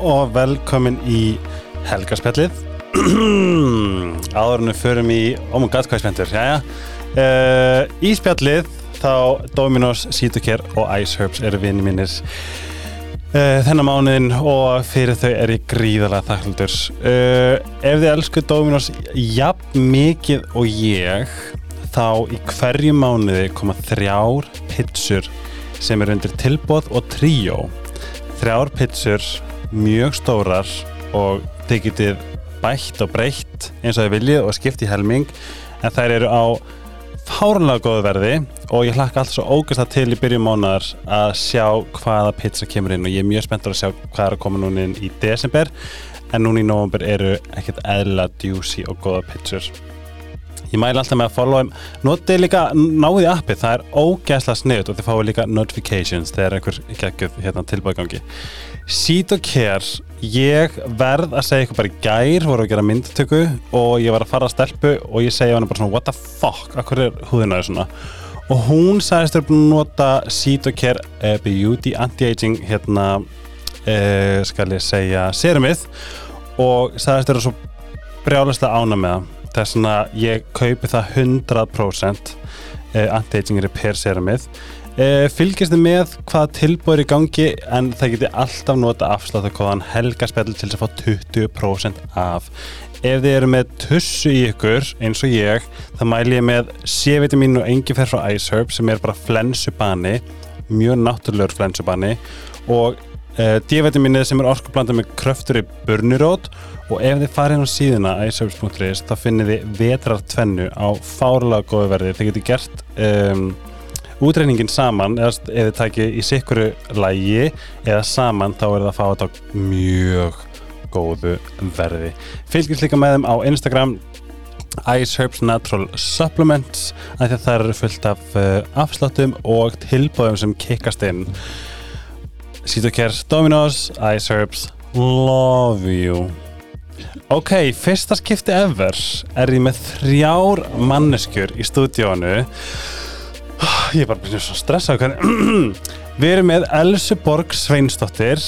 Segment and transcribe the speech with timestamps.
[0.00, 1.22] og velkomin í
[1.88, 2.54] Helgarspjallið
[4.40, 5.22] Áðurinu förum í,
[5.52, 8.68] oh my god hvað er spenntur, uh, Í spjallið
[9.00, 15.54] þá Dominos, Citocare og Iceherbs eru vinni mínir uh, þennan mánuðin og fyrir þau er
[15.56, 21.30] ég gríðarlega þakklútur uh, Ef þið elsku Dominos jafn mikið og ég
[21.90, 25.26] þá í hverju mánuði koma þrjár pitsur
[25.80, 27.64] sem eru undir tilbóð og tríó.
[28.40, 29.24] Þrjár pitsur
[29.70, 30.68] mjög stórar
[31.16, 32.28] og þið getið
[32.60, 35.26] bætt og breytt eins og þið viljið og skipt í helming
[35.80, 36.44] en þær eru á
[37.30, 38.32] fárunlega góðu verði
[38.74, 41.66] og ég hlakka allt svo ógæst að til í byrjum mánar að sjá
[42.00, 44.62] hvaða pizza kemur inn og ég er mjög spenntur að sjá hvað er að koma
[44.62, 45.70] núna inn í desember
[46.34, 49.70] en núna í november eru ekkert eðla djúsi og góða pizzur.
[50.70, 51.70] Ég mæli alltaf með að followum
[52.06, 56.58] notið líka, náðu í appið það er ógæsla sniðut og þið fáið líka notifications þegar
[56.58, 58.20] einhver geggjöð hérna tilbæðgangi
[58.90, 63.40] Citocare ég verð að segja eitthvað bara í gær voru að gera myndtöku
[63.78, 66.14] og ég var að fara að stelpu og ég segja hann bara svona what the
[66.14, 67.86] fuck, akkur er húðina þau svona?
[68.50, 75.86] Og hún sagðist að nota Citocare uh, Beauty Anti-Aging hérna uh, skal ég segja serumið.
[76.58, 77.54] Og sagðist þau svo
[78.26, 79.30] brjálaslega ána með það.
[79.54, 82.34] Þess að ég kaupi það 100%
[82.90, 84.48] anti-aging repair serumið
[85.00, 90.68] fylgjast þið með hvað tilbúður í gangi en það geti alltaf nota afsláttakóðan helgarspell til
[90.68, 92.50] að fá 20% af.
[93.00, 95.64] Ef þið eru með tussu í ykkur eins og ég,
[95.96, 100.18] þá mæl ég með C-vitamin og engifer frá Iceherb sem er bara flensubani
[100.68, 102.12] mjög náttúrulegur flensubani
[102.68, 103.00] og
[103.40, 106.52] uh, D-vitaminið sem er orkublanda með kröftur í burnirót
[106.90, 112.14] og ef þið farið á síðuna iceherbs.is þá finnir þið vetrartvennu á fárlega góðu verði.
[112.18, 113.50] Þið getur gert um,
[114.24, 117.50] útreiningin saman eða þið takið í sikkuru lægi
[117.86, 119.36] eða saman þá er það að fá þetta á
[119.70, 120.40] mjög
[120.90, 121.34] góðu
[121.76, 122.12] verði.
[122.50, 123.96] Fylgjast líka með þeim á Instagram
[124.86, 131.24] Iceherbs Natural Supplements að það eru fullt af uh, afsláttum og tilbúðum sem kikkast inn.
[132.68, 136.28] Citocare Dominos Iceherbs Love you.
[137.30, 138.96] Ok, fyrsta skipti ever.
[139.38, 142.40] Er ég með þrjár manneskjur í stúdíónu
[143.94, 145.02] Ég er bara byrjuð svo stressað
[146.20, 148.40] Við erum með Elsu Borg Sveinsdóttir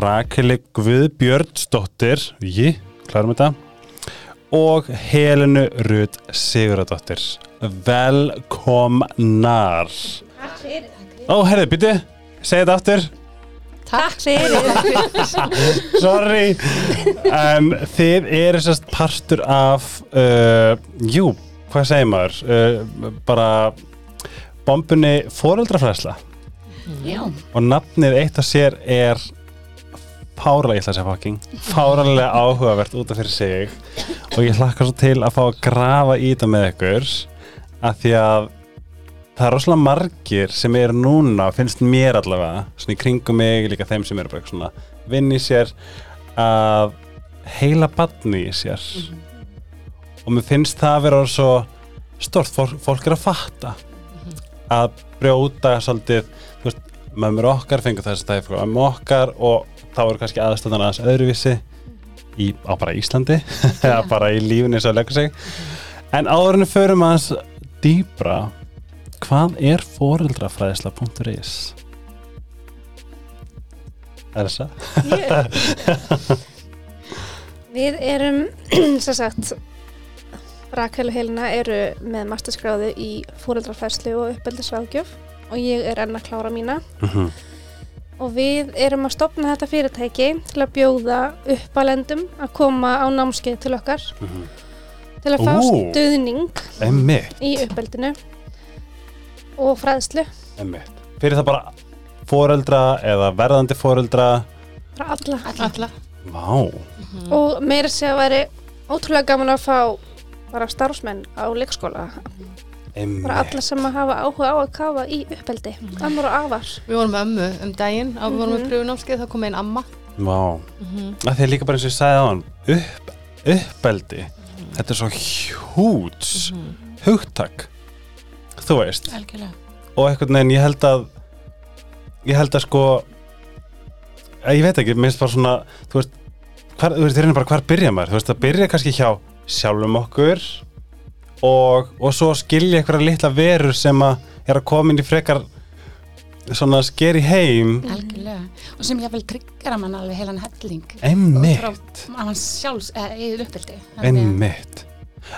[0.00, 2.68] Rakeli Guðbjörnsdóttir Jí,
[3.10, 3.48] klarum þetta
[4.50, 7.20] og Helenu Rud Siguradóttir
[7.60, 9.90] Velkomnar.
[11.28, 12.00] Ó, herði, byrju,
[12.40, 13.00] segja þetta aftur.
[13.90, 14.64] Takk fyrir.
[16.04, 16.54] Sorry.
[17.30, 20.74] Um, Þið eru sérst partur af uh,
[21.06, 21.30] Jú,
[21.72, 22.40] hvað segir maður?
[22.46, 23.48] Uh, bara
[24.66, 26.16] bombunni fóreldrafræsla
[27.06, 29.20] Já, og nafnið eitt af sér er
[30.40, 33.74] fáralega, ég ætla að segja fucking fáralega áhugavert út af fyrir sig.
[34.32, 37.10] Og ég hlakka svo til að fá að grafa í þetta með ykkur
[37.86, 38.48] af því að
[39.38, 43.88] það er rosalega margir sem eru núna, finnst mér allavega svona í kringum mig, líka
[43.88, 44.72] þeim sem eru bara svona
[45.10, 45.72] vinn í sér
[46.40, 46.96] að
[47.60, 48.82] heila badni í sér
[50.24, 51.50] og mér finnst það að vera svo
[52.20, 53.74] stort, fólk, fólk er að fatta
[54.70, 56.28] að brjóta svolítið,
[56.60, 56.86] þú veist,
[57.20, 60.84] mömmur okkar fengur þess að það er frá mömmu okkar og þá eru kannski aðstöðan
[60.84, 61.56] aðeins öðruvísi
[62.38, 63.40] í, á bara Íslandi
[63.88, 65.34] eða bara í lífinu eins og að leggja sig.
[66.16, 67.30] En áðurinn förum aðeins
[67.82, 68.38] dýbra
[69.24, 71.54] hvað er foreldrafræðisla.is
[74.38, 74.68] Elsa?
[77.74, 78.44] við erum
[79.04, 79.52] sem sagt
[80.72, 83.10] Rakel og Helena eru með masterskráðu í
[83.42, 85.10] fóreldrafærslu og uppeldisráðgjöf
[85.50, 86.80] og ég er enn að klára mína.
[87.02, 87.30] Mhm.
[88.20, 93.58] og við erum að stopna þetta fyrirtæki til að bjóða uppalendum að koma á námskeið
[93.60, 94.02] til okkar.
[94.20, 94.42] Mhm.
[95.22, 95.92] til að fá Ú.
[95.92, 96.50] stuðning
[96.80, 98.14] Emmitt, í uppeldinu
[99.58, 100.24] og fræðslu.
[100.58, 100.90] Emmitt
[101.20, 101.72] Fyrir það bara
[102.30, 104.44] foreldra eða verðandi foreldra?
[104.96, 105.40] Frá alla.
[105.58, 105.90] Alla.
[106.30, 106.72] Vá,
[107.32, 108.40] og meira sé að væri
[108.88, 109.76] ótrúlega gaman að fá
[110.52, 112.08] bara starfsmenn á leikskóla.
[113.22, 116.66] Bara alla sem að hafa áhuga á að kafa í uppeldi ammar og afar.
[116.88, 118.70] Við vorum með ömmu um daginn á við vorum með Mhm.
[118.70, 119.84] pröfunámskeið þá kom einn amma.
[120.18, 121.14] Vá, Mhm.
[121.24, 123.10] að því að líka bara eins og ég sagði á hann upp,
[123.46, 124.26] uppeldi.
[124.74, 126.52] Þetta er svo hjúts
[127.04, 127.66] hugtak
[128.60, 129.08] þú veist.
[129.14, 129.52] Algjörlega.
[129.96, 131.06] Og einhvern veginn ég held að
[132.26, 133.04] ég held að sko
[134.44, 135.54] að ég veit ekki, minnst bara svona
[135.90, 136.10] þú veist,
[136.78, 138.08] hvar, þú veist, þeir eru bara hvar byrja maður?
[138.12, 139.18] Þú veist, það byrja kannski hjá
[139.50, 140.42] sjálfum okkur
[141.46, 144.18] og, og svo skilja einhverja litla verur sem að
[144.50, 145.42] er að koma inn í frekar
[146.50, 147.76] svona skeri heim.
[147.86, 148.40] Algjörlega.
[148.78, 150.82] Og sem ég vel tryggjara mann alveg heilan helling.
[151.06, 153.18] Einmitt, frá mann sjálfs eða
[154.00, 154.84] Þannig að- einmitt.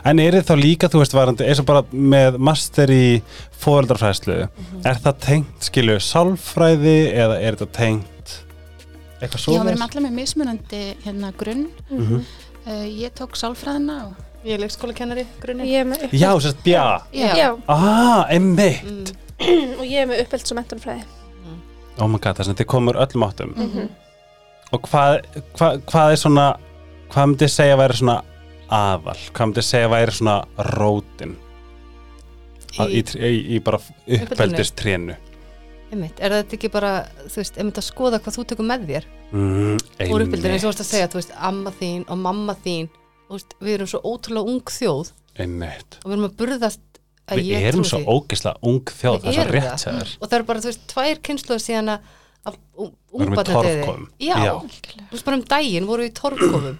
[0.09, 3.21] En er þið þá líka, þú veist, varandi eins og bara með master í
[3.61, 4.87] fóreldrafræðslu Mhm.
[4.87, 8.39] er það tengt, skilju, sálfræði eða er þetta tengt
[9.21, 11.67] eitthvað svo Já, við erum allir með mismunandi hérna grunn.
[11.91, 12.25] Mhm.
[12.67, 15.69] Uh, ég tók sálfræðina og Ég er leikskólakennari grunni.
[15.71, 18.83] Ég er með uppelds, já, sérst, bja, já, já, ah, einmitt.
[18.83, 19.05] Mm,
[19.79, 21.05] og ég er með uppelds og mentunfræði.
[22.03, 23.53] oh my god, þess að þið komur öllum áttum.
[23.55, 23.87] Mhm.
[24.73, 25.21] og hvað,
[25.55, 26.47] hvað, hvað er svona
[27.13, 28.17] hvað myndi segja að væri svona
[28.73, 30.37] aðal, hvað myndi segja að væri svona
[30.73, 31.35] rótin?
[32.73, 35.17] Í, í, Í- í, í bara uppeldistrénu
[35.93, 36.91] Einmitt, er þetta ekki bara,
[37.29, 39.07] þú veist, einmitt að skoða hvað þú tekur með þér?
[39.33, 42.55] Mm, úr uppbyldinu, eins og þú varst að segja, þú veist, amma þín og mamma
[42.65, 42.89] þín,
[43.29, 45.11] þú veist, við erum svo ótrúlega ung þjóð.
[45.43, 45.99] Einmitt.
[46.01, 46.81] Og við erum að burðast
[47.29, 48.09] að við ég erum svo því.
[48.17, 49.85] ógislega ung þjóð það er svo rétt það.
[49.85, 52.09] sér og það eru bara, þú veist, tvær kynsluður síðan að
[52.51, 53.77] af ung- Við erum í ungbarnadauði.
[53.85, 54.09] torfkofum.
[54.19, 54.55] Já, Já.
[54.97, 56.79] þú veist, bara um daginn voru við í torfkofum.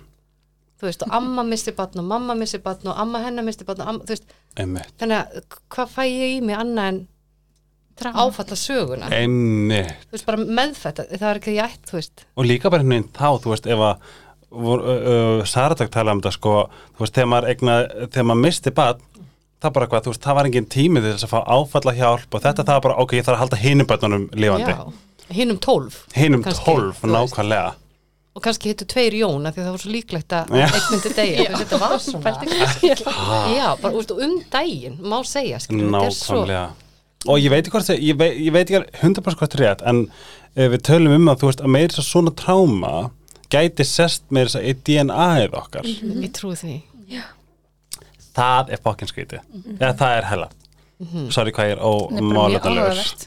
[0.83, 3.85] Þú veist, og amma misti batn og mamma misti batn og amma hennar misti batn
[4.03, 4.25] þú veist,
[4.59, 7.09] einmitt, þannig að hvað fæ ég í mig annað en
[8.01, 12.27] áfalla söguna þú veist, meðfætt, það er ekki ég ætt, þú veist.
[12.37, 14.13] Og líka bara hérna þá, þú veist, ef að
[14.53, 16.57] vor, uh, uh, Saratak tala um þetta sko,
[16.97, 17.77] þú veist, þegar maður eigna,
[18.09, 19.05] þegar maður misti bad,
[19.63, 22.35] það bara hvað, þú veist, það var engin tími til þess að fá áfalla hjálp
[22.35, 25.55] og þetta það var bara, ok, ég þarf að halda hinum bönnunum lifandi, Já, hinn
[25.55, 26.03] um tólf.
[26.17, 27.17] Hinum kannski, tólf, þú veist.
[27.17, 27.73] nákvæmlega.
[28.33, 31.43] Og kannski hittu tveir Jón af því að það var svo líklegt að myndi degja
[31.43, 33.17] þú veist, þetta var svona.
[33.53, 36.65] Já, bara úst, um daginn, má segja skilur, þetta er svo nákvæmlega
[37.27, 38.55] og ég veit ekki ég ég
[39.01, 41.97] 100% hvort það er rétt, en uh, við tölum um að þú veist, að meira
[41.97, 42.95] svo svona tráma
[43.53, 45.87] gæti sest meira að í DNA-ið okkar.
[45.87, 46.77] Ég trúi því.
[48.33, 49.43] Það er fokkin skrítið,
[49.77, 50.49] eða það er hella.
[51.35, 53.27] Sorry hvað ég er ómáladalegur áhugavert.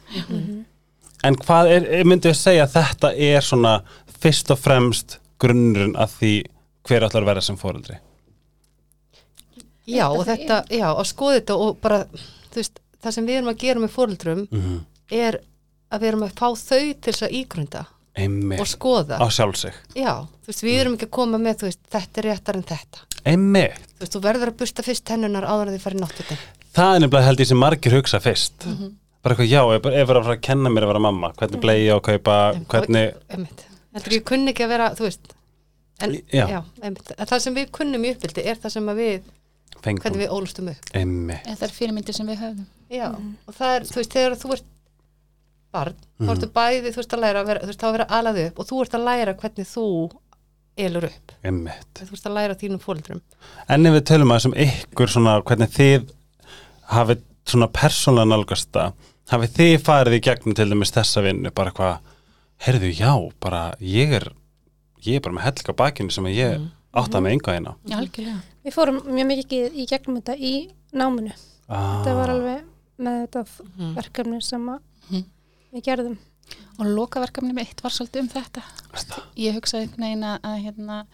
[1.26, 3.76] En hvað er, myndið að segja að þetta er svona
[4.24, 6.34] fyrst og fremst grunnurinn að því
[6.86, 8.00] hver ætlar að vera sem fóreldri?
[9.90, 12.02] já, og þetta, já, að skoða þetta og bara,
[12.50, 14.78] þú veist, það sem við erum að gera með fóreldrum Mm
[15.14, 15.36] er
[15.94, 17.82] að við erum að fá þau til þess að ígrunda
[18.18, 18.60] Einmitt.
[18.64, 19.76] og skoða Á sjálfsig.
[19.94, 23.04] já, þú veist, við erum ekki að koma með veist, þetta er réttar en þetta
[23.30, 23.78] Einmitt.
[23.94, 26.42] þú veist, þú verður að busta fyrst hennunar áður en þið farið náttutin
[26.76, 28.66] Það er nefnilega held ég sem margir hugsa fyrst.
[29.24, 31.62] Bara eitthvað, já, ef ef er að fara að kenna mér að vera mamma, hvernig
[31.64, 32.34] bleið ég að kaupa,
[32.74, 33.06] hvernig,
[33.96, 35.32] heldur ég kunni ekki að vera, þú veist
[36.04, 36.44] en, Já.
[36.52, 39.22] já, en það sem við kunnum í uppbyldi er það sem við,
[39.84, 40.04] fengum.
[40.04, 43.88] hvernig við ólustum upp eða það er fyrirmyndir sem við höfum Já, og það er,
[43.90, 44.68] þú veist, þegar þú ert
[45.76, 48.42] barn, þá ertu bæði, þú veist að læra að vera, þú veist að vera alað
[48.44, 49.88] upp og þú ert að læra hvernig þú
[50.86, 51.90] elur upp, Einmitt.
[51.98, 53.24] þú veist að læra þínum fóldrum.
[53.72, 56.08] En ef við tölum að þessum ykkur svona, hvernig þið
[56.94, 58.96] hafið svona persónlega nálgast það,
[59.34, 62.10] hafið þið farið í gegnum til dæmis þessa vinnu, bara hvað,
[62.68, 64.30] heyrðu, já, bara ég er,
[65.08, 66.68] ég er bara með helga bakinu sem ég mm.
[67.02, 67.80] átta með enga eina.
[67.88, 70.54] Já, algjörlega Við fórum mjög mikið í gegnum þetta í
[70.98, 71.34] náminu.
[71.70, 72.64] Ah, Þetta var alveg
[73.06, 73.96] með þetta Mhm.
[73.96, 74.80] verkefni sem að
[75.12, 75.24] Mhm.
[75.74, 76.18] við gerðum.
[76.78, 78.62] og lokaverkefni mitt var svolítið um þetta
[78.94, 79.24] það.
[79.36, 81.08] ég hugsaði einhvern veginn að, að hérna,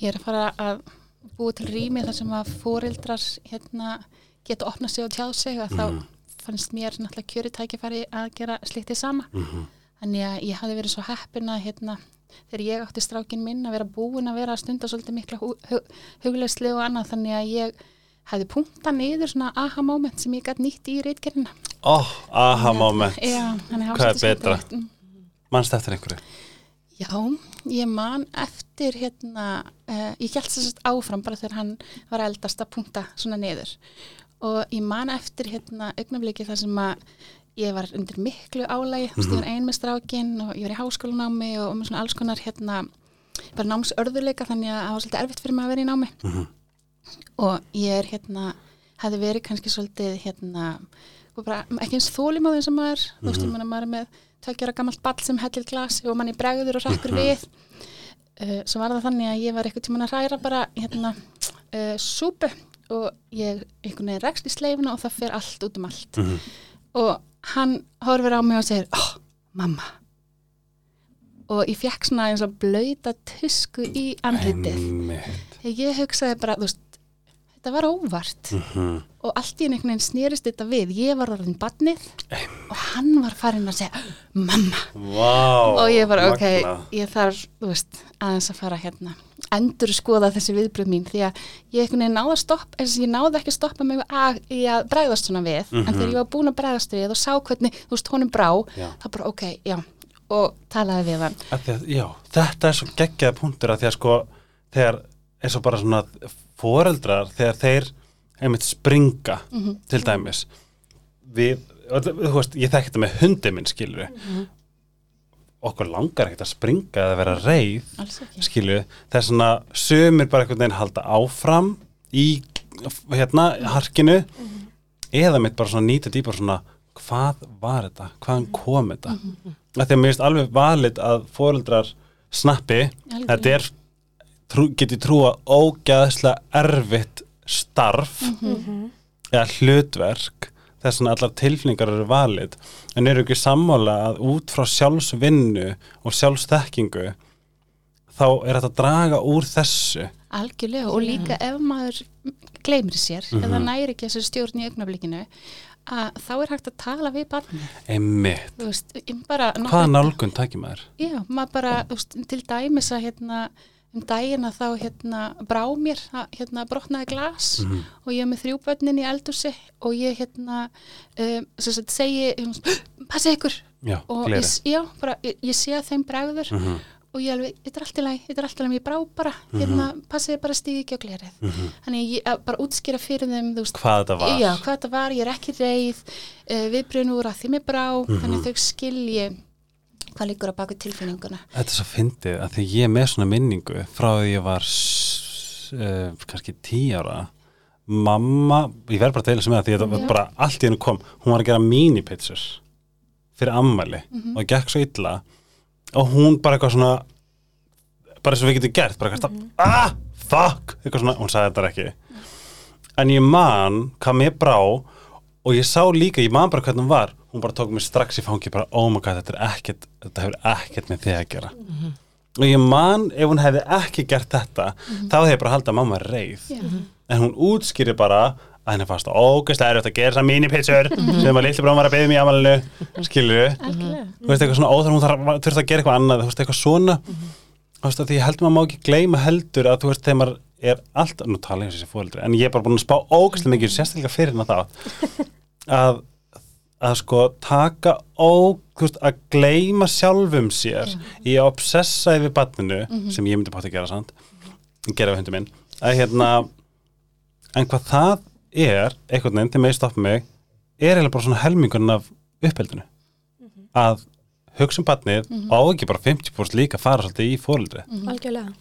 [0.00, 0.80] ég er að fara að
[1.36, 4.04] búa til rými þar sem að fóreldrar hérna,
[4.44, 6.04] geta opnað sig og tjáð sig að þá
[6.38, 9.66] fannst mér náttúrulega kjöri tækifæri að gera slíktið sama Mhm.
[10.02, 11.98] þannig að ég hafði verið svo heppin að hérna,
[12.50, 15.54] þegar ég átti strákin minn að vera búin að vera að stunda svolítið mikla hu
[15.70, 15.80] hu
[16.26, 17.86] hugleysli og annað þannig að ég
[18.28, 21.54] hefði punktað niður svona aha moment sem ég gætt nýtt í reitgerina
[21.86, 22.02] Ó,
[22.34, 23.18] aha moment.
[23.22, 24.56] Að það var Hvað er betra?
[24.74, 24.86] Mm.
[25.54, 26.18] Manst eftir einhverju?
[26.98, 27.12] Já,
[27.70, 29.44] ég man eftir hérna,
[29.86, 31.76] uh, ég held þess að áfram bara þegar hann
[32.10, 33.76] var eldast að punkta svona niður
[34.44, 37.06] og ég man eftir hérna augnabliki þar sem að
[37.58, 40.74] ég var undir miklu álægi, þú veist, ég var ein með strákin og ég var
[40.76, 42.78] í háskólanámi og með svona alls konar hérna,
[43.56, 46.08] bara námsörðuleika þannig að það var svolítið erfitt fyrir mig að vera í námi.
[46.22, 46.46] Mhm.
[47.38, 48.54] og ég er hérna,
[49.00, 50.78] hefði verið kannski svolítið hérna,
[51.36, 54.06] og bara ekki eins þólimáðin sem maður, þú veist, ég man að maður með
[54.44, 57.46] tveikjara gammalt ball sem hellir glasi og manni bregður og rakkur við.
[58.38, 61.14] Uh, svo var það þannig að ég var eitthvað tíman að hræra bara hérna
[61.74, 62.50] uh, súpu
[62.94, 66.20] og ég einhvern veginn rekst í sleifinu og það fer allt út um allt.
[66.22, 66.38] Mhm.
[66.98, 67.10] og
[67.54, 69.14] hann horfir á mig og segir oh,
[69.58, 69.84] mamma.
[71.48, 75.14] Og ég fekk svona eins og blöyta tusku í andlitið.
[75.64, 76.98] Ég hugsaði bara, þú veist
[77.54, 78.50] þetta var óvart.
[78.54, 78.98] Mhm.
[79.18, 80.92] og allt í einhvern veginn snerist þetta við.
[80.94, 82.04] Ég var orðin badnið
[82.70, 84.04] og hann var farin að segja
[84.34, 84.84] mamma.
[84.94, 85.82] Vá.
[85.82, 86.84] og ég bara, ok, magnað.
[86.92, 89.16] ég þarf veist, aðeins að fara hérna
[89.54, 91.42] endur skoða þessi viðbröð mín því að
[91.74, 94.40] ég einhvern veginn náði að stoppa eins og ég náði ekki að stoppa mig að,
[94.74, 97.78] að bregðast svona við en þegar ég var búin að bregðast við og sá hvernig
[97.84, 98.88] þú veist honum brá, Já.
[99.02, 99.78] þá bara ok, já
[100.28, 101.36] og talaði við hann.
[101.56, 104.16] Að já, þetta er svo geggjaða punktur að því að sko,
[104.76, 104.98] þegar
[105.40, 106.02] eins og bara svona
[106.60, 107.88] foreldrar, þegar þeir
[108.44, 109.38] einmitt springa
[109.88, 110.44] til dæmis
[111.34, 114.12] við, þú veist, ég þekki þetta með hundi minn skilur
[115.64, 117.36] okkur langar ekkert að springa eða vera
[118.24, 118.44] ekki.
[118.46, 118.82] skilju,
[119.18, 121.72] er svona sömur bara einhvern veginn halda áfram
[122.14, 122.26] í
[123.10, 124.20] hérna harkinu
[125.10, 126.60] eða mitt bara svona nýta dýpar svona
[126.98, 129.14] hvað var þetta, hvaðan kom þetta?
[129.14, 129.56] Mm -hmm.
[129.94, 131.94] að mér finnst alveg valið að foreldrar
[132.30, 132.80] snappi.
[132.82, 133.26] Algjörlega.
[133.28, 133.70] þetta er,
[134.48, 138.22] trú, geti trúa ógæðslega erfitt starf
[139.32, 142.58] eða hlutverk þess að allar tilfinningar eru valið
[142.96, 145.70] en eru ekki sammála að út frá sjálfsvinnu
[146.02, 147.08] og sjálfsþekkingu
[148.18, 150.08] þá er þetta að draga úr þessu.
[150.38, 152.02] Algjörlega og líka ef maður
[152.66, 155.24] gleymir sér eða næri ekki þessu stjórn í augnablikinu
[155.88, 160.34] að þá er hægt að tala við barni einmitt, þú veist, ég bara hvaða nálgun
[160.36, 160.82] takir maður?
[161.00, 163.40] Já, maður bara, þú veist, til dæmis að hérna
[163.94, 167.78] um dagina þá hérna brá mér að hérna brotnaði glas Mhm.
[168.06, 170.68] og ég er með þrjú börnin í eldúsi og ég hérna
[171.18, 172.34] um, sagt segi,
[173.08, 176.80] passi ykkur Já, og ég, já, bara, ég, ég sé að þeim bregður Mhm.
[177.14, 178.96] og ég alveg, þetta er allt í lagi, þetta er allt í lagi, ég brá
[179.16, 181.32] bara, hérna, passið bara stíði ekki á glerið.
[181.40, 181.68] Mhm.
[181.86, 185.20] Þannig ég bara útskýra fyrir þeim, veist, hvað þetta var já, hvað þetta var, ég
[185.26, 185.96] er ekki reið,
[186.50, 188.20] uh, viðbröðin úr að því mér brá, Mhm.
[188.20, 189.36] þannig þau skilji
[190.18, 191.38] hvað líkur að baka tilfinninguna.
[191.54, 194.68] Þetta er svo fyndið að því ég er með svona minningu frá því ég var
[195.78, 197.18] uh, kannski tí ára
[197.88, 200.98] mamma, ég verð bara að deila sem það því að bara allt í hennu kom
[201.24, 202.42] hún var að gera mini-pizzur
[203.38, 204.34] fyrir ammæli Mhm.
[204.36, 205.12] og það gekk svo illa
[205.94, 206.90] og hún bara eitthvað svona
[208.22, 209.50] bara eins og við getum gert bara eitthvað, Mhm.
[209.58, 209.94] ah,
[210.28, 211.92] fuck eitthvað svona, hún sagði þetta ekki
[212.98, 216.88] en ég man hvað mér brá og ég sá líka, ég man bara hvernig hún
[216.92, 219.88] var hún bara tók mér strax í fangi bara, oh my god, þetta er ekkert
[220.04, 221.54] þetta hefur ekkert með þig að gera.
[222.38, 224.68] Og ég man, ef hún hefði ekki gert þetta,
[225.10, 226.44] þá hefði ég bara haldið að mamma reið.
[226.52, 226.62] Já.
[227.08, 228.18] en hún útskýri bara
[228.68, 230.88] að henni fannst ógæslega erfitt að gera þessar mini-pizzur
[231.22, 234.02] sem að litli brón var að beða mér í amalinu skilur Algjörlega.
[234.20, 236.58] þú veist eitthvað svona óþar hún þarf, þurft að gera eitthvað annað þú veist eitthvað
[236.58, 236.96] svona.
[237.78, 240.36] Þú veist að því heldur maður má ekki gleyma heldur að þú veist þegar maður
[240.68, 242.96] er allt, nú tala ég og þessi fóreldri en ég er bara búin að spá
[243.08, 244.58] ógæslega mikið sérstaklega fyrir hérna þá
[245.80, 246.02] að
[246.78, 250.92] að sko taka veist, að gleyma sjálfum sér
[251.24, 254.12] í að obsessa yfir barninu sem ég myndi bátt að gera sant
[254.94, 255.48] gera við hundi minn
[255.82, 256.28] að hérna
[257.56, 258.14] en hvað það
[258.52, 260.22] er einhvern veginn til mig stoppa mig
[260.78, 262.06] er eiginlega bara svona helmingun af
[262.44, 262.84] uppeldinu.
[263.74, 264.04] Að
[264.58, 268.54] hugsa um barnið og á ekki bara 50% líka fara svolítið í fóreldri algjörlega.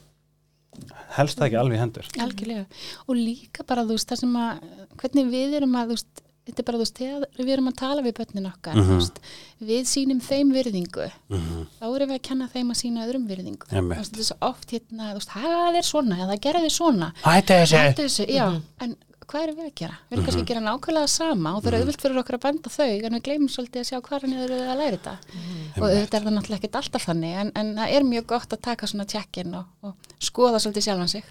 [1.17, 2.09] Helst það ekki alveg hendur.
[2.21, 2.65] Algjörlega.
[3.07, 4.65] Og líka bara, þú veist, það sem að,
[5.01, 7.75] hvernig við erum að, þú veist, þetta er bara, þú veist, þegar við erum að
[7.83, 8.87] tala við börnin okkar, Mhm.
[8.87, 9.19] þú veist,
[9.61, 11.65] við sýnum þeim virðingu, Mhm.
[11.81, 13.67] þá erum við að kenna þeim að sína öðrum virðingu.
[13.71, 13.97] Einmitt.
[13.97, 17.13] Þú veist, þetta er svo oft hérna, þú veist, það er svona, eða gerði svona,
[17.23, 18.95] Hætti þessi hættu þessu, já, en
[19.27, 19.95] hvað erum við að gera?
[20.07, 22.69] Við erum kannski að gera nákvæmlega sama og það er auðvilt fyrir okkur að benda
[22.69, 25.17] þau, en við gleymum svolítið að sjá hvað hann er að læra þetta.
[25.81, 28.61] Og þetta er það náttúrulega ekkert alltaf þannig, en, en það er mjög gott að
[28.61, 31.23] taka svona tjekkin og, og skoða svolítið sjálfan sig.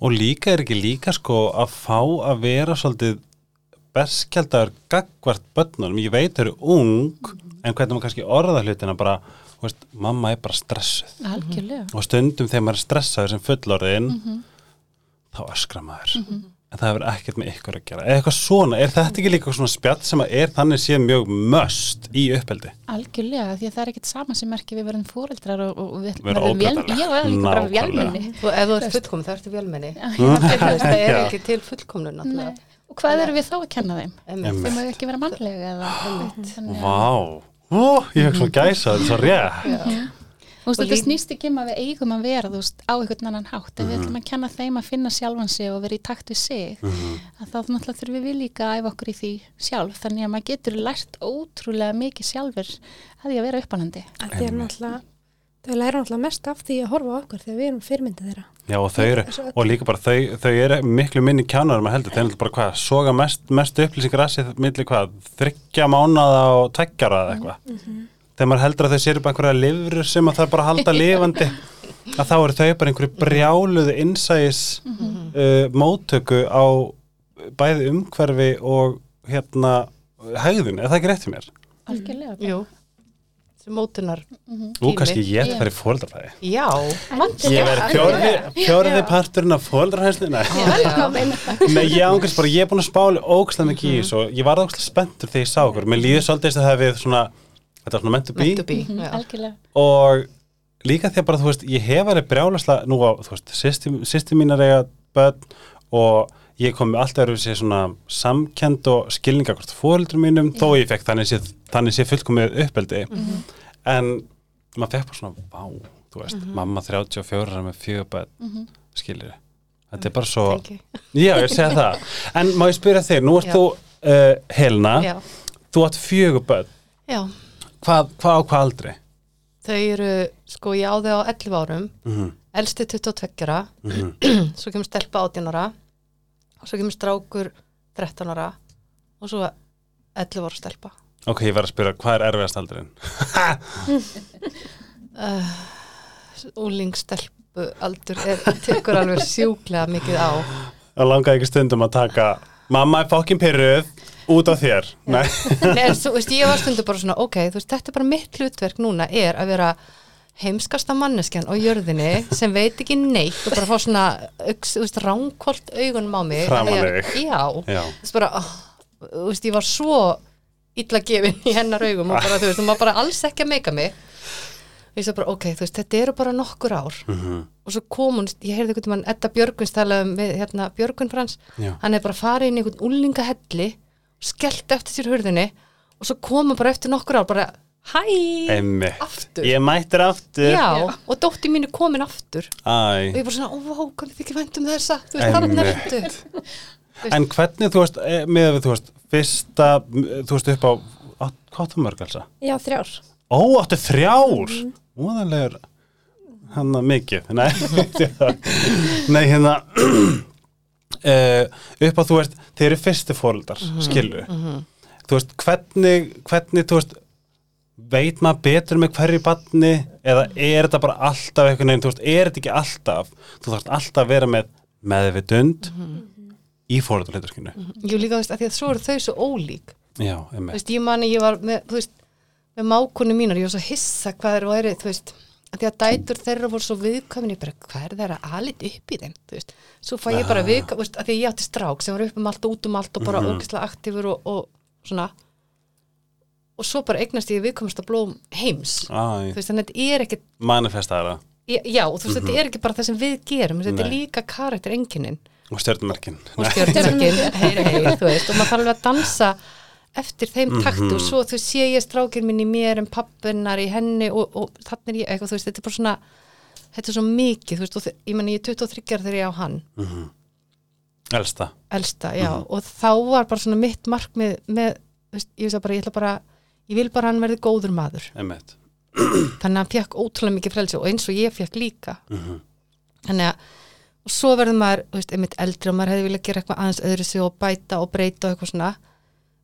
[0.00, 2.00] og líka er ekki líka sko að fá
[2.32, 3.18] að vera svolítið
[3.96, 7.32] berskjaldar gagvart börnunum, ég veit þau eru ung
[7.62, 9.18] en hvernig maður kannski orða hlutina bara,
[9.58, 11.12] þú veist, mamma er bara stressuð.
[11.28, 11.84] Algjörlega.
[11.92, 14.10] og stundum þegar maður er stressaður sem fullorðin
[15.32, 16.18] þá öskra maður.
[16.72, 18.04] En það hefur ekkert með ykkur að gera.
[18.06, 22.08] Eða eitthvað svona, er þetta ekki líka svona spjall sem er þannig séð mjög möst
[22.16, 22.72] í uppeldi?
[22.94, 26.22] Algjörlega, því að það er ekkert sama sem merki við verðum fóreldrar og, og við
[26.24, 28.24] verðum vélmenni.
[28.40, 29.92] og ef þú ert fullkomin þá ertu vélmenni.
[30.80, 32.56] Það er ekki til fullkomnu náttúrulega
[32.92, 34.10] Og hvað eru við þá að kenna þeim?
[34.28, 39.62] Þeim að ekki vera mannlega að- Vá, ég hef svona gæsa, þetta er svo rétt.
[39.72, 40.08] Já.
[40.62, 43.46] Þú veist, þetta snýst ekki um að við eigum að vera, veist, á einhvern annan
[43.50, 44.02] hátt, ef við Mhm.
[44.04, 47.48] ætlum að kenna þeim að finna sjálfan sig og vera í takt við sig, að
[47.50, 50.74] þá náttúrulega þurfum við líka að æfa okkur í því sjálf, þannig að maður getur
[50.78, 52.68] lært ótrúlega mikið sjálfur
[53.24, 54.04] að því að vera uppalandi.
[54.20, 55.00] að því er náttúrulega
[55.64, 58.44] þau læra náttúrulega mest af því að horfa á okkur þegar við erum fyrirmyndið þeirra
[58.70, 59.22] Já, og þau eru,
[59.58, 62.52] og líka bara þau, þau eru miklu minni kjánar um að heldur, þeir eru bara
[62.54, 67.80] hvað, soga mest, mest upplýsingar að sér milli hvað, þryggja mánaða og tveggjara eða eitthvað.
[68.32, 70.70] Þegar maður heldur að þau séu bara einhverja lifur sem að það er bara að
[70.70, 71.48] halda lifandi,
[72.12, 76.64] að þá eru þau bara einhverju brjáluðu innsæis uh, móttöku á
[77.58, 79.74] bæði umhverfi og hérna
[80.46, 81.50] hegðun, er það ekki rétt fyrir mér?
[81.90, 82.36] Algjörlega.
[82.46, 82.62] Jú,
[83.62, 84.20] sem mótunar
[84.82, 86.66] Ú, kannski ég ætti að fara í fóldrafæði já,
[87.52, 92.88] Ég verði fjórði, fjórði parturinn af fóldrafæðslu Nei, ég ángast bara, ég er búin að
[92.90, 96.02] spáli ógstlega mikið í þessu og ég var ógstlega spenntur þegar ég sá okkur Mér
[96.02, 97.22] líður svolítið þess að það við svona
[97.82, 98.44] Þetta er svona meant to be.
[98.44, 99.54] Meant to be Mhm, algjörlega.
[99.74, 100.26] Og
[100.86, 103.50] líka því að bara, þú veist, ég hef verið brjálaslega nú á, þú veist,
[104.06, 104.84] sýsti, mínar eiga
[105.16, 105.40] börn
[105.98, 106.30] og
[106.62, 111.02] ég kom alltaf að sé svona samkend og skilninga hvort fóreldur mínum, þó ég fekk
[111.08, 111.40] þannig sé,
[111.72, 113.02] þannig sé fullkomið uppeldi.
[113.88, 114.12] En
[114.76, 119.32] maður fekk bara svona vá, þú veist, mamma 34 er með fjögur börn, mm skilir
[119.88, 120.42] þetta er bara svo,
[121.16, 122.02] já, ég segja það.
[122.36, 125.14] En má ég spyrja þig, nú ert þú uh, Helena, já,
[125.72, 125.98] þú átt
[127.08, 127.20] já,
[127.80, 128.92] hvað, hvað á hvað aldri?
[129.62, 130.12] þau eru
[130.48, 131.90] sko ég á þau á 11 árum.
[132.04, 133.66] Mm elsti 22 ára.
[133.82, 134.52] -hmm.
[134.60, 135.72] svo kemur stelpa 18 ára.
[136.60, 137.52] Og svo kemur strákur
[137.96, 138.52] 13 ára.
[139.20, 139.50] Og svo
[140.14, 140.90] 11 ára stelpa
[141.30, 142.88] Ok, ég var að spyrja, hvað er erfiðast aldurinn?
[145.26, 145.50] uh,
[146.58, 150.30] úlingstelpu aldur er, tekur alveg sjúklega mikið á.
[150.96, 152.26] Það langaði ekki stundum að taka
[152.72, 153.86] Mamma er fokkin pyrruð
[154.32, 154.88] út á þér?
[155.12, 155.22] Nei,
[155.76, 158.08] Nei, en svo, veist, ég var stundu bara svona, ok, þú veist, þetta er bara
[158.08, 159.70] mitt hlutverk núna er að vera
[160.42, 164.04] heimskasta manneskjan á jörðinni sem veit ekki neitt og bara fá svona
[164.40, 166.44] þú veist, ránkvort augunum á mig.
[166.48, 167.24] Framan Þannig að- þig.
[167.28, 168.52] Já, þú veist bara oh,
[169.04, 169.98] þú veist, ég var svo
[170.76, 173.52] illa gefin í hennar augum og bara, þú veist, hún var bara alls ekki að
[173.54, 173.92] meika mig.
[174.92, 177.02] Og ég sagði bara, ok, þú veist, þetta eru bara nokkur ár.
[177.08, 180.68] Mm og svo kom hún, ég heyrði einhvern mann Edda Björguns talaði um við, hérna,
[180.74, 181.36] Björgun Frans.
[181.62, 181.76] Já.
[181.82, 183.68] hann er bara farið inn í einhvern úlingahelli
[184.22, 185.48] skellt eftir sér hurðinni
[186.00, 187.46] og svo kom hann bara eftir nokkur ár bara,
[187.92, 188.02] hæ,
[188.56, 188.98] Einmitt.
[189.02, 189.46] Aftur.
[189.46, 190.50] Ég mættir aftur.
[190.54, 192.46] Já, og dótti mín er komin aftur.
[192.62, 193.14] Og Æ.
[193.14, 194.98] ég bara svona, ó, vá, hvernig þykir vænt um þessa?
[195.06, 196.52] Þú veist, hann er Einmitt.
[197.10, 200.72] En hvernig, þú veist, eh, með þú veist Fyrsta, þú veist, upp á
[201.52, 202.22] Hvað áttu mörg, Elsa?
[202.40, 202.88] Já, þrjár.
[203.28, 204.54] Ó, áttu þrjár?
[204.96, 205.58] Móðanlegur
[206.52, 207.28] Hanna mikið.
[207.36, 207.48] Nei,
[209.14, 209.58] Nei hérna
[211.04, 211.44] uh,
[211.88, 214.24] Upp á, þú veist, þeir eru fyrstu fóldar Skilur
[215.08, 216.96] Þú veist, hvernig, hvernig, þú veist
[217.92, 219.72] veit maður betur með hverju barni
[220.06, 223.72] eða er þetta bara alltaf einhvern veginn, þú veist, er þetta ekki alltaf þú þarfst
[223.76, 224.50] alltaf að vera með
[224.92, 225.68] meðvitund
[226.70, 229.74] í fóröldarleiturskinu Jú, líka, þú veist, að því að svo eru þau svo ólík.
[229.98, 231.90] Já, þú emmi veist, ég mani, ég var með, þú veist
[232.56, 235.14] með mákunni mínar, ég var svo hissa hvað þeir væri, þú veist,
[235.52, 238.92] að því að dætur þeirra voru svo viðkvæmin, ég bara, hvað er þeirra aðlit upp
[238.92, 239.52] í þeim, þú veist,
[239.84, 242.16] svo fæ ég bara viðkvæmin, þú að því að ég átti strák sem var upp
[242.22, 243.36] um allt og út um allt og bara Mhm.
[243.36, 244.48] ógislega aktífur og, og
[244.84, 245.10] svona.
[246.60, 249.86] Og svo bara eignast ég viðkvæmast að blóm heims, þú Æ, veist, þannig að þetta
[249.96, 251.14] er ekki manifestaðara
[251.48, 253.92] já, þú veist, þetta er ekki bara það sem við gerum, þetta er Mhm.
[253.96, 255.18] Líka karakter enginin
[255.52, 256.16] og stjörnumerkin.
[256.38, 258.30] Og stjórnmerkin, heyr, heyr, þú veist.
[258.32, 259.28] Og maður þarf alveg að dansa
[260.02, 260.94] eftir þeim takti Mhm.
[260.96, 264.50] og svo þú sé ég strákir minn í mér en pappinnar í henni og, og
[264.64, 265.94] þannig er ég eitthvað, þú veist, þetta er bara svona
[266.72, 269.32] þetta er svo mikið, þú veist, og ég menn ég er 23 þegar ég á
[269.36, 269.58] hann,
[271.12, 271.50] Elsta.
[271.70, 272.30] Elsta, já.
[272.30, 272.46] Mhm.
[272.48, 274.76] og þá var bara svona mitt markmið með,
[275.12, 276.12] þú veist, ég veist að bara, ég ætla bara
[276.70, 278.06] ég vil bara hann verði góður maður.
[278.16, 278.56] Emmett
[278.92, 281.94] þannig að hann fekk ótrúlega mikið frelsi og eins og ég fekk líka.
[282.12, 282.40] Mhm.
[283.06, 283.36] þannig að
[284.02, 286.80] og svo verður maður, þú veist, einmitt eldri og maður hefði viljað gera eitthvað aðeins
[286.88, 288.70] öðru sig og bæta og breyta og eitthvað svona.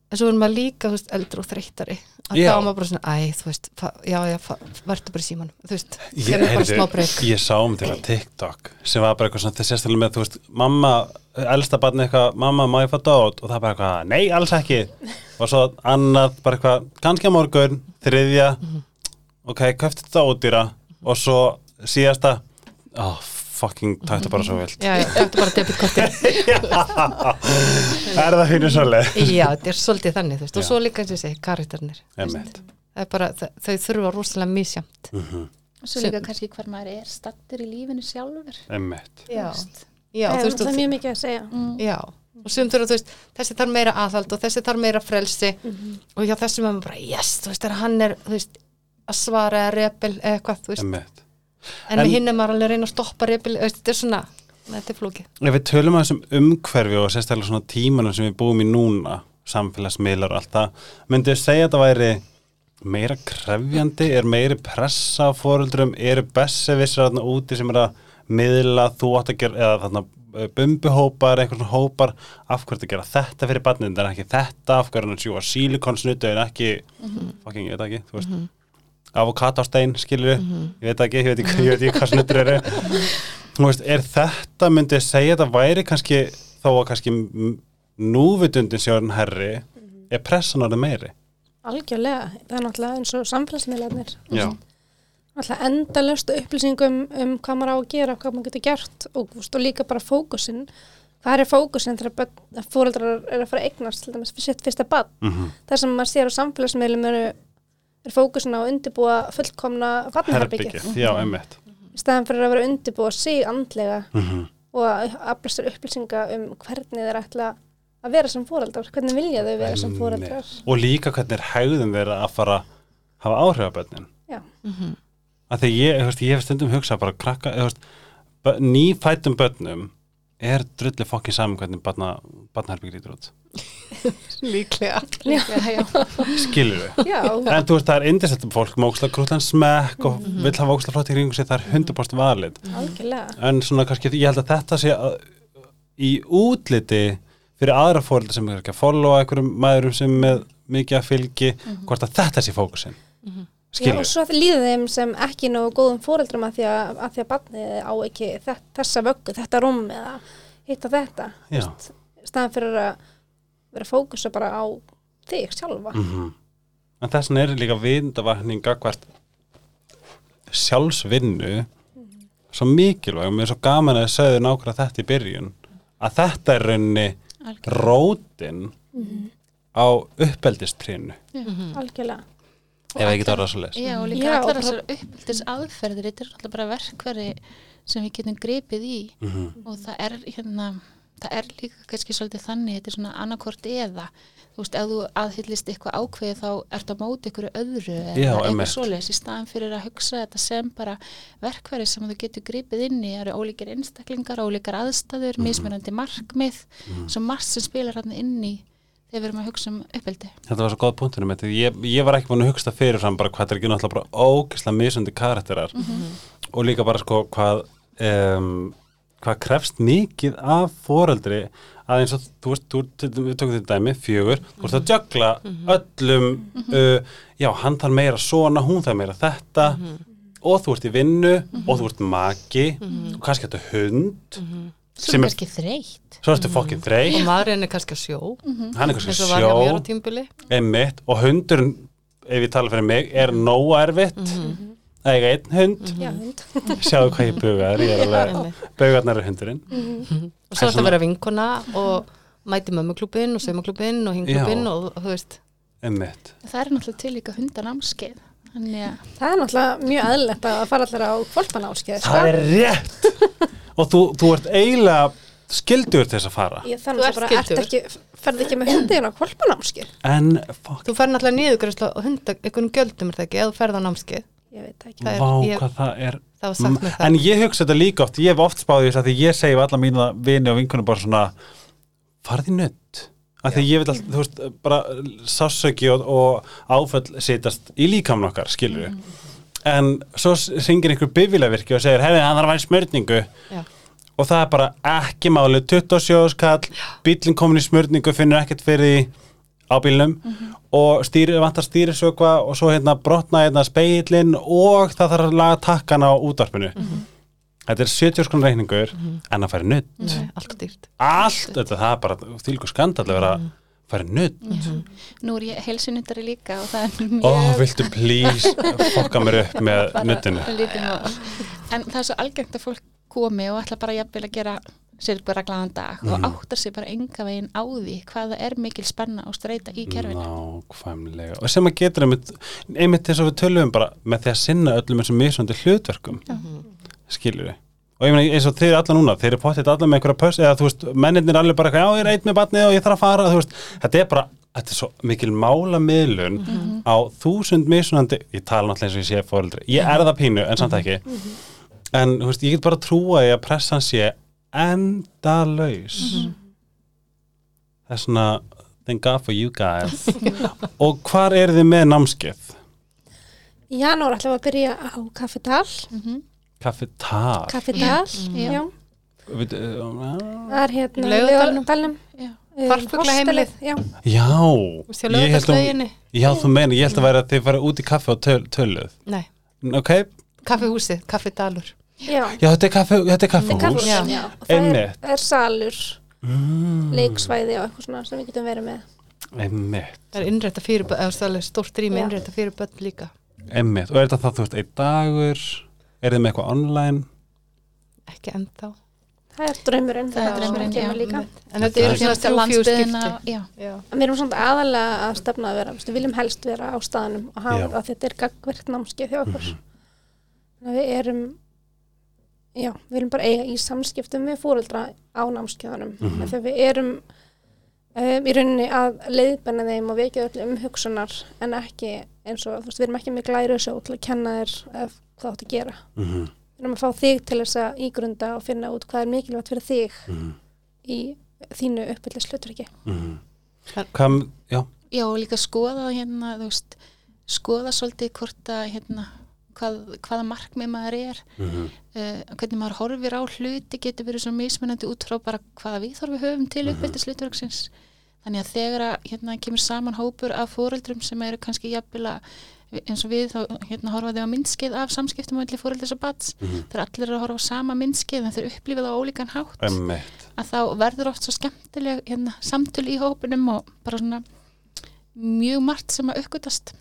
[0.09, 1.95] En svo verður maður líka, þú veist, eldri og þreyttari.
[2.29, 3.69] Að þá maður bara svona, æ, þú veist
[4.09, 4.37] já, já,
[4.89, 5.53] verður bara í símanum.
[5.63, 9.57] Þú veist, Ég, heyrðu, ég sá um til að TikTok sem var bara eitthvað svona
[9.59, 10.91] þess sérstaklega með, þú veist, mamma
[11.55, 13.39] elsta barni eitthvað, mamma, má ég fá dót?
[13.41, 14.81] Og það bara eitthvað, nei, alls ekki.
[15.39, 18.49] Og svo annað, bara eitthvað, kannski á morgun þriðja,
[19.49, 20.25] ok, köfti þetta
[23.59, 26.03] og svo fucking, taktu bara svo vilt já, er bara debitkorti
[28.25, 29.31] er það fyrir svolítið?
[29.35, 31.21] Já, þetta er svolítið þannig, þú veist, og svo líka eins og
[32.89, 35.09] það er bara, þau, þurfa rosalega misjamt
[35.87, 38.57] Svo líka kannski hvar maður er stattur í lífinu sjálfur.
[38.75, 39.45] Emmett já,
[40.11, 41.43] já, er, veist, það og er mjög mikið að segja.
[41.47, 41.69] Mm.
[41.79, 41.95] Já,
[42.43, 45.53] og sem þurfa, þú veist, þessi þarf meira aðhald og þessi þarf meira frelsi.
[45.63, 45.93] Mhm.
[46.15, 48.59] og hjá þessum er maður bara, yes, þú veist, hann er, þú veist,
[49.09, 51.23] að svara eða repil eða eitthvað, þú veist,
[51.89, 54.21] en, En- hinn er maður alveg að reyna að stoppa veist, þetta er svona,
[54.69, 55.29] þetta er flókið.
[55.41, 59.21] Ef við tölum að þessum umhverfi og sérstaklega svona tímanum sem við búum í núna,
[59.49, 62.11] samfélagsmiðlar og allt það, myndið þið segja að þetta væri
[62.85, 67.97] meira krefjandi, er meiri pressa á fóruldrum, eru bessevissar þarna úti sem er að
[68.29, 72.13] miðla þú átt að gera, eða þarna uh, bumbuhópar, eitthvað svona hópar
[72.47, 75.43] af hverju að gera þetta fyrir barnið, þetta er ekki þetta af hverju að sjúa
[75.49, 76.69] sílikonsnutu en ekki,
[77.43, 78.31] fucking, ég veit það ekki, þú veist
[79.17, 82.57] avokadostein, skilur ég veit ekki, ég veit ekki, ég veit ekki hvað snuttur eru.
[83.57, 86.21] Þú veist, er þetta myndið segja þetta væri kannski
[86.63, 87.13] þó að kannski
[87.99, 89.51] núvitundin sjálfn herri
[90.09, 91.11] er pressan orðið meiri?
[91.69, 94.13] Algjörlega, það er náttúrulega eins og samfélagsmiðlarnir.
[94.29, 99.55] Náttúrulega endalöst upplýsingum um hvað maður á að gera, hvað maður getur gert og, veist,
[99.55, 100.63] og líka bara fókusin
[101.19, 105.09] hvað er fókusin þegar fóreldrar er að fara eignast til dæmis fyrir sitt fyrsta bad
[105.19, 107.23] mhm, það sem maður sér á samfélagsmiðlum eru
[108.05, 109.89] er fókusin á að undirbúa fullkomna
[110.95, 111.57] já, einmitt.
[111.93, 114.45] Í staðan fyrir að vera að undirbúa sig andlega Mhm.
[114.73, 117.55] og að afla sér upplýsinga um hvernig þeir ætla
[118.03, 121.91] að vera sem fóreldrar, hvernig vilja þau vera sem fóreldrar og líka hvernig er hægðum
[121.93, 122.63] þeirra að fara að
[123.19, 124.05] hafa áhrif á börnin.
[124.29, 124.39] Já.
[125.51, 127.79] að því ég, veist, ég hef stundum hugsað bara krakka, þú veist,
[128.45, 129.89] bö- nýfættum börnum
[130.39, 132.19] er drulli fokkin saman hvernig barna,
[132.53, 133.31] barnaherbyggir lítur út
[134.53, 135.01] Líklega.
[135.25, 135.41] Já,
[135.73, 135.81] já.
[136.45, 140.21] skilur við Já, en þú veist, það er indislegt fólk með óksla grútlan smekk og
[140.45, 142.61] vill hafa óksla flott í kringum sig, það er 100% valið.
[142.83, 143.35] Algjörlega.
[143.49, 145.17] En svona kannski, ég held að þetta sé að,
[145.99, 147.03] í útliti
[147.59, 151.53] fyrir aðra fóreldur sem er ekki að followa einhverjum maðurum sem með mikið að fylgi
[151.87, 153.41] hvort að þetta sé fókusin Já,
[153.75, 157.23] skilur og svo líður þeim sem ekki nógu góðum fóreldrum að því að, að, því
[157.23, 160.13] að barnið á ekki þess, þessa vöggu, þetta rúm eða
[160.69, 161.61] hitta þetta Já.
[162.25, 163.03] staðan fyrir að
[163.73, 164.63] vera fókusa bara á
[165.29, 165.93] þig sjálfa.
[165.95, 166.33] Mm
[167.01, 169.05] en þess vegna er líka vindavakning gagvart
[170.51, 171.65] sjálfsvinnu
[172.51, 173.27] svo mikilvæg.
[173.29, 175.49] Og mér er svo gaman að sögðu nákvæmlega þetta í byrjun
[176.01, 177.05] að þetta er raunni
[177.39, 177.77] Algjörlega.
[177.79, 178.59] rótin
[179.79, 179.85] á
[180.25, 181.13] uppeldistrinu
[181.79, 182.23] algjörlega.
[182.97, 186.05] Ef ég get orðað svo leys Já, og líka Já, allar það- þessar uppeldis aðferðir,
[186.09, 187.27] þetta er alltaf bara verkværi
[187.85, 188.99] sem við getum gripið í.
[189.21, 189.47] Mhm.
[189.65, 190.81] og það er hérna,
[191.23, 194.05] það er líka kannski svolítið þannig, þetta er svona annarkort eða,
[194.55, 198.31] þú veist, ef þú aðhyllist eitthvað ákveðið þá ertu að móti ykkur öðru eða Já,
[198.43, 200.95] eitthvað svoleiðis í staðan fyrir að hugsa þetta sem bara
[201.43, 205.47] verkværi sem þú getur gripið inn í, það eru ólíkir einstaklingar, ólíkar aðstæður, Mhm.
[205.47, 206.63] mismunandi markmið,
[207.07, 208.55] svo margt sem spilar hann inn í
[209.09, 210.27] þegar við erum að hugsa um uppeldi.
[210.45, 211.47] Þetta var svo góð punktur um þetta.
[211.49, 214.27] Ég, ég var ekki búin að hugsta fyrirfram bara hvað þetta er ekki náttúrulega bara
[214.27, 215.71] ógislega misundi karakterar
[216.53, 217.63] og líka bara sko hvað
[218.05, 218.73] um,
[219.23, 221.41] hvað krefst mikið af foreldri
[221.89, 225.29] að eins og þú veist, þú, tökum þetta dæmi, fjögur, þú veist að jökla
[225.75, 226.27] öllum,
[226.69, 226.99] uh,
[227.41, 229.65] já, hann þarf meira svona, hún þarf meira þetta
[230.39, 231.33] og þú ert í vinnu
[231.65, 232.67] og þú ert maki
[233.15, 234.39] og kannski þetta hund
[234.99, 236.17] Svo Sem er er- kannski þreytt.
[236.19, 238.17] svo ertu fokkið Og þrey maðurinn er kannski að sjó,
[238.75, 239.77] hann er kannski og á sjó.
[239.87, 240.23] tímbili.
[240.51, 240.99] einmitt.
[241.07, 241.69] Og hundurinn
[242.27, 244.19] ef ég tala fyrir mig, er nóga erfitt
[245.05, 245.91] að eiga einn hund.
[246.01, 246.43] Já, hund.
[246.85, 249.61] sjáðu hvað ég bugaður ég er alveg, bugarnar er hundurinn.
[249.69, 251.45] Og svo er þetta að vera vinkona
[251.79, 252.09] og
[252.49, 255.39] mæti mömmuklubin og saumaklubin og hinklubin og þú veist,
[255.85, 258.17] einmitt, Það er náttúrulega til líka hundanámskeið.
[258.49, 263.09] Þannig að það er náttúrulega mjög eðlilegt að fara allir á kvolpanáskið það er rétt.
[263.79, 265.11] Og þú, þú ert eiginlega
[265.59, 266.63] skildur til þess að fara.
[266.67, 267.79] Ég Þú þannig ert að bara, ert ekki,
[268.25, 269.93] ferði ekki með hundin á kvolpanámskið?
[270.09, 270.27] en
[270.65, 273.77] fuck, þú fer náttúrulega niðurgræsla og hunda, einhvern gjöldum er það ekki, eða þú ferð
[273.79, 275.03] á námskeið, Ég veit það ekki.
[275.05, 276.19] það er- vá ég- hvað það er.
[276.41, 277.05] það var sagt mér það.
[277.05, 279.55] en ég hugsa þetta líka oft, ég hef oft spáðið þess að því ég segi
[279.55, 281.23] við alla mína vini og vinkunum bara svona
[282.25, 283.09] farði nutt
[283.43, 284.79] af því ég vil alltaf, þú veist, bara
[285.25, 289.01] sásöki og, og áföll sitast í líkamn okkar, skilur Mhm.
[289.65, 290.33] en svo
[290.67, 293.63] ringir einhver bifilavirki og segir, hefði hann þarf að væri smörningu Já.
[294.17, 296.59] og það er bara ekki máli 27 skall,
[297.03, 299.07] bílinn komin í smörningu finnur ekkert fyrir því
[299.69, 300.17] á bílnum
[300.75, 305.61] og stýri, vantar stýrisökva og svo hérna brotna hérna speilin og það þarf að laga
[305.65, 306.73] takkan á útvarpinu.
[307.69, 308.91] Þetta er 70 skon reikningur
[309.29, 310.89] en að færi nutt allt dýrt.
[310.97, 313.47] allt, þetta það er bara þýlgu skandall að vera að
[313.89, 314.35] færi nutt
[315.25, 317.25] nú er ég heilsunundari líka og það er mjög...
[317.25, 318.53] ó, viltu please
[318.95, 320.45] fokka mér upp með nuttinu.
[321.69, 324.57] En það er svo algengt að fólk komi og ætla bara jafnvel að gera
[324.99, 328.57] sér bara glaðan dag og áttar sér bara enga veginn á því hvað það er
[328.65, 330.25] mikil spenna og streyta í kerfinu.
[330.25, 331.39] nákvæmlega.
[331.39, 332.33] Og sem að getur einmitt,
[332.75, 336.21] einmitt eins og við tölum bara með því að sinna öllum eins og misvandi hlutverkum
[337.09, 337.57] skilur við
[337.99, 340.19] og ég meina eins og þeir eru alla núna, þeir eru potið alla með einhverja
[340.21, 342.67] pöss eða þú veist, menninir er alveg bara eitthvað, já ég er eitt með batnið
[342.69, 343.55] og ég þarf að fara, veist.
[343.83, 344.23] Þetta er bara,
[344.55, 346.37] þetta er svo mikil málamiðlun
[346.87, 350.45] á þúsund mismunandi ég tala náttúrulega eins og ég sé fóreldri ég er það pínu,
[350.45, 350.95] en samt ekki.
[351.99, 354.13] En þú veist, ég get bara trúa því að pressan sé
[354.53, 355.97] endalaus
[357.87, 358.25] það er svona
[358.85, 360.07] thank God for you guys
[360.83, 362.41] og hvar er þið með námskeið?
[363.69, 365.65] Í janúar ætlum við að byrja á Kaffedal.
[366.59, 368.51] Kaffi Tar Kaffedal, Já.
[368.55, 368.61] já.
[369.29, 369.91] Við- uh,
[370.49, 371.59] Það er hérna Laugardalnum.
[371.59, 371.93] Laugardalnum.
[372.17, 372.29] Já.
[372.59, 373.51] Um, Farfuglaheimilið.
[373.53, 373.75] hostelið, Já,
[374.09, 375.89] Já ég held að- lögðarslauginni.
[376.17, 378.41] Já, þú meina, ég held að vera að þið fara út í kaffi og töl,
[378.57, 379.21] töluð Nei,
[379.79, 379.91] Ok,
[380.49, 381.69] kaffihúsið, kaffidalur.
[381.99, 382.23] Já.
[382.39, 383.87] já, þetta er kaffi, þetta er kaffehús,
[384.47, 385.79] það er, er salur,
[386.25, 386.89] mm.
[386.99, 388.81] leiksvæði og eitthvað svona sem við getum verið með.
[389.29, 392.03] Einmitt, Það er fyrir eða það er stórt rými Já.
[392.03, 393.09] innrætta fyrir börn líka.
[393.51, 393.91] einmitt.
[393.91, 395.41] Og er þetta það, þú veist, einn dagur?
[396.01, 397.03] Er þið með eitthvað online?
[398.09, 398.69] Ekki ennþá.
[399.39, 400.09] Það er draumurinn.
[400.11, 400.99] Það er draumurinn, kemur já.
[400.99, 401.19] líka.
[401.53, 403.31] En þetta eru svona þrjú fjú skipti.
[403.31, 403.73] já, Já.
[403.77, 407.29] En Við erum svona aðalega að stefna að vera, við viljum helst vera á staðanum
[407.31, 409.45] og hafa að þetta er gagverkt námskeið hjá okkur.
[409.45, 409.61] Mhm.
[410.59, 411.21] Þannig að við erum,
[412.55, 415.95] já, við viljum bara eiga í samskiptum við fóreldra á námskeiðanum.
[415.99, 416.25] Mhm.
[416.31, 416.89] Þegar við erum
[417.95, 421.93] um, í rauninni að leiðbenna þeim og vekja öll um hugsunar en ekki
[422.25, 424.97] eins og, þú veist, við erum ekki með glæru sjó til að kenna þér uh,
[425.19, 425.75] hvað þú átt að gera.
[425.95, 426.27] Mhm,
[426.59, 429.47] Við erum að fá þig til þess að ígrunda og finna út hvað er mikilvægt
[429.53, 430.31] fyrir þig mhm,
[430.91, 430.99] í
[431.55, 432.65] þínu uppbyllis hlutverki.
[432.85, 433.19] mhm.
[434.49, 434.59] Já,
[434.91, 436.75] já, og líka skoða hérna, þú veist,
[437.29, 439.05] skoða svolítið hvort að hérna,
[439.59, 441.21] hvað, hvaða markmið maður er.
[441.37, 445.81] Mhm, uh, hvernig maður horfir á hluti getur verið svo mismunandi út frá bara hvaða
[445.85, 446.75] við þorfum höfum til Mhm.
[446.75, 447.59] uppbyldis hlutverksins
[448.25, 452.19] þannig að þegar að hérna kemur saman hópur af fóreldrum sem eru kannski jafnvel að
[452.85, 455.99] eins og við þá hérna horfa þau á myndskeið af samskiptum á milli fóreldris og
[456.03, 459.31] bats mhm, þegar allir eru að horfa á sama myndskeið en þeir upplifið á ólíkan
[459.33, 459.57] hátt
[460.37, 464.21] að þá verður oft svo skemmtileg hérna, samtöl í hópunum og bara svona
[465.15, 466.73] mjög margt sem að uppgötast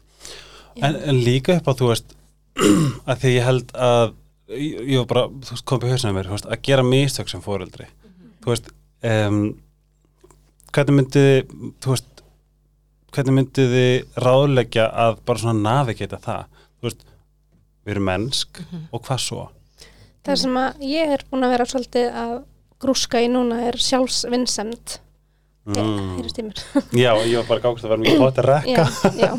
[0.78, 2.12] En, en líka upp á, þú veist,
[2.58, 4.14] að því ég held að,
[4.54, 7.32] ég ég var bara, þú veist, kom upp í hausinu mér, veist, að gera mistök
[7.32, 7.88] sem fóreldri.
[8.44, 8.70] Þú veist,
[9.12, 9.42] um,
[10.74, 12.24] hvernig myndið, þú veist,
[13.14, 16.62] hvernig myndið þið ráðleggja að bara svona navigata það?
[16.78, 17.08] Þú veist,
[17.84, 19.48] við erum mennsk og hvað svo?
[20.28, 22.32] Það sem að ég er búin að vera svolítið að
[22.82, 24.98] grúska í núna er sjálfsvinnsemd.
[25.68, 26.20] Mm.
[26.96, 28.84] Já, ég var bara gátt að vera mikið hótt að rekka.
[28.88, 29.32] Já, já.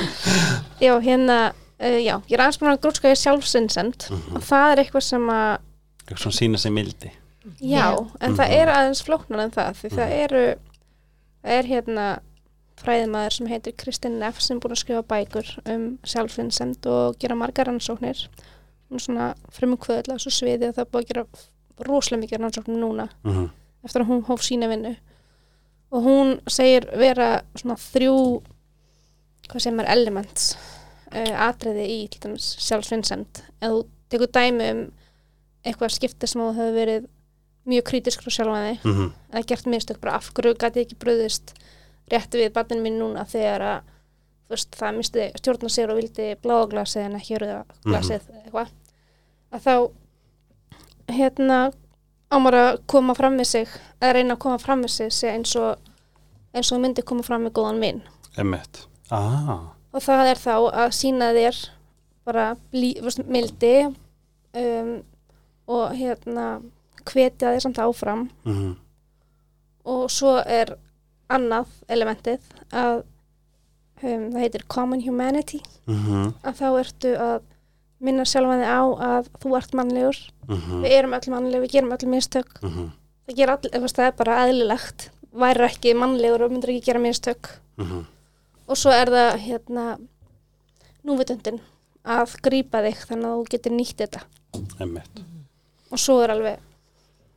[0.86, 1.38] já, hérna,
[1.84, 4.36] uh, já, ég er aðeins búin að grúska í sjálfsvinnsemd Mhm.
[4.36, 5.58] og það er eitthvað sem að,
[6.04, 7.10] Eitthvað svona sína sig mildi.
[7.60, 7.86] já,
[8.20, 8.60] en það Mhm.
[8.60, 10.24] er aðeins flóknar en það, því það Mhm.
[10.24, 10.44] eru,
[11.44, 12.18] það er hérna
[12.76, 17.34] fræðimaður sem heitir Kristinn Neff sem er búin að skrifa bækur um sjálfsvinnsemd og gera
[17.36, 18.26] margar rannsóknir.
[18.92, 21.24] Er svona fremum kvöðla þessu sviði og það er búið að gera
[21.86, 23.08] rosalega mikið rannsóknir núna.
[23.24, 23.50] Mm
[23.84, 24.96] eftir að hún hóf sína vinnu
[25.92, 28.42] og hún segir vera svona þrjú
[29.50, 30.56] hvað sem er elements
[31.14, 33.80] uh, atriði í sjálfsvinnsemd ef þú
[34.12, 34.84] tekur dæmi um
[35.64, 37.08] eitthvað skipti sem þú hefur verið
[37.64, 39.10] mjög krítisk frá sjálfa þig -hmm.
[39.32, 41.54] eða gert mistök bara af hverju gæti ekki bröðist
[42.12, 43.80] rétt við barninu mín núna þegar að
[44.48, 48.68] veist, það misti stjórna sér og vildi bláa glasið en ekki rauða glasið eitthvað
[49.52, 49.74] að þá
[51.08, 51.72] hérna
[52.30, 53.68] ámar að koma fram með sig
[54.00, 55.78] eða reyna að koma fram með sig eins og
[56.54, 58.02] eins og myndi koma fram með góðan vinn
[58.36, 58.88] Emmett.
[59.10, 59.73] Ah.
[59.94, 60.54] Og það er þá
[60.84, 61.58] að sína þér
[62.24, 64.94] bara blí, veist, mildi um,
[65.70, 66.46] og hérna
[67.04, 68.28] hvetja þér samt áfram.
[68.48, 68.74] Mm
[69.84, 70.76] og svo er
[71.32, 75.60] annað elementið að um, það heitir common humanity.
[75.86, 76.32] -hmm.
[76.42, 77.42] að þá ertu að
[78.00, 80.18] minna sjálfan þig á að þú ert mannlegur.
[80.48, 82.50] Mm við erum öll mannlegur, við gerum öll mistök.
[82.62, 82.88] -hmm.
[83.26, 85.10] það, all, það er bara eðlilegt.
[85.34, 87.60] Væri ekki mannlegur og myndir ekki gera mistök.
[87.76, 88.06] Mhm.
[88.68, 89.86] Og svo er það hérna
[91.04, 91.60] núvitundin
[92.04, 94.24] að grípa þig þannig að þú getur nýtt þetta
[94.80, 95.22] Emmett.
[95.90, 96.58] og svo er alveg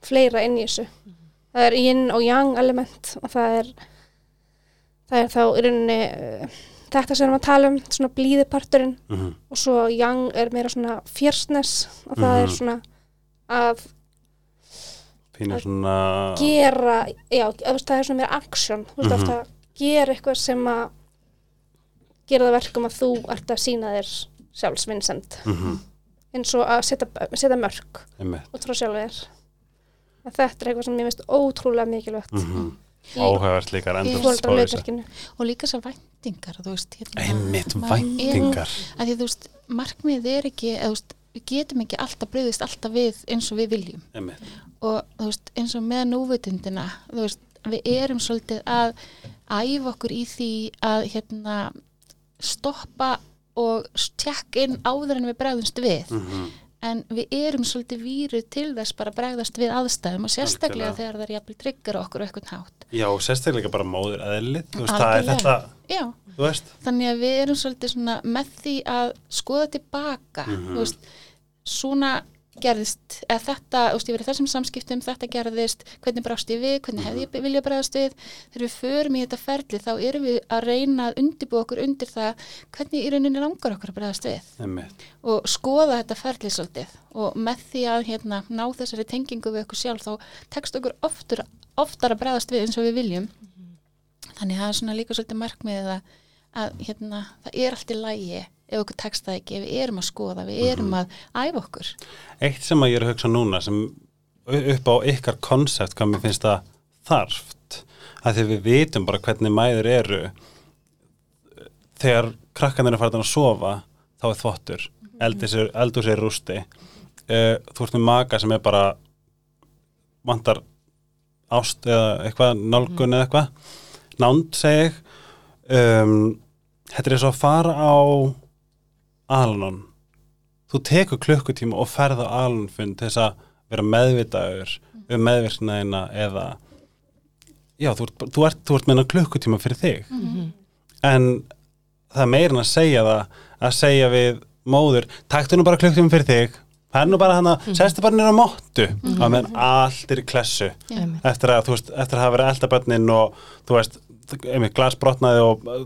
[0.08, 0.88] fleira inn í þessu
[1.54, 3.70] það er yin og yang element og það er
[5.10, 6.58] það er þá í rauninni uh,
[6.92, 10.70] þetta sem við erum að tala um, svona blíðiparturinn Mm og svo yang er meira
[10.72, 12.56] svona fjörsnes og það er Mhm.
[12.58, 12.82] svona
[13.50, 13.86] að
[15.38, 15.96] Pínu svona...
[16.40, 19.22] gera, já, það er svona meira action, þú veist, Mhm.
[19.22, 20.90] ofta að gera eitthvað sem að
[22.28, 24.12] gera það verkum að þú ert að sína þér
[24.62, 25.78] sjálfsvinnsend Mm
[26.38, 27.08] eins og að setja,
[27.40, 28.50] setja mörg Emmett.
[28.54, 29.16] út frá sjálfu þér.
[30.28, 32.68] Þetta er eitthvað sem ég veist ótrúlega mikilvægt Mm
[33.16, 38.68] í Áhugavert líka og líka þessar væntingar þú veist, hérna, maður væntingar.
[38.68, 39.48] er- að því þú veist,
[39.80, 43.58] markmið er ekki eða, þú veist, við getum ekki alltaf breyðist alltaf við eins og
[43.62, 44.02] við viljum.
[44.14, 44.42] Emmett.
[44.82, 45.02] og
[45.56, 48.94] eins og með núvitundina þú veist, við erum svolítið að
[49.50, 50.52] æfa okkur í því
[50.84, 51.56] að hérna
[52.40, 53.18] stoppa
[53.58, 56.48] og tjekk inn áður en við bregðumst við Mm
[56.88, 60.98] en við erum svolítið víru til þess bara bregðast við aðstæðum og sérstaklega Algjörlega.
[61.00, 64.68] þegar það er jafnvel tryggur okkur á eitthvað hátt Já, og sérstaklega bara móður eðlið.
[64.76, 65.56] Þú veist, það er þetta,
[65.90, 66.04] Já,
[66.86, 67.96] þannig að við erum svolítið
[68.38, 70.68] með því að skoða tilbaka Mhm.
[70.70, 71.10] þú veist,
[71.66, 72.12] svona
[72.64, 76.76] gerðist, eða þetta, þú veist, ég verið þessum samskiptum þetta gerðist, hvernig brást ég við
[76.86, 78.16] hvernig hefði ég vilja bregðast við?
[78.54, 82.12] Þegar við förum í þetta ferli, þá erum við að reyna að undibú okkur undir
[82.12, 84.52] það hvernig í rauninni langar okkur að bregðast við.
[84.68, 85.08] Emmett.
[85.28, 86.98] og skoða þetta ferli svolítið.
[87.18, 91.44] Og með því að hérna, ná þessari tengingu við okkur sjálf þá tekst okkur oftur,
[91.78, 93.32] oftar að bregðast við eins og við viljum.
[94.38, 96.14] Þannig það er svona líka svolítið markmiðið að,
[96.62, 100.02] að hérna, það er allt í lægi ef okkur tekst það ekki, ef við erum
[100.02, 101.92] að skoða við erum að æfa okkur.
[102.44, 103.80] Eitt sem að ég er að hugsa núna sem
[104.48, 106.68] upp á ykkar konsept hvað mér finnst það
[107.08, 107.82] þarft
[108.24, 110.22] að því við vitum bara hvernig mæður eru.
[111.98, 113.74] Þegar krakkan er að fara að sofa
[114.18, 114.88] þá er þvottur,
[115.22, 116.62] eldur sér rústi.
[117.28, 118.86] Uh, þú ert með maka sem er bara
[120.28, 120.62] vantar
[121.52, 123.74] ást eða eitthvað nálgun eða eitthvað.
[124.20, 125.00] Nánd segi ég.
[125.68, 126.38] Um,
[126.88, 127.96] þetta er og að fara á
[129.28, 129.82] Alanon.
[130.72, 134.74] Þú tekur klukkutíma og ferð á Alanfund til þess að vera meðvitaður
[135.08, 136.46] um meðvirknaðina eða
[137.80, 140.14] já, þú ert, þú ert, þú ert meina klukkutíma fyrir þig.
[141.08, 141.28] En
[142.14, 146.12] það er meira en að segja það að segja við móður taktu nú bara klukkutíma
[146.14, 146.58] fyrir þig.
[146.88, 150.22] Það er nú bara hann að, sestu bara nýra móttu mm að meðan allt er
[150.22, 150.70] í klessu.
[151.28, 154.00] Eftir að, þú veist, eftir að hafa verið eldabönnin og þú veist,
[154.48, 155.84] einmitt glasbrotnaði og uh,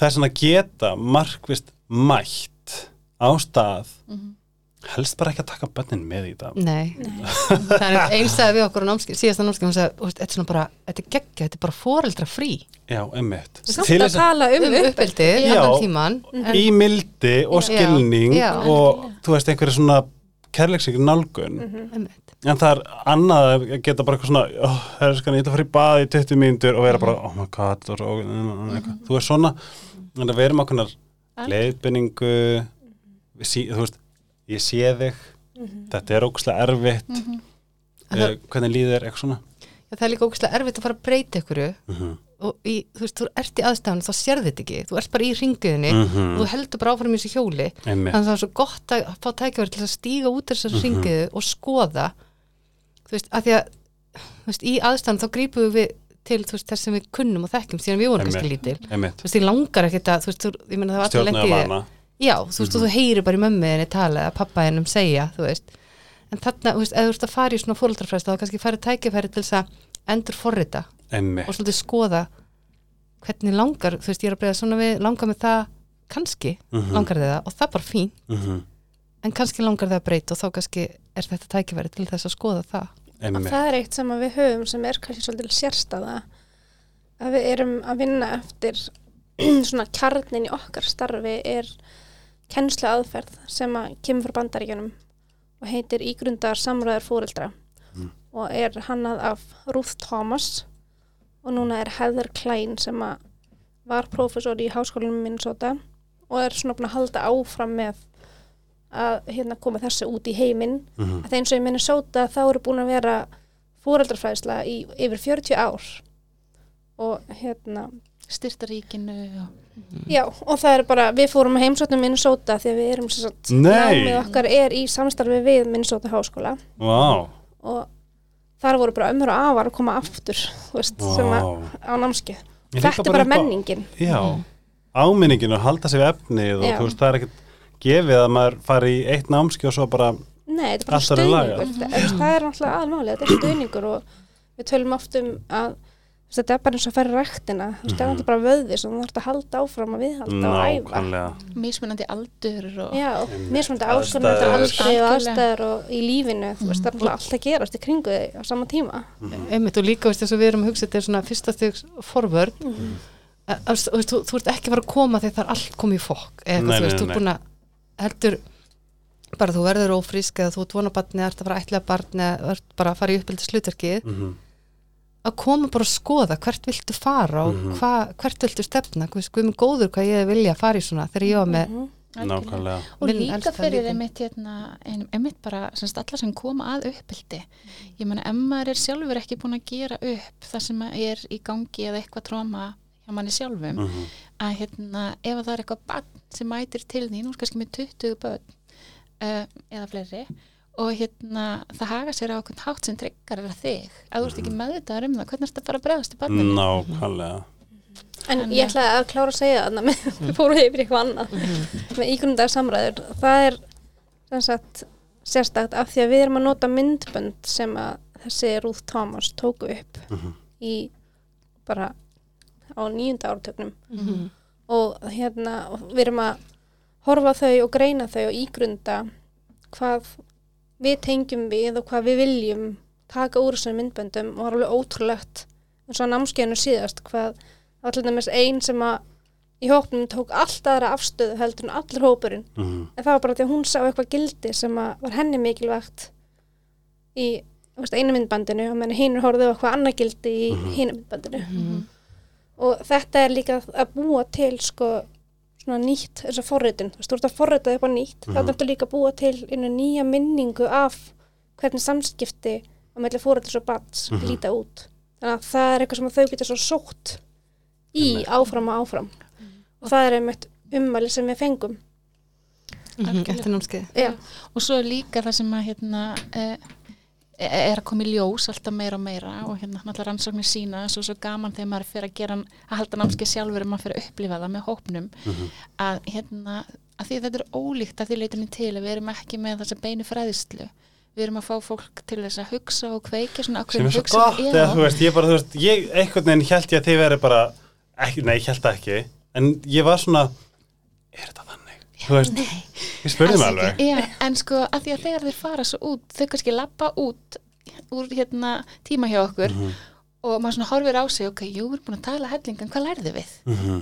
[0.00, 2.76] það er svona að geta markvist mætt
[3.20, 3.92] á stað
[4.94, 6.60] helst bara ekki að taka bönnin með í það.
[6.64, 6.92] Nei,
[7.68, 10.30] það er eins að við okkur á námskeið, síðasta námskeið, hún sagði, "Þú veist, þetta
[10.30, 12.52] er svona bara, þetta er geggja, þetta er bara foreldra frí
[12.88, 13.60] já, einmitt.
[13.62, 15.28] Samt Til að þess tala um um upp uppeldi.
[15.50, 15.60] Já.
[15.82, 17.68] tíman en, í mildi og Já.
[17.68, 18.50] skilning Já.
[18.64, 20.00] og þú veist einhverju svona
[20.56, 21.60] kærleiksíkur nálgun.
[21.92, 22.34] Einmitt.
[22.40, 22.82] en það er
[23.12, 26.10] annað að geta bara eitthvað svona oh, herskan, ég ætla að fara í bað í
[26.16, 26.80] 20 mínútur.
[26.80, 29.54] Og vera bara, oh my god og, og, og, þú er svona
[30.16, 30.80] en það verum okkur
[31.50, 32.32] leiðbynningu
[33.46, 33.98] sí, þú veist,
[34.50, 35.20] ég sé þig
[35.92, 37.10] þetta er ógustlega erfitt.
[37.10, 39.38] En uh, það- hvernig líður þér eitthvað svona?
[39.60, 42.10] Já, það er líka ógustlega erfitt að fara að breyta ykkur Mhm.
[42.40, 45.24] og í, þú veist, þú ert í aðstæðan þá sérði þetta ekki, þú ert bara
[45.24, 46.30] í ringuðinni Mhm.
[46.32, 47.66] og þú heldur bara áfram í þessu hjóli.
[47.84, 48.14] Einmitt.
[48.14, 50.80] þannig að það er svo gott að fá tækjaverð til að stíga út þessar mm
[50.82, 52.06] ringuðu og skoða.
[53.04, 53.64] Þú veist, að því að
[54.16, 55.88] þú veist, í aðstæðan þá grípum við
[56.24, 58.76] til veist, þess sem við kunnum og þekkjum síðan við vorum kannski lítil.
[59.16, 60.24] þú veist, ég langar ekkert að,
[61.46, 61.86] í því- vana
[62.20, 65.46] Já, þú veist, og þú heyrir bara í mömmuðinni tala eða pappa hennum segja, þú
[65.46, 65.70] veist.
[66.30, 68.80] En þarna, þú veist, eða þú ert að fara í svona fóreldrafræst þá kannski farið
[68.84, 69.66] tækifæri til þess að
[70.06, 70.84] endur forrita
[71.48, 72.26] og svolítið skoða
[73.24, 75.66] hvernig langar, þú veist, ég er að breyða svona við langar með það,
[76.10, 76.92] kannski Mhm.
[76.92, 78.10] langar þið það og það bara fín.
[78.28, 78.62] Mhm.
[79.22, 80.82] en kannski langar þið að breyta og þá kannski
[81.16, 82.88] er þetta tækifæri til þess að skoða það
[83.20, 83.50] einmitt.
[83.52, 86.16] það er eitt sem að við höfum sem er kannski svolítið sérstaða
[87.20, 88.82] að við erum að vinna eftir
[89.68, 91.70] svona kjarnin í okkar starfi er
[92.50, 94.92] kennslu aðferð sem að kemur frá bandaríkjunum
[95.60, 97.50] og heitir Ígrundar samræður fóreldra
[98.30, 99.40] og er hannað af
[99.74, 100.64] Ruth Thomas
[101.42, 103.26] og núna er Heather Klein sem að
[103.90, 105.74] var prófessor í háskólanum Minnesota
[106.30, 108.04] og er svona búin að halda áfram með
[108.90, 110.80] að hérna koma þessu út í heiminn.
[110.98, 111.24] Mhm.
[111.24, 113.16] að eins og í Minnesota þá eru búin að vera
[113.84, 115.82] fóreldrafræðsla í yfir 40 ár.
[117.00, 117.88] Og hérna
[118.30, 119.48] styrtaríkinu og
[120.10, 123.24] já og það er bara, við fórum að heimsóknum Minnesota því að við erum sem
[123.26, 126.56] sagt, námið okkar er í samstarfi við Minnesota háskóla.
[126.78, 127.26] Vá,
[127.62, 127.80] og
[128.60, 130.38] þar voru bara ömmur og afar að koma aftur
[130.74, 131.50] veist, sem að
[131.80, 132.42] á námskeið.
[132.70, 133.86] Ég líka þetta er bara menningin.
[133.98, 134.20] Já,
[134.94, 137.38] áminningin og halda sig við efnið og veist, það er ekkert
[137.80, 140.12] gefið að maður fari í eitt námski og svo bara
[140.50, 141.36] Nei, þetta er bara verður stuðningur.
[141.36, 141.76] Lagað.
[142.18, 144.18] það, er náttúrulega aðalmáli, þetta er stuðningur og
[144.58, 145.78] við tölum oft um að
[146.30, 147.68] þetta er bara eins og að færa ræktina.
[147.80, 150.50] Þú veist, það er náttúrulega bara vöði sem þú þarf að halda áfram að viðhalda
[150.50, 151.22] og æfa.
[151.64, 155.64] Mismunandi aldur og áskorunandi aldrei og aðstæður.
[155.66, 158.42] og í lífinu, þú veist, það er náttúrulega allt að gerast í kringu þig á
[158.46, 159.02] sama tíma.
[159.50, 162.62] einmitt og líka, þess að við erum að hugsa þetta er svona fyrsta stigs forvörd
[162.62, 162.94] mm.
[163.50, 165.98] þú, veist, þú, þú ert ekki að fara að koma þegar það er allt komið
[165.98, 167.48] í fokk eða þú ert búin að
[168.00, 168.38] heldur
[169.38, 172.24] bara þú verður ófrísk eða þú ert vona barni, ert að fara að ætla barni
[172.26, 174.32] eða ert bara að fara í uppbyldi slutverkið Mhm.
[175.28, 177.78] að koma bara að skoða hvert viltu fara og Mhm.
[177.78, 181.28] hva, hvert viltu stefna hvað er góður hvað ég vilja að fara í svona þegar
[181.28, 181.88] ég var með Mhm.
[182.10, 186.86] Nákvæmlega og Minn líka fyrir einmitt, hérna, ein- einmitt bara semst alla sem koma að
[186.90, 187.40] uppbyldi
[188.00, 191.40] ég meina ef maður er sjálfur ekki búin að gera upp það sem er í
[191.40, 192.74] gangi eða eitthvað tróma
[193.10, 194.06] hjá manni sjálfum Mhm.
[194.40, 197.58] að hérna, ef að það er eitthvað barn sem mætir til því, nú er kannski
[197.60, 198.56] með 20 börn
[199.20, 200.22] uh, eða fleiri
[200.80, 201.46] og hérna,
[201.76, 204.52] það haga sér á okkur hátt sem tryggar er að þig að þú ert ekki
[204.56, 206.54] meðvitaður um það, hvernig er þetta bara að bregðast til barninu?
[206.56, 207.44] Nákvæmlega
[208.28, 211.00] En En ég eh, ætla að klára að segja þarna með, við fórum yfir eitthvað
[211.02, 211.32] annað
[211.98, 213.00] með ígrundar samræður.
[213.18, 213.56] Það er
[214.30, 214.82] sem sagt
[215.26, 219.70] sérstakt af því að við erum að nota myndbönd sem að þessi Ruth Thomas tóku
[219.72, 220.32] upp Mhm.
[220.62, 220.74] í
[221.66, 221.90] bara
[222.80, 224.30] á nýjunda áratögnum Mhm.
[224.68, 225.54] og hérna
[225.90, 226.36] við erum að
[227.06, 228.96] horfa þau og greina þau og ígrunda
[229.72, 230.06] hvað
[230.82, 232.76] við tengjum við og hvað við viljum
[233.08, 235.44] taka úr þessum myndböndum og það er alveg ótrúlegt
[235.88, 237.34] eins og á námskeiðinu síðast hvað
[237.82, 238.98] allir dæmis ein sem að
[239.60, 242.44] í hópnum tók allt aðra afstöðu heldur en allir hópurinn.
[242.56, 242.88] Mhm.
[242.96, 246.10] en það var bara því að hún sá eitthvað gildi sem að var henni mikilvægt
[247.16, 247.42] í
[247.80, 251.40] veist, einu myndbandinu og menn hínur horfðu á eitthvað annað gildi í mm hínu myndbandinu
[252.60, 254.90] og þetta er líka að búa til sko
[255.60, 258.20] svona nýtt, þess að forritun þú veist, þú ert að forrita upp á nýtt.
[258.26, 258.36] Þá Mhm.
[258.38, 260.96] er þetta líka að búa til einu nýja minningu af
[261.60, 262.54] hvernig samskipti
[262.96, 264.26] á melli fórættis og bats Mhm.
[264.28, 264.86] líta út.
[265.20, 267.18] Þannig að það er eitthvað sem að þau geta svo sótt
[267.94, 269.08] í áfram og áfram.
[269.82, 271.76] Og það er einmitt ummæli sem við fengum.
[272.98, 274.10] Mhm, Eftir námskeið Já,
[274.54, 276.02] og svo er líka það sem að hérna,
[276.36, 276.56] uh,
[277.40, 281.02] er að koma í ljós alltaf meira og meira og hérna náttúrulega rannsóknir sína svo
[281.06, 284.10] svo gaman þegar maður fyrir að gera að halda námskeið sjálfur og maður fyrir að
[284.10, 285.08] upplifa það með hópnum
[285.86, 286.58] að hérna
[287.00, 289.62] að því að þetta er ólíkt að því leitunni til að við erum ekki með
[289.62, 290.68] þessa beinu fræðislu
[291.16, 294.04] við erum að fá fólk til þess að hugsa og kveikja svona sem er svo
[294.10, 297.00] gott eða þú veist, ég bara, þú veist, ég einhvern veginn held ég að þið
[297.02, 297.40] veri bara
[298.06, 299.00] ekki, nei, ég held það ekki
[299.40, 300.26] en ég var svona
[301.10, 301.49] er þetta?
[302.10, 302.40] Þú veist,
[303.06, 303.80] ég spurði mig alveg.
[303.86, 307.40] Já, en sko að því að þegar þeir fara svo út þau kannski lappa út
[307.94, 308.54] úr hérna
[308.86, 309.74] tíma hjá okkur Mhm.
[310.26, 312.86] og maður svona horfir á sig ok, jú, við erum búin að tala hellingan, hvað
[312.88, 313.30] lærðu við?
[313.46, 313.78] Mhm,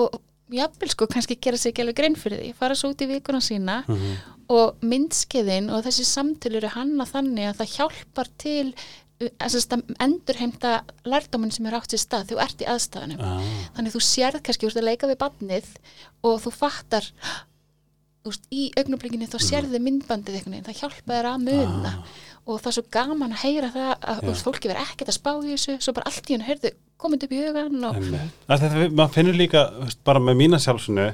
[0.00, 0.20] og
[0.52, 3.40] jafnvel sko kannski gera sig ekki alveg grein fyrir því, fara svo út í vikuna
[3.44, 4.16] sína mhm,
[4.48, 8.74] og myndskeiðin og þessi samtölu eru hanna þannig að það hjálpar til
[9.22, 13.42] að endurheimta lærdóminn sem er átt sér stað, þú ert í aðstæðanum ah,
[13.76, 15.68] þannig þú sérð kannski, ert að leika við badnið
[16.26, 17.06] og þú fattar
[18.30, 21.92] veist, í augnablikinu þá sérðu myndbandið einhvern veginn, það hjálpa þér að muna.
[22.42, 25.30] Og það er svo gaman að heyra það að veist, fólki verður ekkert að spá
[25.34, 27.98] í þessu svo bara allt í hennu, heyrðu, komið upp í hugan og
[28.46, 31.08] þetta, maður finnur líka veist, bara með mína sjálfsunu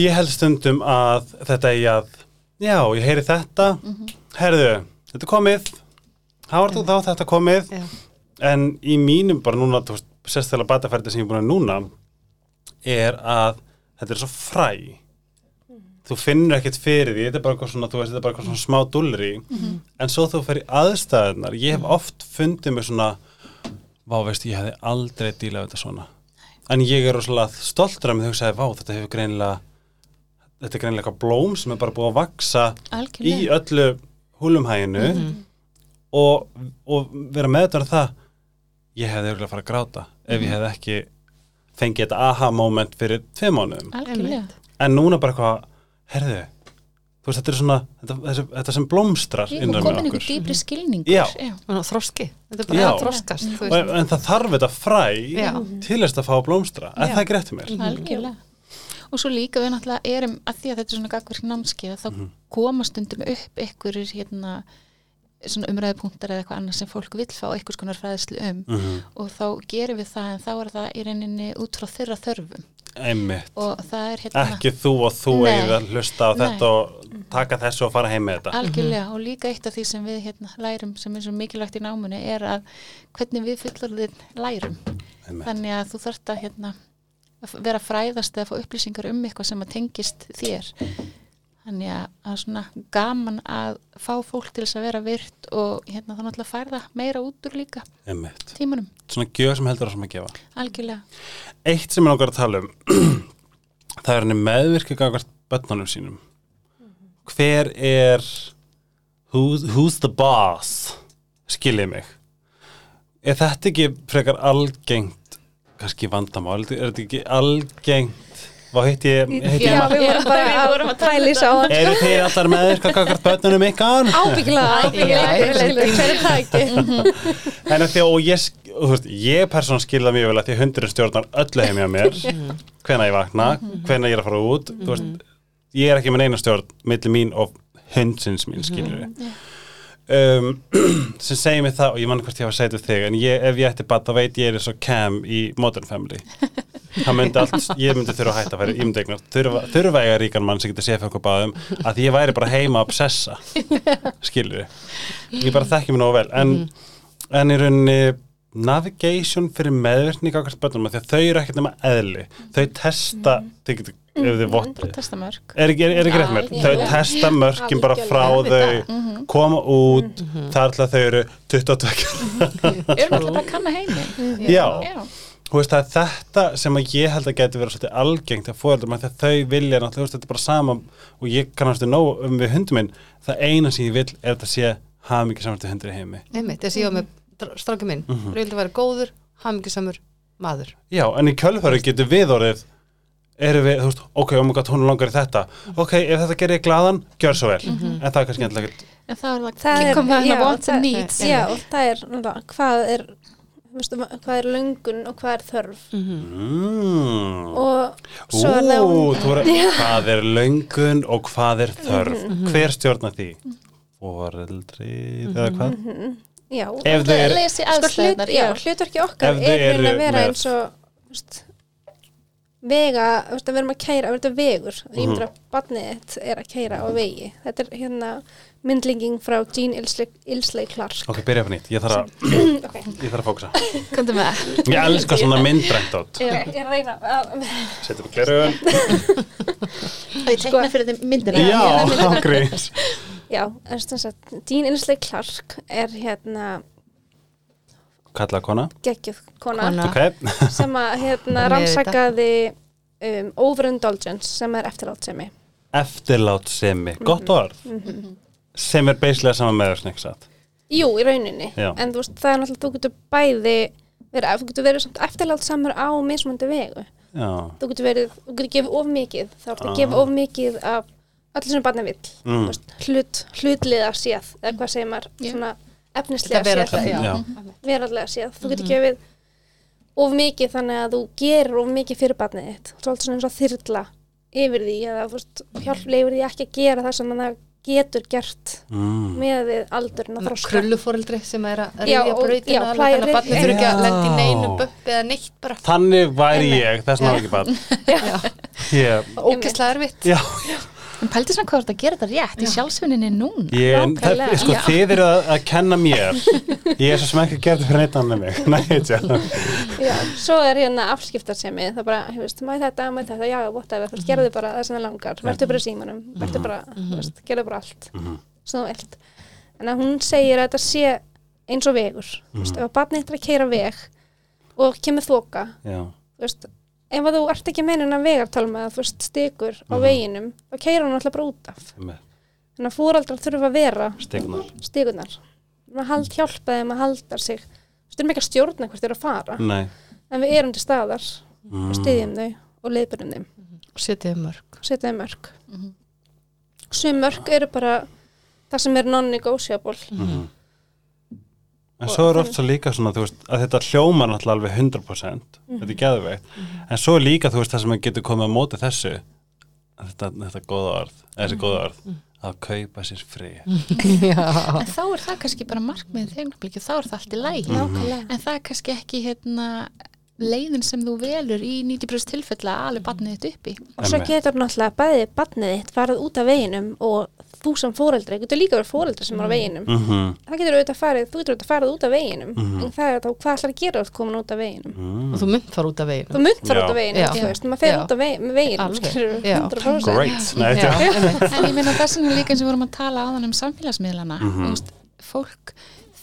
[0.00, 2.14] ég held stundum að þetta er að
[2.64, 3.68] já, ég heyri þetta
[4.40, 4.70] herðu,
[5.12, 5.68] þetta er komið
[6.48, 7.70] þá er þetta þá þetta komið.
[7.72, 7.84] Já.
[8.52, 11.78] en í mínum bara núna þú veist, sérstæðlega bataferði sem ég er búin að núna
[12.84, 13.60] er að
[14.00, 14.68] þetta er svo fræ
[16.04, 18.64] þú finnur ekkert fyrir því þetta er bara eitthvað svona, þú veist, bara eitthvað svona
[18.64, 19.30] smá dulri
[20.00, 23.14] en svo þú fer í aðstæðunar ég hef oft fundið mig svona
[24.04, 26.08] vá, veist, ég hefði aldrei dílað þetta svona.
[26.72, 29.60] En ég er rosalega stoltur þegar ég hugsaði, vá, þetta hefur greinilega
[30.64, 33.58] þetta er greinilega eitthvað blóm sem er bara búið að vaksa í algjörlega.
[33.58, 33.86] öllu
[34.40, 35.06] húlumhæginu
[36.20, 36.46] og,
[36.86, 38.14] og vera meðdara það
[39.00, 40.98] ég hefði örgulega að fara að gráta ef ég hefði ekki
[41.74, 43.90] fengið þetta aha moment fyrir tvei mánuðum.
[44.84, 45.64] En núna bara eitthvað,
[46.12, 46.42] herðu
[47.24, 50.20] þú veist, þetta er svona þetta, þessi, þetta sem blómstrar ég innan með komin okkur
[50.20, 51.24] einhver dýpri skilningur Já.
[51.72, 52.88] Og þroski, þetta er bara Já.
[52.90, 53.94] að þroskast þú og, veist.
[54.00, 55.52] en það þarf þetta fræ Já.
[55.88, 57.14] til þess að fá að blómstra en Já.
[57.14, 58.36] það er greitt til mér algjörlega
[59.14, 62.08] og svo líka við náttúrulega erum að því að þetta er svona gagverk námskeið þá
[62.12, 62.30] Mhm.
[62.50, 64.62] koma stundum upp einhverjir hérna
[65.44, 69.00] svona umræðupunktar eða eitthvað annað sem fólk vill fá einhvers konar fræðslu um Mhm.
[69.16, 72.64] og þá gerum við það en þá er það í reyninni út frá þeirra þörfum
[72.96, 76.42] einmitt, og það er hérna ekki þú og þú eigið að hlusta á Nei.
[76.44, 78.60] þetta og taka þessu og fara heim með þetta.
[78.60, 81.82] Algjörlega og líka eitt af því sem við hérna lærum sem er svo mikilvægt í
[81.84, 82.68] námunni er að
[83.18, 84.78] hvernig við fullorðin lærum.
[85.24, 85.46] Einmitt.
[85.48, 86.70] þannig að þú þarft að hérna
[87.44, 90.70] að vera fræðast eða fá upplýsingar um eitthvað sem að tengist þér.
[91.64, 96.16] Þannig að, að svona gaman að fá fólk til þess að vera virt og hérna
[96.18, 100.06] þá náttúrulega færða meira út úr líka einmitt, tímanum, svona gjöf sem heldur að sem
[100.06, 100.42] að gefa.
[100.62, 101.22] Algjörlega.
[101.74, 102.70] Eitt sem ég langar að tala um
[104.04, 106.18] það er henni meðvirkið gangast bönnunum sínum.
[107.30, 108.24] Hver er
[109.32, 110.94] who's, who's the boss?
[111.50, 112.10] Skiljið mig.
[113.24, 115.38] Er þetta ekki frekar algengt
[115.80, 118.20] kannski vandamál, er þetta ekki algengt?
[118.74, 121.34] Hvað heit ég, heit ég Já, við vorum bara Við vorum að um tæla í
[121.38, 121.74] sá hann.
[121.76, 124.10] Eru þið allar meðvirkið gangast bönnunum ykkar?
[124.10, 125.28] Ábyggilega, ábyggilega.
[125.94, 126.64] Hver er það ekki?
[127.74, 130.92] En því og ég, sk- þú veist, ég persón skilða mjög vel að því hundurinn
[130.92, 132.20] stjórnar öllu heim hjá mér.
[132.84, 133.48] Hvenær ég vakna,
[133.86, 135.24] hvenær ég er að fara út þú veist,
[135.78, 137.54] ég er ekki með neina stjórn millir mín og
[137.94, 139.06] hundsins mín skilur
[140.10, 140.48] um,
[141.24, 143.44] sem segir mig það og ég mann hvort ég hafa segið við þig en ég,
[143.50, 146.18] ef ég ætti bad þá veit ég er eins og Cam í Modern Family.
[146.94, 150.44] Það myndi allt, ég myndi þurfa að hætta að vera ímdegnar, þurfa, þurfa eiga ríkan
[150.46, 151.54] mann sem getur séð fyrir okkur báðum
[151.90, 153.34] að ég væri bara heima að obsessa
[154.28, 154.62] skilur
[155.40, 156.52] ég bara þekki mér nógu vel en,
[157.34, 157.96] en í rauninni
[158.54, 162.24] navigation fyrir meðvirkni gagast bönnum því að þau eru ekkert nema eðli.
[162.54, 163.34] Þau testa
[163.66, 166.50] þau getur, ef þið vott testamörk er ekki, er, er ekki rétt mér?
[166.52, 166.84] Þau já.
[166.92, 170.22] testa mörkin bara frá þau koma út.
[170.54, 171.24] Þar til að þau eru
[171.56, 171.92] 22
[172.94, 175.02] erum alltaf að kanna heiminn já, já,
[175.50, 178.62] þú veist það er þetta sem að ég held að geti verið svolítið algengt að
[178.62, 180.78] fóreldum að þau vilja náttúrulega, þetta er bara sama
[181.18, 182.94] og ég kannastu nóg um við hundum minn.
[183.26, 184.74] Það eina sem ég vil er að þetta sé
[185.10, 186.22] hafa mikið til hundur í heimi.
[186.34, 187.12] Að ég var með
[187.56, 188.32] stráki minn, Mhm.
[188.34, 189.10] ég vildi vera góður
[189.44, 189.98] hamingisamur
[190.40, 190.74] maður.
[190.90, 192.64] Já, en í kjölfæru getur við orðið
[193.38, 195.46] erum við, þú veist, ok, oh my god, hún langar í þetta.
[195.76, 197.60] Ok, ef þetta gerir ég glaðan, gjör svo vel.
[197.68, 200.84] En það er kannski ekkert En það er það, Það er- koma já, wants and
[200.84, 201.20] það- needs.
[201.20, 203.06] Já, og það er náttúrulega, hvað er
[203.74, 205.80] veistu, hvað er löngun og hvað er þörf?
[205.92, 207.56] Mm.
[207.56, 207.96] og
[208.32, 208.84] Ú, svo er það
[209.20, 209.44] þú er,
[209.76, 212.24] hvað er löngun og hvað er þörf?
[212.52, 213.28] Hver stjórna því?
[214.00, 216.16] Foreldri, eða hvað?
[216.50, 220.46] Já, Ef þau er, sko hlut, já, hlutverki okkar er eru að vera með- eins
[220.46, 220.70] og
[221.10, 221.44] veist,
[222.64, 224.96] vega, veist, að vera að kæra að vera vegur, Mhm.
[224.96, 227.32] ég myndir að barnið er að kæra á vegi.
[227.44, 228.10] Þetta er hérna
[228.64, 230.94] myndlinging frá Jean Ilsley, Clark.
[231.08, 232.06] Ok, byrja upp nýtt, ég þarf að
[232.70, 233.50] ok, ég þarf að fókusa.
[233.94, 234.40] Komdu með.
[234.64, 237.44] Ég elska svona myndrænt átt ég, reyna að
[237.84, 238.54] setjum við glerugun
[240.24, 241.44] Og ég tekna fyrir þeim myndina.
[241.44, 241.60] Já,
[242.08, 242.70] ágríns
[243.34, 246.62] já, en sem sagt, Jean Ilsley Clark er hérna
[248.14, 249.88] kalla kona, geggjuð kona, Kona.
[249.90, 250.28] ok.
[250.58, 255.30] Sem að hérna rannsakaði um, overindulgence sem er eftirlátsemi
[255.74, 257.56] eftirlátsemi, gott orð.
[258.54, 260.28] Sem er beislega sama með þess nexat
[260.70, 261.72] Jú, í rauninni, Já.
[261.76, 263.56] en þú veist, það er náttúrulega, þú getur bæði
[264.14, 266.84] verið, þú getur verið samt eftirlátsamur á mismunandi vegu.
[267.18, 267.28] já,
[267.60, 270.88] Þú getur verið, þú getur gefið of mikið, þá ertu að gefa of mikið af
[271.34, 272.42] öllu sem barnið vill, Mm.
[272.44, 275.56] Þú veist, hlut, hlutliða séð, eða hvað segir maður, Þetta
[275.94, 277.14] efnislega séð, alltaf, já,
[277.62, 278.38] verallega séð.
[278.40, 278.96] Þú getur gefið
[279.96, 282.72] of mikið þannig að þú gerir of mikið fyrir barnið þitt.
[282.82, 283.82] Svolítið svona eins og þyrla
[284.34, 288.02] yfir því, eða þú veist, hjálp leifir því ekki að gera það sem það getur
[288.12, 289.04] gert mm.
[289.16, 290.50] með aldurinn og þroska.
[290.52, 294.50] krulluforeldri sem er að alveg plæri- þannig að barnið þurfi ekki að lendi í neinu
[294.58, 295.56] buppi eða neitt bara.
[295.64, 297.48] Þannig væri ég, þess var ekki bann
[298.82, 300.10] ég, ógislega erfitt.
[300.10, 300.18] Já,
[301.04, 303.42] En pældi svona hvað þú ert að gera þetta rétt í sjálfsvinninni núna.
[303.52, 306.20] Ég, það, sko, þið eru að, að kenna mér.
[306.80, 308.38] Ég er svo sem ekki að gera þetta fyrir neitt annað mig.
[308.54, 308.96] Nei, tjá.
[309.84, 309.92] Já,
[310.22, 313.98] svo er hérna afskiptarsemi, það bara, þú veist, maður þetta, maður þetta, já, whatever, þú
[313.98, 317.46] veist, gerðu bara það sem það langar, verður bara símanum, verður bara, þú veist, gerðu
[317.50, 317.90] bara allt,
[318.48, 318.98] sem þú vilt.
[319.60, 320.86] En að hún segir að þetta sé
[321.52, 323.84] eins og vegur, þú veist, ef að barnið þetta er að keira veg
[324.64, 325.82] og kemur þoka, já,
[326.16, 326.48] þú veist,
[326.94, 330.86] ef þú ert ekki meinin að vegartalma eða, þú veist, stikur á veginum, þá keira
[330.86, 331.68] hún alltaf bara út af.
[331.74, 335.18] Þannig að fóreldrar þurfa að vera stikunar,
[335.74, 338.84] að hald, hjálpa þeim að halda sig, þú veist, við erum ekki að stjórna hvert
[338.84, 339.64] þeir að fara, nei,
[340.10, 341.08] en við erum til staðar
[341.50, 341.68] mm.
[341.68, 342.28] og styðjum þau
[342.64, 343.30] og leiðbyrjum þeim.
[343.74, 345.32] Og setja þau mörg setja þeim mörg
[346.74, 347.74] sem mörg eru bara
[348.50, 349.76] það sem er non-negotiable.
[349.92, 350.24] Mhm.
[351.82, 355.38] En svo er oft svo líka svona, þú veist, að þetta hljómar náttúrulega alveg 100%,
[355.50, 356.34] þetta er geðveikt,
[356.70, 358.92] en svo er líka, þú veist, það sem getur komið á móti þessu,
[359.82, 361.80] þetta, þetta góða orð, þessi góða orð,
[362.24, 363.32] að kaupa sér frí.
[364.12, 364.22] já,
[364.60, 367.98] En þá er það kannski bara markmiðið þegar þá er það allt í lægi nákvæmlega.
[368.06, 369.48] En það er kannski ekki hérna
[370.22, 373.54] leiðin sem þú velur í 90% tilfella að alveg barnið þitt uppi.
[373.74, 377.13] Og svo getur náttúrulega bæði barnið þitt farið út af veginum og
[377.44, 379.64] þú sem fóreldri, getur líka verið fóreldri sem er á veginum.
[379.68, 382.30] Mm það getur auðvitað farið, þú getur auðvitað farið út af veginum.
[382.64, 384.72] En það er þá hvað ætlar að gera út komin út af veginum?
[384.74, 385.12] Mm.
[385.14, 386.64] og þú mynd fara út af þú veginu munt fara Já.
[386.64, 388.84] út af veginum, þú veist, maður fer út af veginum, Alveg.
[388.84, 389.38] skilur Já.
[389.48, 390.24] 100% Great.
[391.34, 393.38] En ég meina þess vegna líka eins og við vorum að tala á þannig um
[393.42, 394.18] samfélagsmiðlana.
[394.20, 394.50] Mm Mhm.
[394.54, 394.72] veist,
[395.04, 395.54] fólk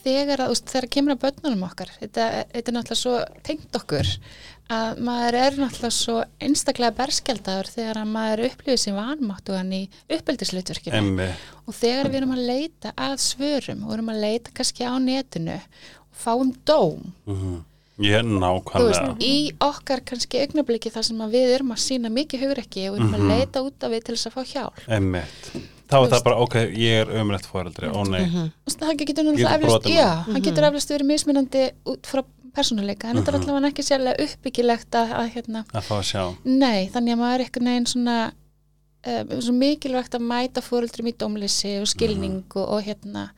[0.01, 2.23] þegar að, þú veist, þegar kemur að börnunum okkar þetta,
[2.53, 3.15] þetta er náttúrulega svo
[3.45, 4.07] tengt okkur
[4.71, 9.81] að maður er náttúrulega svo einstaklega berskjaldadur þegar að maður upplifir sem vanmáttugan í
[10.17, 11.27] uppeldisleitverkinu
[11.67, 15.57] og þegar við erum að leita að svörum og erum að leita kannski á netinu
[15.59, 17.11] og fáum dóm.
[17.27, 17.59] Mm
[18.01, 19.01] ég er þú nákvæmlega.
[19.11, 22.95] veist, í okkar kannski augnabliki þar sem að við erum að sína mikið hugrekki og
[22.97, 23.19] erum Mhm.
[23.19, 24.79] að leita út af við til þess að fá hjálp.
[24.87, 25.21] Emmi,
[25.91, 28.25] þá er það bara, ok, ég er umrætt fóreldri, ó nei.
[28.25, 28.51] Mhm.
[28.81, 32.23] Hann getur náttúrulega eflust, já, hann getur eflust verið mismunandi út frá
[32.55, 33.49] persónuleika, en þetta er Mhm.
[33.49, 36.23] allavega ekki sérlega uppbyggilegt að, að hérna, Að fá að sjá.
[36.45, 38.17] nei, þannig að maður er eitthvað neginn svona
[39.03, 42.55] um, svo mikilvægt að mæta fóreldrum í dómleysi og skilning Mhm.
[42.55, 43.29] og, og hérna,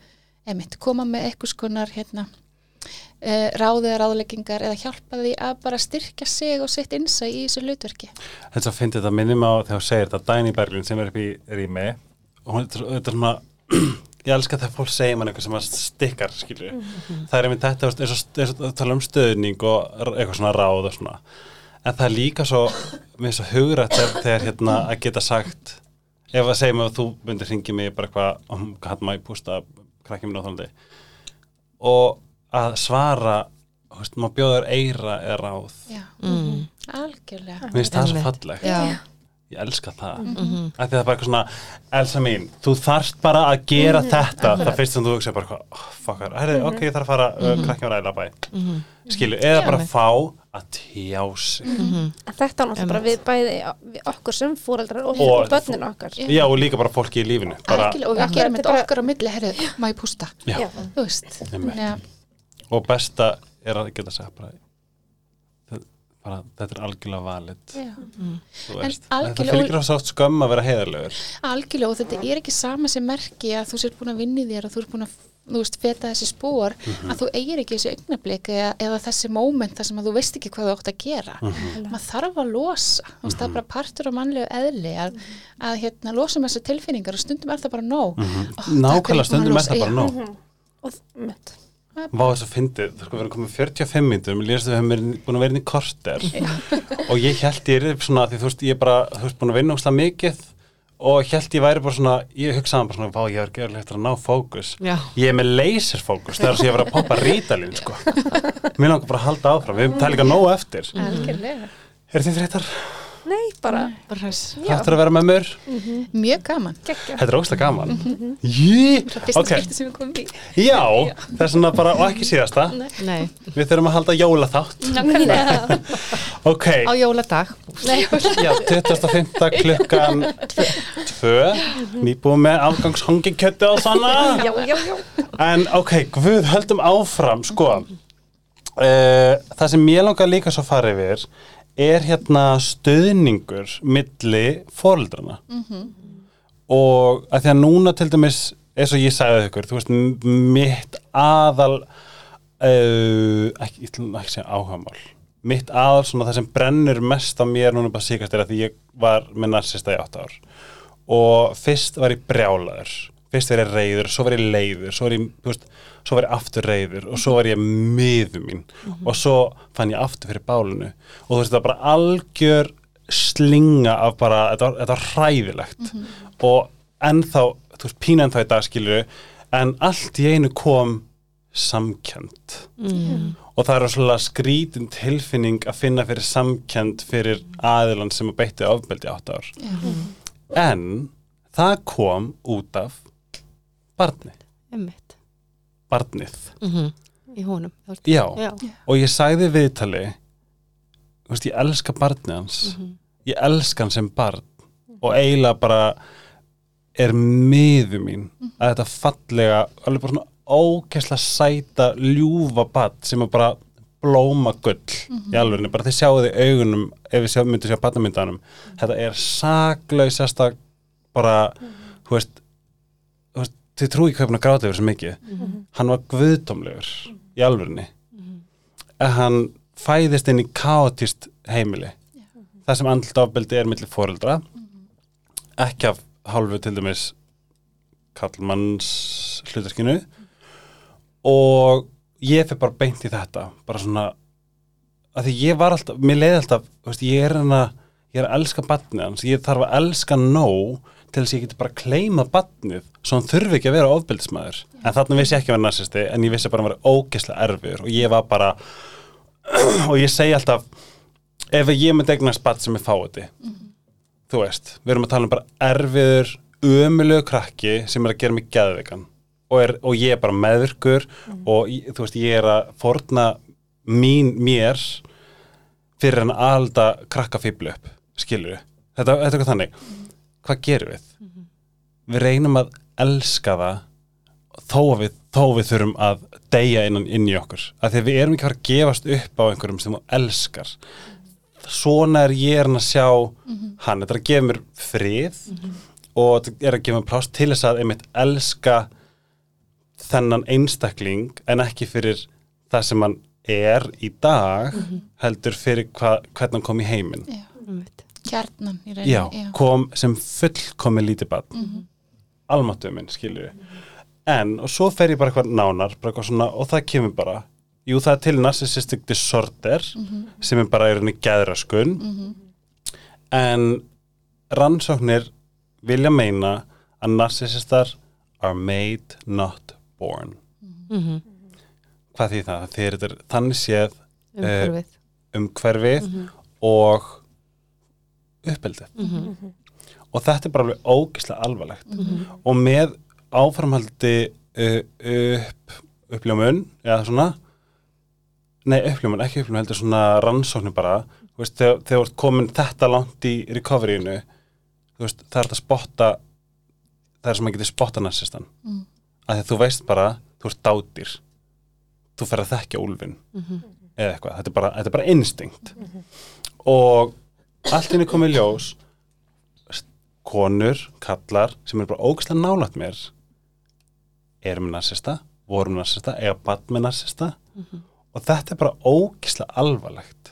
[0.47, 2.25] emitt, koma með eitthvað skonar hérna
[3.23, 7.61] uh, ráðið ráðleggingar eða hjálpa því að bara styrkja sig og sitt insa í þessu
[7.63, 8.09] hlutverki
[8.53, 11.29] Þetta finnst þetta minnum á þegar þú segir þetta Dæni Berglund sem er upp í
[11.47, 11.95] rými
[12.45, 13.39] og hún- er- er svona
[14.25, 16.75] ég elska þegar fólk segir mann eitthvað sem að stikkar skilur,
[17.29, 20.87] það er einmitt þetta eins og, eins og tala um stöðning og eitthvað svona ráð
[20.89, 21.15] og svona.
[21.83, 22.61] En það er líka svo,
[23.19, 25.73] mér er svo hugrætt þegar, þegar hérna að geta sagt
[26.33, 29.59] ef að segja mig að þú myndir hringi mig bara eitthvað, um, hann maður pústa
[30.07, 30.89] krakkið mér náttúrulega
[31.83, 32.21] og
[32.55, 33.35] að svara
[33.93, 35.73] veist, maður bjóður eira eða ráð.
[35.91, 36.67] Já, Mm.
[36.87, 37.67] algjörlega.
[37.67, 38.63] Mér finnst það svo fallegt.
[38.63, 38.97] Já,
[39.53, 40.21] ég elska það.
[40.23, 40.45] Mhm.
[40.53, 41.43] mm það er bara eitthvað svona
[41.99, 44.55] Elsa mín, þú þarft bara að gera þetta.
[44.63, 47.27] Það fyrst sem þú hugsa bara eitthvað oh, fuckar, herri, ok, ég þarf að fara
[47.37, 48.25] uh, krakkja á ræðla bæ.
[49.13, 50.05] Skilu, eða bara fá
[50.53, 51.67] að tjá sig.
[51.67, 53.55] En þetta á náttúrulega bara við bæði
[53.95, 56.15] við okkur sem fóreldrar og, Og- og börnin okkar.
[56.15, 57.57] Já, og líka bara fólki í lífinu.
[57.67, 59.51] Bara, Algjörlega, og við Akkurat, gerum þetta er bara- okkar á milli, herru,
[59.81, 60.29] má ég pústa?
[60.47, 61.41] Já, þú veist.
[62.71, 63.35] Og besta
[63.65, 64.61] er að geta sagt bara, þetta,
[66.23, 71.19] bara þetta er algjörlega þú En veist, algjörlega- fylgir á sátt skömm að vera heiðarlegur.
[71.51, 74.49] Algjörlega og þetta er ekki sama sem merki að þú sér búin að vinna í
[74.49, 76.71] þér og þú er búin að þú veist, feta þessi spór
[77.11, 80.37] að þú eigir ekki þessi augnablik eða, eða þessi moment þar sem að þú veist
[80.39, 81.33] ekki hvað þú átt að gera.
[81.91, 83.03] Maður þarf að losa.
[83.19, 85.17] Þú veist, það er bara partur á mannlegu eðli að,
[85.59, 88.23] að hérna, losa með þessar tilfinningar og stundum er það bara nóg.
[88.23, 90.23] Fyrir, nákvæmlega að stundum er það bara nóg.
[90.87, 90.97] Og
[91.27, 91.53] mitt
[91.93, 95.11] Vá þess að fyndið, það sko verið komið 45 minnum, ég lýst að við hefum
[95.27, 96.23] búin að vera inn í korter
[97.11, 99.53] og ég held ég er svona, því þú veist, ég er bara, þú veist, búin
[99.53, 100.41] að vinna óslega mikið
[101.03, 103.99] og held ég væri bara svona, ég hugsaði bara svona, vá, ég er gerðið eftir
[103.99, 104.73] að ná fókus.
[104.79, 104.95] Já.
[105.19, 107.97] Ég er með laser fókus, það er þess að ég var að poppa rítalín, sko.
[108.79, 110.93] Mér langar bara að halda áfram, við tala líka nóg eftir.
[110.95, 111.71] algjörlega
[112.13, 112.67] Er þið þreytar?
[113.23, 114.55] Nei, bara bara hress.
[114.59, 115.49] Þáttur að vera með mér?
[116.11, 116.75] mjög gaman.
[116.83, 117.93] Geggja Þetta er óslega gaman.
[118.43, 120.25] Jí, fyrsta ok, skipti sem við komum í.
[120.65, 120.81] Já,
[121.29, 122.65] það er svona bara, og ekki síðasta,
[123.07, 124.87] Nei, við þurfum að halda jólaþátt.
[124.97, 125.79] Nákvæmlega.
[126.51, 127.53] Ok, á jóladag.
[127.87, 128.01] Nei,
[128.43, 129.29] Já, 25.
[129.61, 130.25] klukkan
[131.21, 134.11] 2 Nýbúið með afgangshangi kjötti og svona.
[134.43, 134.97] Já, já, já.
[135.39, 137.69] En ok, guð, höldum áfram Sko.
[138.73, 141.23] Uh, Það sem ég langar líka svo að fara yfir
[141.79, 145.39] Er hérna stöðningur Milli fóreldrana
[146.69, 148.43] Og að því að núna til dæmis
[148.77, 149.91] eins og ég sagði ykkur Þú veist,
[150.23, 155.01] mitt aðal uh, ekki, ekki að segja áhagamál
[155.43, 158.59] mitt aðal svona það sem brennur mest á mér núna bara síkast er að því
[158.61, 160.37] ég var með narsista í 8 ár.
[161.11, 162.93] Og fyrst var ég brjálaður
[163.33, 165.67] fyrst ég reyður, svo ég leiður svo ég, þú veist,
[166.07, 168.63] svo ég aftur reyður og svo var ég miður mín.
[169.03, 169.35] Og svo
[169.75, 170.91] fann ég aftur fyrir bálinu.
[171.27, 172.71] Og þú veist, það var bara algjör
[173.13, 175.93] slinga af bara, þetta var, þetta var hræðilegt.
[176.43, 176.59] Og
[177.03, 179.07] ennþá, þú veist, pína ennþá í dag skilur
[179.53, 181.01] en allt í einu kom
[181.53, 182.55] samkjönd
[183.53, 188.65] og það er svona skrítin tilfinning að finna fyrir samkjönd fyrir aðilan sem að beitti
[188.65, 189.51] ofbeldi átt ár.
[190.57, 191.09] En
[191.53, 193.02] það kom út af
[193.97, 194.31] barni,
[194.73, 195.15] Einmitt.
[195.91, 196.35] barnið.
[196.61, 196.91] Mhm.
[197.33, 197.71] Í honum
[198.05, 198.51] já, Já.
[198.87, 200.03] og ég sagði viðtali
[201.25, 202.77] þú veist, ég elska barnið hans.
[203.25, 204.43] Ég elska hann sem barn.
[205.01, 205.95] Og eiginlega bara
[206.95, 208.27] er miður mín
[208.59, 213.55] að þetta fallega, alveg bara svona ókessla sæta ljúfa barn sem er bara
[214.03, 214.77] blóma gull
[215.31, 218.39] í alvegni, bara þið sjáu þið augunum ef við sjá, myndum sjá barnamyndanum
[218.77, 220.51] þetta er saklausasta
[221.15, 221.35] bara,
[222.03, 222.42] þú veist þú veist,
[223.79, 225.17] þið trúi ekki hvað hann að gráta yfir svo mikið.
[225.77, 226.89] Hann var guðdómlegur
[227.33, 227.87] í alvegni
[229.03, 229.37] að hann
[229.83, 231.91] fæðist inn í kaotist heimili.
[232.63, 234.39] Það sem andlut ofbeldi er millir foreldra.
[235.59, 235.99] Ekki af
[236.29, 237.11] hálfu til dæmis
[238.15, 238.89] kallmanns
[239.49, 239.97] hlutarkinu
[241.25, 241.87] og
[242.23, 243.49] ég fyrir bara beint í þetta.
[243.65, 244.05] Bara svona
[245.13, 247.73] að því ég var alltaf, mér leiði alltaf veist, ég er að,
[248.13, 250.79] ég er að elska batnið hans, ég þarf að elska nóg
[251.13, 254.59] til þess að ég geti bara kleimað batnið svo hann þurfi ekki að vera ofbeldismæður
[254.83, 256.93] en þarna vissi ég ekki að vera narsisti en ég vissi bara að hann vera
[256.97, 257.83] ógeðslega erfiður.
[257.85, 258.49] Og ég var bara
[259.89, 260.65] og ég segi alltaf
[261.53, 263.27] ef ég myndi eignast bat sem er fáiði
[264.33, 266.31] þú veist, við erum að tala um bara erfiður,
[266.65, 269.03] ömulegu krakki sem er að gera mig geðveikan.
[269.53, 271.03] Og, og ég er bara meðvirkur
[271.45, 273.27] og ég- þú veist, ég er að forna
[273.85, 274.79] mín, mér
[276.01, 278.63] fyrir hann að alda krakkafíblu upp, skilur við
[278.97, 279.77] þetta, þetta er eitthvað þannig
[280.43, 281.09] hvað gerum við?
[282.09, 282.73] við reynum að
[283.03, 283.77] elska það
[284.69, 287.63] þó við, þó við þurfum að deyja innan inn í okkur.
[287.81, 290.73] Af því að við erum ekki að gefast upp á einhverjum sem þú elskar.
[291.63, 295.39] Svona er ég er að sjá hann, þetta er að gefa mér frið
[296.13, 298.77] og þetta er að gefa mér pláss til þess að einmitt elska
[300.03, 302.27] þennan einstakling en ekki fyrir
[302.69, 303.17] það sem hann
[303.47, 304.75] er í dag
[305.23, 307.25] heldur fyrir hva, hvernig hann kom í heiminn.
[307.27, 307.47] Já.
[307.63, 308.02] Einmitt.
[308.29, 311.45] Kjarnan í rauninni já, kom sem fullkomi lítið barn.
[311.53, 311.83] Mm -hmm.
[312.47, 313.49] almatum minn, skilju
[314.25, 317.43] en, og svo fer ég bara eitthvað nánar bara eitthvað svona, og það kemur bara.
[317.85, 319.83] Jú, það er til narcissistic disorder
[320.41, 321.97] sem er bara í rauninni geðraskun
[323.31, 323.81] en
[324.51, 325.31] rannsóknir
[325.81, 326.63] vilja meina
[327.01, 327.95] að narcissistar
[328.41, 330.35] are made not born.
[330.89, 331.21] Mhm.
[332.13, 332.67] hvað því það?
[332.69, 333.93] Þeir eru þannig séð
[334.37, 334.85] Umhverfið.
[335.33, 336.29] umhverfið
[336.61, 337.22] og
[338.47, 338.87] uppeldið.
[340.13, 341.87] Og þetta er bara alveg ógislega alvarlegt.
[342.45, 342.95] Og með
[343.33, 344.15] áframhaldi
[344.53, 345.79] upp
[346.13, 347.27] uppljómun eða svona
[348.69, 350.99] nei uppljómun, ekki uppljómun, heldur svona rannsóknir bara,
[351.33, 354.19] þú veist, þegar, þú ert komin þetta langt í recoveryinu
[354.93, 356.09] þú veist, það er þetta að spotta
[357.23, 358.85] það er sem að geti spotta narsistan Mm.
[359.27, 360.05] að því þú veist bara,
[360.39, 361.15] þú ert dátýr
[362.19, 363.15] þú fer að þekkja úlfin
[363.97, 365.73] eða eitthvað, þetta er bara, bara instinct
[366.65, 367.13] og
[367.71, 368.73] allt inni komið í ljós
[370.23, 372.99] konur, kallar sem eru bara ógæslega nálægt mér
[374.43, 375.17] eru með narsista
[375.51, 377.33] voru með narsista, eiga bann með narsista.
[378.13, 380.31] Og þetta er bara ógæslega alvarlegt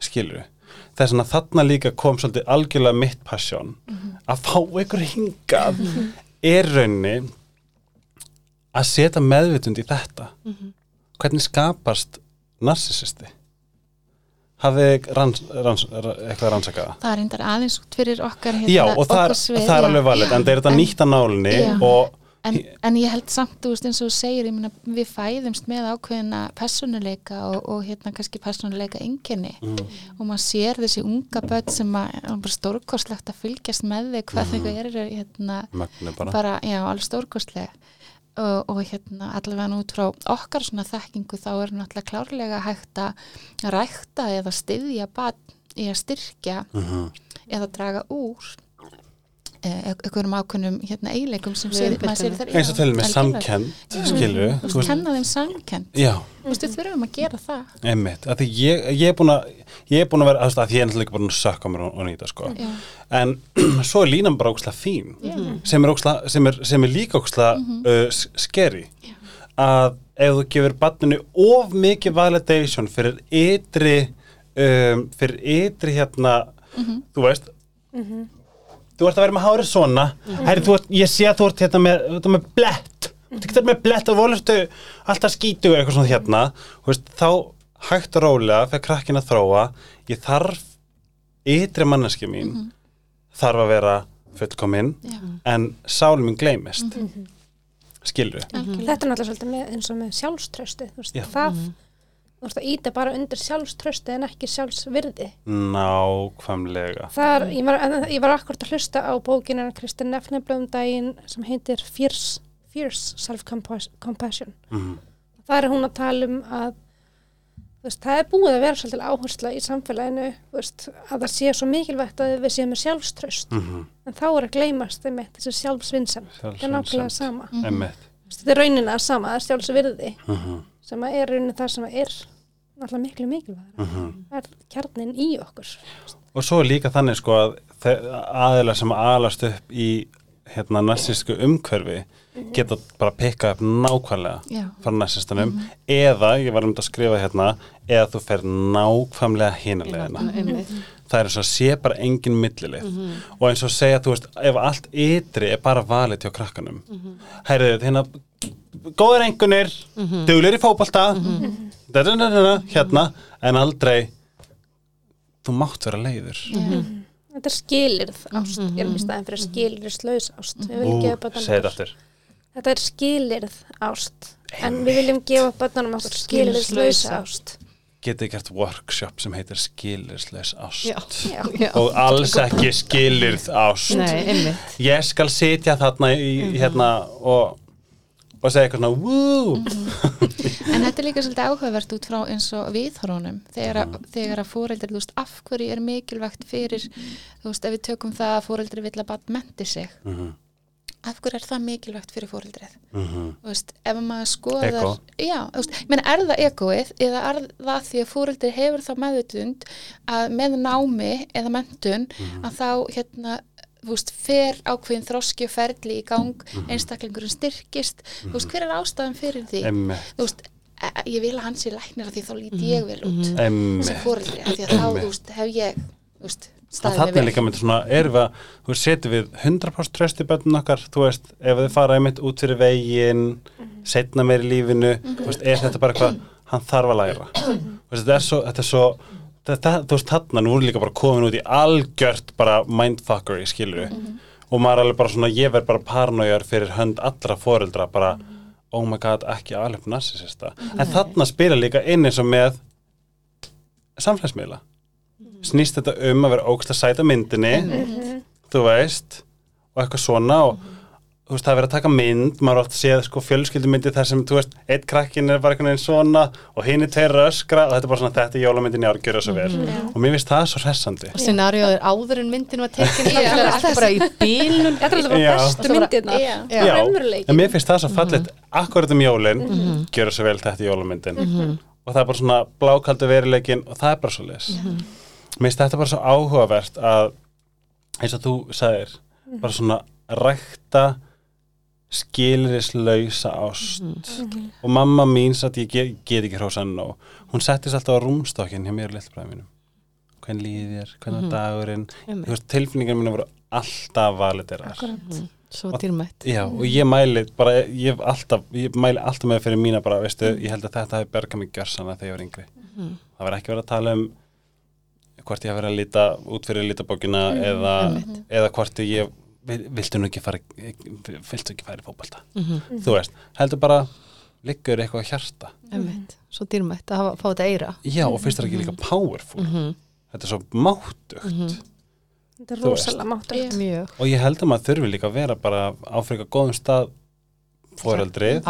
[0.00, 0.46] skilur
[0.94, 3.74] það er svona þarna líka kom svolítið algjörlega mitt passion
[4.28, 5.80] að fá ykkur hingað
[6.44, 7.30] er rauninni
[8.70, 10.30] að setja meðvitund í þetta.
[11.20, 12.20] Hvernig skapast
[12.60, 13.28] narsisisti
[14.60, 17.10] hafið ranns, ranns, eitthvað rannsakaða Það?
[17.12, 20.32] Er reyndar aðeins út fyrir okkar hérna, já og það svið, það er alveg valið
[20.36, 22.56] en það er þetta nýtt að nálinni og En,
[22.88, 25.90] en ég held samt, þú veist, eins og þú segir, ég meina, við fæðumst með
[25.90, 29.76] ákveðina personuleika og, og hérna kannski personuleika enginni Mm.
[30.16, 34.46] og maður sér þessi unga börn sem að, bara stórkostlegt að fylgjast með þig hvað
[34.46, 34.64] Mhm.
[34.64, 37.68] þau eru, hérna, mögnu bara, bara, já, alveg stórkostleg
[38.36, 43.70] og, og hérna, allavega út frá okkar svona þekkingu þá er náttúrulega klárlega hægt að
[43.74, 47.10] rækta eða styðja barn í að styrkja Mhm.
[47.50, 48.56] eða draga úr
[49.60, 53.72] einhverjum ákveðnum hérna, eiginleikum sem sér, maður sér þar eins og til með samkend
[54.08, 55.98] skilur Þú veist, kenna þeim samkend
[56.40, 57.74] þú veist, við þurfum að gera það.
[57.92, 59.50] Einmitt að því ég, ég er búin að
[59.92, 61.72] ég er búin að vera, þú veist, að ég er náttúrulega ekki búin að sökka
[61.74, 62.52] mér og, og nýta sko.
[62.56, 62.70] Já,
[63.20, 63.34] en
[63.90, 65.36] svo er línan bara ókslega fín já,
[65.74, 68.86] sem er, óksla, sem er, sem er líka ókslega uh, s- scary.
[69.60, 73.98] Að ef þú gefur barninu of mikið validation fyrir ytri
[74.56, 76.38] um, fyrir ytri hérna
[76.80, 77.50] þú veist
[79.00, 80.04] þú ert að vera með hárið svona.
[80.46, 83.08] Herri, þú ert, ég sé að þú ert hérna með, þú ert með blett.
[83.30, 84.58] Þú ert með blett og volurstu
[85.14, 86.44] alltaf skítu eitthvað svona hérna.
[86.84, 87.30] Þú veist, þá
[87.90, 89.66] hægt og rólega fyrir krakkin að þróa.
[90.10, 90.64] Ég þarf
[91.48, 92.70] ytri manneski mín
[93.40, 93.98] þarf að vera
[94.36, 96.92] fullkominn já, en sálum minn gleymist.
[96.94, 97.28] Mm
[98.06, 100.90] skilur Þetta er náttúrulega svolítið með, eins og með sjálfströsti
[101.32, 101.58] það
[102.40, 105.28] þú veist að íta bara undir sjálfströsti en ekki sjálfsvirði.
[105.44, 107.10] Nákvæmlega.
[107.12, 111.84] Þar, ég, var, ég var akkurat að hlusta á bókinu Kristinn Nefneblöðum daginn sem heitir
[111.84, 112.40] Fierce,
[112.72, 114.54] Fierce Self-Compassion.
[114.72, 114.94] Mm.
[115.44, 116.72] Það er hún að tala um að
[117.84, 120.26] veist, það er búið að vera svolítið áhersla í samfélaginu
[120.56, 124.44] veist, að það sé svo mikilvægt að við séum með sjálfströst Mm en þá er
[124.48, 127.44] að gleymast þeim þessi sjálfsvinsam það er nákvæmlega sama.
[127.52, 130.08] Þú veist, þetta er rauninna sama, það er sjálfsvirði.
[130.26, 130.56] Mhm.
[130.90, 132.14] Sem er rauninni það sem er
[132.80, 134.06] náttúrulega miklu mikilvægur Mhm.
[134.30, 135.74] það er kjarnin í okkur.
[136.34, 137.58] Og svo er líka þannig sko að
[138.46, 139.90] aðeila sem alast upp í
[140.50, 142.00] hérna narsísku umhverfi
[142.54, 145.52] geta bara pikka upp nákvæmlega já, frá narsistanum
[145.86, 147.46] eða, ég var um þetta að skrifa hérna
[147.88, 150.72] eða þú fer nákvæmlega hínulegina einmitt.
[151.10, 152.84] Það er eins og sé bara engin millilið.
[153.40, 157.14] Og eins og segja, þú veist, ef allt ytri er bara valið hjá krakkanum mm
[157.50, 158.04] heyrðu, hérna
[158.98, 160.62] góðar engunir, mm duglir í
[162.06, 163.12] da, da, da, hérna,
[163.42, 164.10] en aldrei
[165.46, 166.38] þú mátt vera leiður.
[167.30, 168.60] Þetta er skilirð ást.
[168.60, 169.44] Ég er í staðin fyrir
[170.38, 170.56] ást.
[170.66, 171.96] Gefa börnunum segið
[172.54, 174.30] þetta er skilirð ást.
[174.60, 177.56] En við viljum gefa börnunum okkur skilirðslaus ást.
[178.00, 180.86] getið gert workshop sem heitir skilirðsleis ást.
[180.88, 180.96] Já.
[181.28, 181.42] Já.
[181.60, 181.70] Já.
[181.76, 183.92] og alls ekki skilirð ást.
[184.00, 186.90] Nei, ég skal sitja þarna í, hérna
[187.20, 187.58] og,
[188.40, 189.56] og segja eitthvað svona woo!
[190.70, 194.50] En þetta er líka svolítið áhugavert út frá eins og viðhorunum þegar, að- þegar að
[194.52, 196.84] fóreldri, þú veist, af hverju er mikilvægt fyrir,
[197.42, 200.30] þú veist, ef við tökum það að fóreldri vill að bat menti sig Mhm,
[201.10, 203.26] af hverju er það mikilvægt fyrir fóreldrið mhm.
[203.42, 204.90] þú veist, ef maður skoðar Ego.
[205.18, 208.92] já, þú veist, menn er það egoið eða er það því að fóreldri hefur þá
[209.04, 209.64] meðutund
[210.16, 212.06] að með námi eða mentun
[212.44, 213.38] að þá hérna
[213.80, 218.04] þú veist, fer ákveðin þroski og ferli í gang, einstaklingurinn styrkist.
[218.26, 219.64] Þú veist, hver er ástæðan fyrir því?
[219.70, 220.46] Einmitt, þú veist,
[220.80, 223.34] e- e- ég vil að hann sé læknir því þá líti ég vel út.
[223.40, 223.92] Einmitt.
[224.04, 225.84] fóreldri, af því að þá, þú veist, hef ég
[226.20, 228.10] þú veist, staðið þannig mig líka með svona, að
[228.64, 232.20] þú veist, setjum við 100% tröst í bönnum okkar þú veist, ef þið fara einmitt
[232.22, 233.24] út fyrir veginn
[233.82, 236.20] setna meir í lífinu þú veist, er þetta bara eitthvað,
[236.52, 237.26] hann þarf að læra?
[237.90, 238.84] Veist, þetta er svo, þetta er svo
[239.48, 243.88] þú veist, þarna, nú er líka bara komin út í algjört bara mindfuckery skilur
[244.50, 248.18] og maður er alveg bara svona ég verð bara paranojar fyrir hönd allra foreldra bara,
[248.74, 252.58] oh my god, ekki alveg narsisista, en þarna spila líka inn eins og með
[254.00, 254.60] samfélagsmiðla.
[255.44, 257.54] Snýst þetta um að vera ógst að sæta myndinni
[258.52, 259.22] þú veist
[259.74, 260.60] og eitthvað svona og
[261.30, 264.08] þú veist, það er verið að taka mynd, maður har oft séð sko fjölskyldumyndi þar
[264.10, 266.24] sem, þú veist, eitt krakkin er bara einhvern veginn svona
[266.58, 268.98] og hinn er tveir öskra og þetta er bara svona, þetta er jólamyndin í ár,
[269.06, 269.46] gjöra svo vel.
[269.92, 271.12] Og mér finnst það svo hressandi.
[271.14, 273.10] Og scenarióð er áður en myndin var tekin.
[273.20, 276.24] Það er alltaf bara í bílun Þetta er alltaf bara bestu myndirnar.
[276.50, 276.72] Já.
[277.30, 278.30] En mér finnst það svo fallet
[278.62, 279.44] akkurat um jólin,
[279.94, 281.20] gjöra svo vel þetta er jólamyndin.
[281.86, 284.50] Og það er bara svona blákaldu verileikin og það er bara svo les
[285.38, 287.12] mér finnst þetta bara svo áhugavert að
[288.00, 288.96] eins og þú sagðir
[289.40, 289.78] bara svona
[290.20, 290.84] rækta
[291.90, 293.82] skilrislausa ást.
[294.62, 296.94] Og mamma mín satt ég get, get ekki hrósan og
[297.32, 299.50] hún settist alltaf á rúmstokkin hjá mér og lillbræði mínum.
[300.20, 301.84] Hvernig líði þér, hvernig mm dagurinn.
[302.28, 304.78] Veist, tilfinningar mínu voru alltaf validerar
[305.50, 306.26] svo dýrmætt.
[306.30, 309.98] Já, og ég mæli bara, ég hef alltaf, ég mæli alltaf með fyrir mína bara,
[310.02, 312.44] veistu, ég held að þetta hafi bergað mig gjörsana þegar ég var yngri.
[313.18, 314.04] Það var ekki verið að tala um
[315.26, 316.04] hvort ég hafi verið að líta
[316.36, 317.74] út fyrir lítabókina eða,
[318.30, 319.10] eða hvort ég,
[319.46, 322.80] viltu nú ekki fara eh, viltu ekki fara í fókbalta mm -hmm.
[322.84, 323.86] þú veist, heldur bara
[324.46, 325.50] liggur eitthvað að hjarta.
[325.70, 326.14] Mm -hmm.
[326.30, 327.74] svo dýrmætt að fá þetta eira.
[327.84, 329.44] Já og finnst þetta ekki líka powerful.
[330.12, 331.60] Þetta er svo máttugt.
[332.38, 333.60] Þetta er rosalega máttugt.
[333.60, 333.88] Yeah.
[333.98, 336.90] og ég held að maður þurfi líka að vera bara áfrika góðum stað
[337.76, 338.42] fóröldrið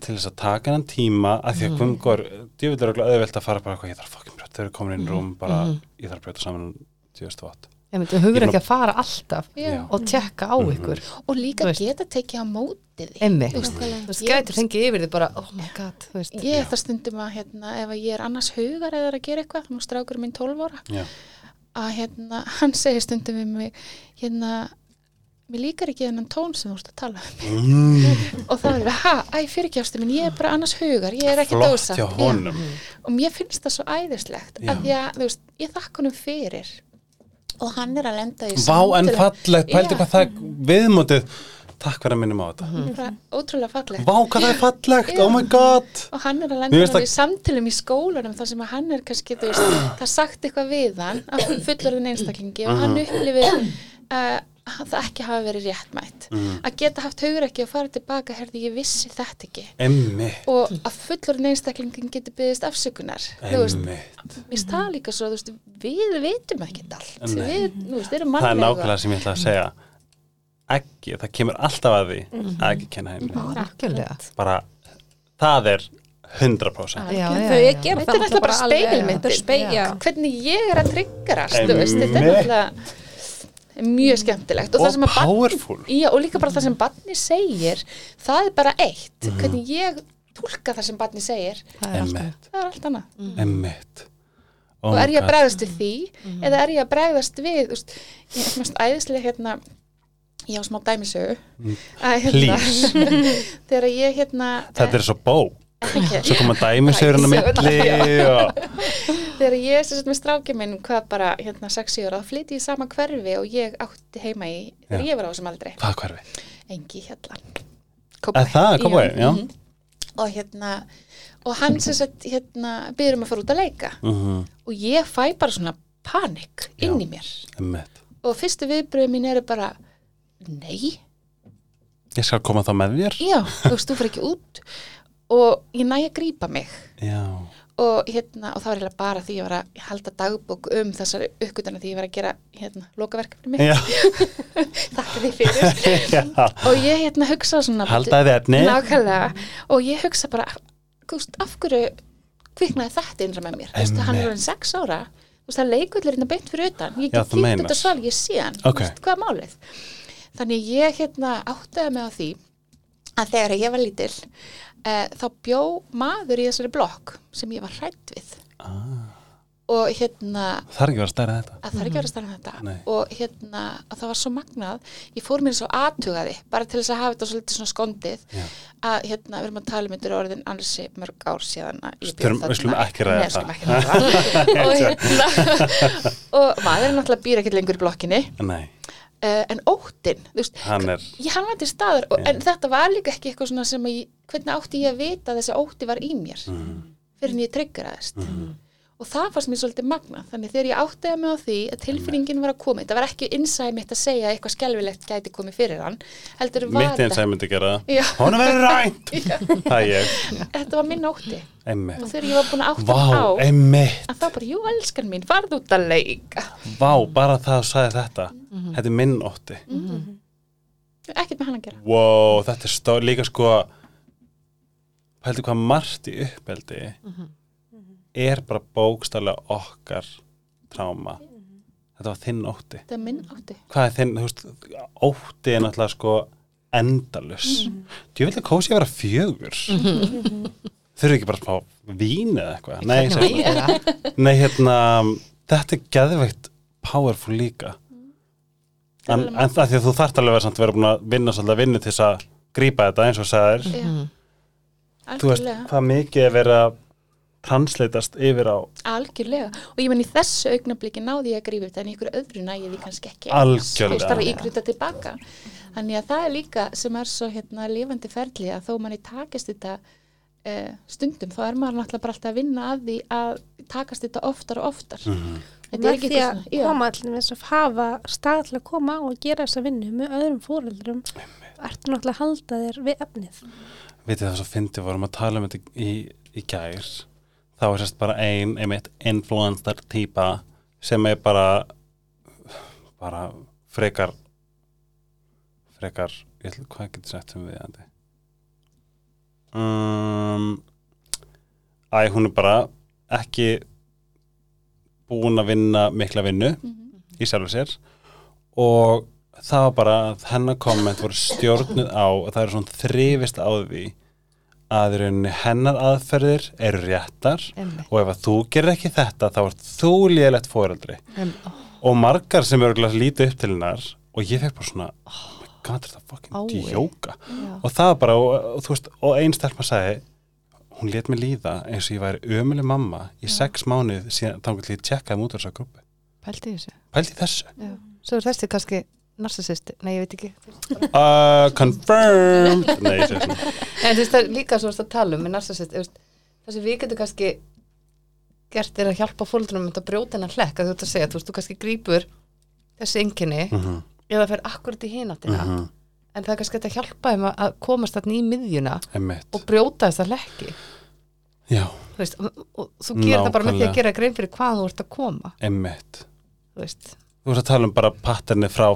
[0.00, 2.20] til þess að taka hann tíma að því að kvöngur
[2.58, 4.94] djúvildur og auðvilt að fara bara hvað ég þarf að fokkin brjóta, þau eru komin
[4.98, 5.80] inn rúm bara mm -hmm.
[5.98, 6.74] ég þarf að brjóta saman um
[7.14, 9.80] 2008 þú hefur ekki að fara alltaf já.
[9.80, 10.08] og mm-hmm.
[10.10, 10.74] tjekka á mm -hmm.
[10.76, 11.00] ykkur.
[11.26, 11.80] Og líka veist.
[11.80, 16.18] geta tekið á mótið þú veist, gæti fengið yfir þið bara oh my god, þú
[16.18, 16.34] veist.
[16.34, 19.68] Ég eftir stundum að, hérna, ef ég er annars hugar eða er að gera eitthvað,
[19.68, 20.82] þú straukur minn 12 ára.
[20.88, 21.04] Já.
[21.74, 23.72] að hérna, hann segir stundum við mig,
[24.20, 24.68] hérna
[25.48, 27.68] mér líkar ekki þennan tón sem þú ert að tala um.
[27.72, 28.42] Mm.
[28.50, 31.38] og þá er það, ha, æ, fyrirkjástu minn, ég er bara annars hugar, ég er
[31.38, 36.12] ekki dósa og mér finnst það svo æðislegt að, að þú veist, ég þakk honum
[36.12, 36.74] fyrir
[37.60, 41.38] og hann er að lenda í Vá en fallegt, pældi hvað það viðmótið,
[41.78, 42.68] takk fyrir að minnum á þetta.
[42.98, 44.04] bara ótrúlega fallegt.
[44.08, 45.22] Vá hvað það er fallegt, Já.
[45.24, 46.04] oh my god.
[46.12, 47.00] og hann er að lenda finnst það...
[47.00, 47.14] það- í
[47.70, 51.44] í skólanum þar sem hann er kannski, þú veist, það sagt eitthvað við hann af
[51.68, 54.38] fullorðin einstaklingi og hann upplifir uh,
[54.68, 56.28] að það ekki hafa verið réttmætt.
[56.68, 59.64] Að geta haft haugur ekki að fara tilbaka herði ég vissi þetta ekki.
[59.88, 63.28] Emmi, og að fullorðin einstaklingin getur byggðist afsökunar.
[63.42, 63.98] Veist, emmi.
[64.52, 65.52] mér það líka svo, veist,
[65.82, 67.12] við vitum ekki allt.
[67.34, 69.68] Við, veist, Það er nákvæmlega sem ég ætla að segja.
[70.78, 72.18] Ekki, það kemur alltaf að því
[72.58, 74.18] að ekki kenna algjörlega.
[74.36, 74.58] Bara,
[75.40, 75.88] það er
[76.38, 77.12] 100%.
[77.12, 77.72] já, já, Þau já.
[78.04, 79.18] Þetta er bara alveg- speilmyndin.
[79.18, 79.84] Þetta er speil, já.
[80.04, 83.06] hvernig ég er að tryggarast þú veist, þetta er náttúrulega
[83.86, 84.74] mjög skemmtilegt.
[84.74, 85.78] Og, Og það sem að barn- powerful.
[85.88, 87.84] já, og líka bara það sem barni segir
[88.26, 89.18] það er bara eitt.
[89.24, 89.38] Mhm.
[89.40, 90.00] hvernig ég
[90.38, 93.02] tólka það sem barni segir það er er allt annað.
[93.38, 94.06] Emmitt.
[94.82, 95.92] Oh og er ég að bregðast við því?
[96.46, 97.94] Eða er ég að bregðast við veist,
[98.36, 99.56] ég er mest æðislega hérna
[100.48, 101.36] ég á smá dæmisögu.
[102.00, 102.92] Að hérna Please.
[103.68, 105.38] þegar ég hérna Þetta er svo bó.
[106.22, 108.62] Svo koma dæmisögurinn á milli og...
[109.38, 112.64] þegar ég sem sagt með strákið minn hvað bara hérna 6 ára þá flytti ég
[112.64, 114.58] sama hverfi og ég átti heima í
[114.88, 115.08] þegar Já.
[115.10, 116.44] ég var á þessum aldrei Hvað hverfi?
[116.68, 117.40] engi hérna
[118.28, 119.14] Er það, Kópavogi?
[119.22, 119.30] Já.
[119.32, 119.48] mhm.
[120.18, 120.70] og hérna
[121.46, 125.06] og hann sem sagt hérna byrður um að fara út að leika Mhm, og ég
[125.06, 127.06] fæ bara svona panik inn Já.
[127.06, 127.28] í mér
[127.60, 128.02] Emmitt.
[128.24, 129.70] og fyrstu viðbröðu mín eru bara
[130.48, 130.98] nei,
[132.16, 133.16] Ég skal koma þá með þér.
[133.20, 134.60] já, þú veist, þú fyrir ekki út
[135.30, 136.68] og ég næ að grípa mig
[137.00, 137.22] Já.
[137.78, 141.28] Og hérna, og það var eiginlega bara því ég var að halda dagbók um þessari
[141.44, 143.76] uppgötuna því ég var að gera hérna, lokaverkefni mitt, Já.
[144.96, 146.32] þakka því fyrir.
[146.70, 148.64] Og ég hérna hugsa svona Haldaði efni.
[149.68, 150.48] og ég hugsa bara
[151.12, 151.92] veist, af hverju
[152.58, 154.98] kviknaði þetta innra með mér, þú veist, hann er orðin sex ára.
[155.14, 156.98] Þú veist, það leikullur hérna beint fyrir utan.
[156.98, 158.58] Ég get út að sval, ég sé hann.
[158.64, 158.82] Ok.
[158.82, 159.56] þú veist, hvað er málið?
[160.38, 162.28] Þannig ég hérna áttaði mig á því
[163.18, 164.10] að þegar ég var lítil
[164.88, 165.62] uh, þá bjó
[166.04, 169.14] maður í þessari blokk sem ég var hrætt við Ah,
[169.68, 171.56] og hérna það er ekki verið að stæra þetta.
[171.60, 172.76] að það er ekki verið að starfa þetta Nei.
[172.88, 173.60] og hérna
[173.92, 177.12] að það var svo magnað ég fór mér svo aðtugaði bara til þess að hafa
[177.14, 178.46] þetta svolítið svona skondið Já.
[178.90, 182.16] að hérna við erum að tala um þetta orðin annarsi mörg ár síðan að ég
[182.16, 182.78] bjó Þurfum- við þarna.
[182.88, 183.04] ekki
[183.52, 185.28] ekki og hérna
[186.40, 188.64] og maður náttúrulega býr ekkert lengur í blokkinni Nei,
[189.24, 192.22] uh, en óttin, þú veist er, ég hann var til staður Já.
[192.30, 195.40] en þetta var líka ekki eitthvað svona sem ég, hvernig átti ég að vita að
[195.40, 196.78] þessi ótti var í mér mm,
[197.20, 198.22] fyrir en ég tryggeraðist
[198.98, 202.40] og það fannst mér svolítið magna þannig þegar ég áttaði mig á því að tilfinningin
[202.42, 205.54] var að koma þetta var ekki innsæði mitt að segja að eitthvað skelvilegt gæti komið
[205.54, 205.98] fyrir hann
[206.40, 207.92] heldur var Mitt að ég myndi gera það.
[208.26, 209.12] Er verið rænt.
[210.56, 211.38] Þetta var minn ótti.
[211.38, 214.04] Og Einmitt þegar ég var búin að átta Vá, á einmitt.
[214.08, 216.44] að það bara, jú, elskan mín, farð út að leika.
[216.80, 218.28] Vá, bara það að sagði þetta.
[218.50, 218.70] Mhm.
[218.78, 219.58] Þetta er minn ótti.
[221.14, 221.82] Ekkert með hann að gera.
[221.86, 223.52] Wow, þetta er stór líka sko
[225.24, 226.82] Pældu hvað margt í uppeldi
[228.18, 230.06] er bara bókstallega okkar
[230.72, 231.18] tráma
[231.98, 232.78] Þetta var þinn ótti.
[232.78, 233.54] Þetta er minn ótti.
[233.74, 234.42] Hvað er þinn, þú veist,
[235.02, 236.12] ótti er náttúrulega sko
[236.78, 237.80] endalus Mhm.
[238.14, 239.56] Þú vil að kósi að vera fjögur.
[240.98, 241.56] Þurfi ekki bara að fá
[241.98, 242.86] vín eða eitthvað?
[242.86, 244.14] Nei, það?
[244.18, 244.76] nei, hérna
[245.50, 246.50] þetta er geðveikt
[246.86, 247.74] powerful líka.
[249.08, 250.88] En, alveg en það því að þú þarft alveg að vera samt að vera búin
[250.92, 252.26] að vinna svolítið vinnu til þess að
[252.58, 253.68] grípa þetta eins og sagðir.
[253.74, 256.76] Já, þú veist hvað mikið er verið að
[257.48, 258.56] transleitast yfir á
[258.92, 259.50] algjörlega.
[259.74, 262.46] Og ég menn í þessu augnabliki náði ég að grífa þetta en í ykkur öðru
[262.46, 263.32] næði því kannski ekki.
[263.34, 264.08] Algjörlega.
[264.08, 265.14] Þarf að ígruta tilbaka.
[265.76, 269.50] Þannig að það er líka sem er svo hérna lifandi ferli að þó manni takist
[269.50, 269.78] þetta
[270.48, 274.24] uh, stundum þá er maður náttúrulega bara alltaf að vinna að því að takast þetta
[274.28, 275.04] oftar og oftar.
[275.04, 275.40] Mhm.
[275.68, 278.56] þetta er með ekki því að svona koma allir með þess að hafa stað til
[278.58, 281.02] að koma og gera þessa vinnu með öðrum fóreldrum
[281.68, 283.42] ertu náttúrulega að halda þér við efnið.
[284.08, 285.90] Vitið það svo fyndi vorum að tala um þetta í,
[286.32, 286.90] í gær
[287.58, 290.28] þá er sérst bara ein, einmitt influencer típa
[290.80, 291.66] sem er bara
[292.98, 293.28] bara
[293.70, 294.14] frekar
[295.78, 297.86] frekar ég ætla, hvað getur sagt um við andi
[299.58, 300.48] um,
[301.94, 302.56] æ, hún er bara
[303.18, 303.50] ekki
[305.08, 306.52] búin að vinna mikla vinnu
[307.18, 307.78] í sjálfur sér
[308.58, 309.06] og
[309.38, 313.48] það var bara að hennar komment voru stjórnuð á og það er svona þrifist á
[313.48, 313.84] því
[314.68, 314.96] að
[315.44, 317.86] hennar aðferðir eru réttar Einmitt.
[317.88, 321.50] og ef að þú gerir ekki þetta þá ert þú liðilegt fóreldri Em, ó,
[321.88, 323.80] og margar sem eru líta upp til hennar
[324.12, 327.16] og ég fekk bara svona oh my god, er það fucking djóka?
[327.16, 327.58] já.
[327.62, 329.98] og það bara, og, og, þú veist, og einn stelpa sagði
[330.78, 334.50] hún let mig líða eins og ég væri ömuleg mamma í sex mánuð síðan þá
[334.60, 335.84] til ég tjekkaði mútur þessa grúpi
[336.28, 336.72] Pældi í þessu?
[336.92, 337.52] Pældi í þessu.
[337.56, 337.70] Já.
[338.04, 338.78] Svo er þessi kannski
[339.18, 340.30] narsisist Nei, ég veit ekki.
[340.92, 342.68] Uh, confirmed.
[342.84, 343.52] Nei, ég segi svona
[343.84, 346.78] En þú veist það er líka svo að tala um með narsisist Það sem við
[346.84, 347.32] getum kannski
[348.54, 351.18] gert er að hjálpa fólkdunum að brjóta hennar hlekk að þú ert að segja, þú
[351.18, 352.06] veist, þú kannski grípur
[352.80, 353.74] þessi enginni Mhm,
[354.08, 355.66] eða fer akkurat í hináttina mhm,
[356.16, 359.26] en það er kannski að hjálpa þeim að- að komast þarna í miðjuna einmitt.
[359.36, 360.48] og brjóta þessa hlekki.
[361.52, 364.30] Já, þú veist, og, og þú gerir það bara með því að gera grein fyrir
[364.38, 365.32] hvað þú ert að koma.
[365.44, 366.00] Einmitt.
[366.56, 368.66] Þú veist, þú veist að tala um bara patterni frá,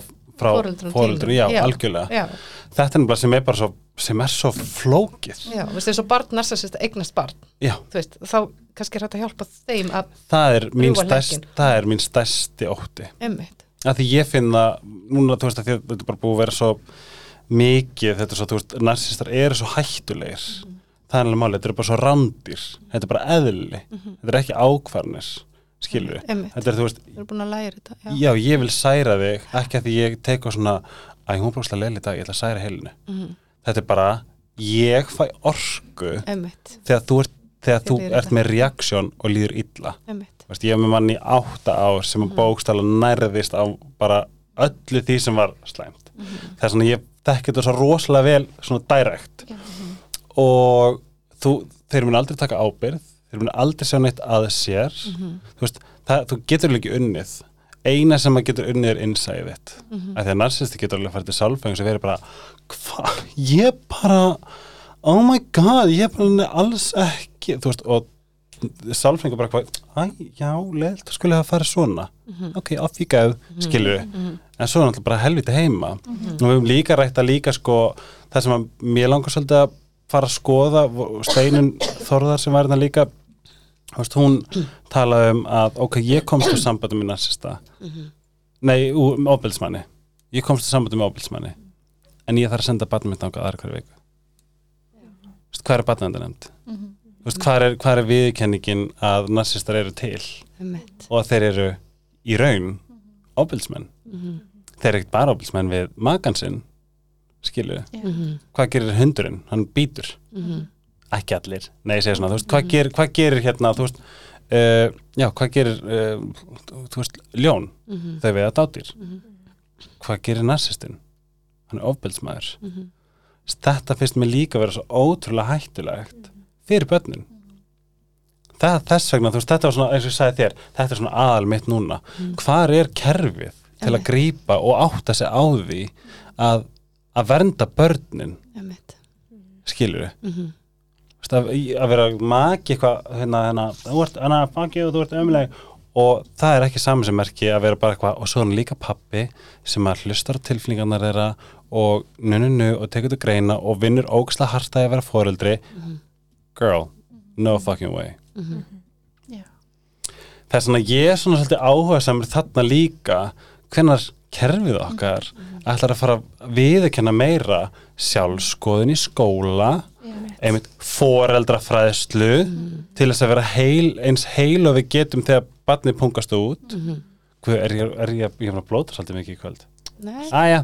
[0.41, 1.33] frá þínum.
[1.35, 1.61] já, Já.
[1.66, 2.09] algjörlega.
[2.11, 2.24] Já,
[2.72, 3.70] þetta er nefnilega sem er bara svo
[4.03, 5.41] sem er svo flókið.
[5.53, 8.39] Já, þú veist, eins og barn narsisist eignast barn, já, þú veist, þá
[8.78, 12.68] kannski er hægt að hjálpa þeim að það er mín, stærst, það er mín stærsti
[12.72, 13.09] ótti.
[13.20, 14.62] Emmitt, að því ég finna,
[15.12, 16.70] núna þú veist þetta er bara búið að vera svo
[17.53, 20.47] mikið þetta er svo, þú veist, narsistar eru svo hættulegir.
[21.12, 24.39] Það er alveg máli, þetta er bara svo randir þetta er bara eðli, þetta er
[24.41, 25.26] ekki ákvarnir
[25.87, 26.53] skilur við, Einmitt.
[26.57, 30.18] þetta er þú veist þetta já, já, ég vil særa þig, ekki að því ég
[30.22, 30.74] teka svona,
[31.26, 33.30] að hún bróðslega leil í dag ég ætla að særa heilinu, Mhm.
[33.66, 34.09] þetta er bara
[34.59, 39.95] ég fæ orku emmitt, þegar þú ert, þegar þú ert með reaksjón og líður illa.
[40.49, 42.35] Veist, ég hef með mann í átta ár sem mm.
[42.37, 43.64] bókstala nærðist á
[43.99, 44.24] bara
[44.59, 46.11] öllu því sem var slæmt.
[46.59, 49.57] Það er svona ég þekki þetta svo rosalega vel svona direkt Já.
[50.37, 51.01] og
[51.43, 51.53] þú,
[51.93, 53.01] þeir munu aldrei taka ábyrð
[53.33, 54.99] þeir munu aldrei sjá neitt að sér.
[55.57, 57.33] Þú veist, það, þú getur ekki unnið.
[57.83, 60.14] Eina sem maður getur unnið er innsæðið mm -hmm.
[60.14, 62.18] að því að narsisti getur alveg að fara til sálfæðing sem verið bara,
[62.68, 64.37] hvað, ég bara
[65.03, 68.07] oh my god, ég bara alls ekki, þú veist, og
[68.95, 69.66] sálfræðingur bara hvað,
[70.39, 72.09] já, leilt, þú skulle hafa farið svona.
[72.55, 74.07] Ok, off you go, skilur
[74.62, 75.97] en svo er náttúrulega bara helviti heima.
[75.99, 77.97] Og við höfum líka rætt að líka sko
[78.30, 79.74] það sem að mér langar svolítið að
[80.12, 80.83] fara að skoða,
[81.26, 81.72] Steinun
[82.07, 83.07] Þorðar sem var hérna líka
[83.99, 84.38] veist, hún
[84.93, 87.59] talaði um að ok, ég komst úr sambandi með narsista.
[88.62, 89.82] Nei, úr ofbeldsmanni
[90.32, 91.53] ég komst úr sambandi með ofbeldsmanni
[92.28, 93.74] en ég þarf að senda mitt ángað aðra hverju
[95.53, 96.47] Þú veist, hvað er barnavenda nefnd?
[97.22, 100.22] Þú veist, hvað er, hvað er viðkenningin að narsistar eru til?
[100.62, 101.66] Emmitt, og að þeir eru
[102.24, 102.70] í raun
[103.36, 103.88] ofbeldsmenn
[104.78, 106.62] þeir eru ekkert bara ofbeldsmenn við makan sinn
[107.43, 108.38] skilu, Mhm.
[108.55, 109.40] hvað gerir hundurinn?
[109.51, 110.14] Hann býtur,
[111.13, 111.69] ekki allir.
[111.85, 114.89] Nei, ég segja svona, þú veist, hvað gerir, hvað gerir hérna, þú veist uh,
[115.19, 116.25] já, hvað gerir uh,
[116.93, 117.69] þú veist, ljón
[118.23, 118.91] þau við að dátýr
[120.03, 120.99] hvað gerir narsistinn?
[121.71, 122.51] Hann er ofbeldsmaður
[123.53, 126.29] þetta finnst mér líka að vera svo ótrúlega hættulegt
[126.69, 127.25] fyrir börnin.
[128.63, 131.01] Það, þess vegna, þú veist, þetta var svona, eins og ég sagði þér þetta er
[131.01, 131.99] svona aðal mitt núna.
[132.39, 135.81] Hvar er kerfið til að grípa og átta sig á því
[136.39, 136.65] að,
[137.19, 138.37] að vernda börnin?
[139.67, 140.53] Skilur við
[141.33, 141.49] Mhm.
[141.49, 145.51] að, að vera maki eitthvað hérna, hérna, þú ert, hérna, fuck you, þú ert ömuleg
[145.95, 148.57] og það er ekki saman sem merki að vera bara eitthvað og svo er hann
[148.57, 149.26] líka pappi
[149.64, 151.26] sem að hlustar á tilflingarnar þeirra
[151.72, 155.59] og nununu og tekur til greina og vinnur ógislega harta að vera foreldri.
[156.59, 156.89] Girl,
[157.37, 158.14] no fucking way.
[159.28, 159.45] Já.
[160.49, 163.18] það er svona ég er svona svolítið áhuga samur þarna líka
[163.72, 164.01] hvenar
[164.33, 165.26] kerfið okkar
[165.68, 169.83] ætlar að fara að viðurkenna meira sjálfskoðun í skóla
[170.42, 170.68] einmitt.
[170.82, 172.30] foreldrafræðslu
[172.98, 176.76] til þess að vera heil, eins heil og við getum þegar barnið pungast út.
[177.42, 179.62] Hvað, er, ég, er ég, ég er að blóta svolítið mikið í kvöld?
[180.03, 180.62] Nei, Æja,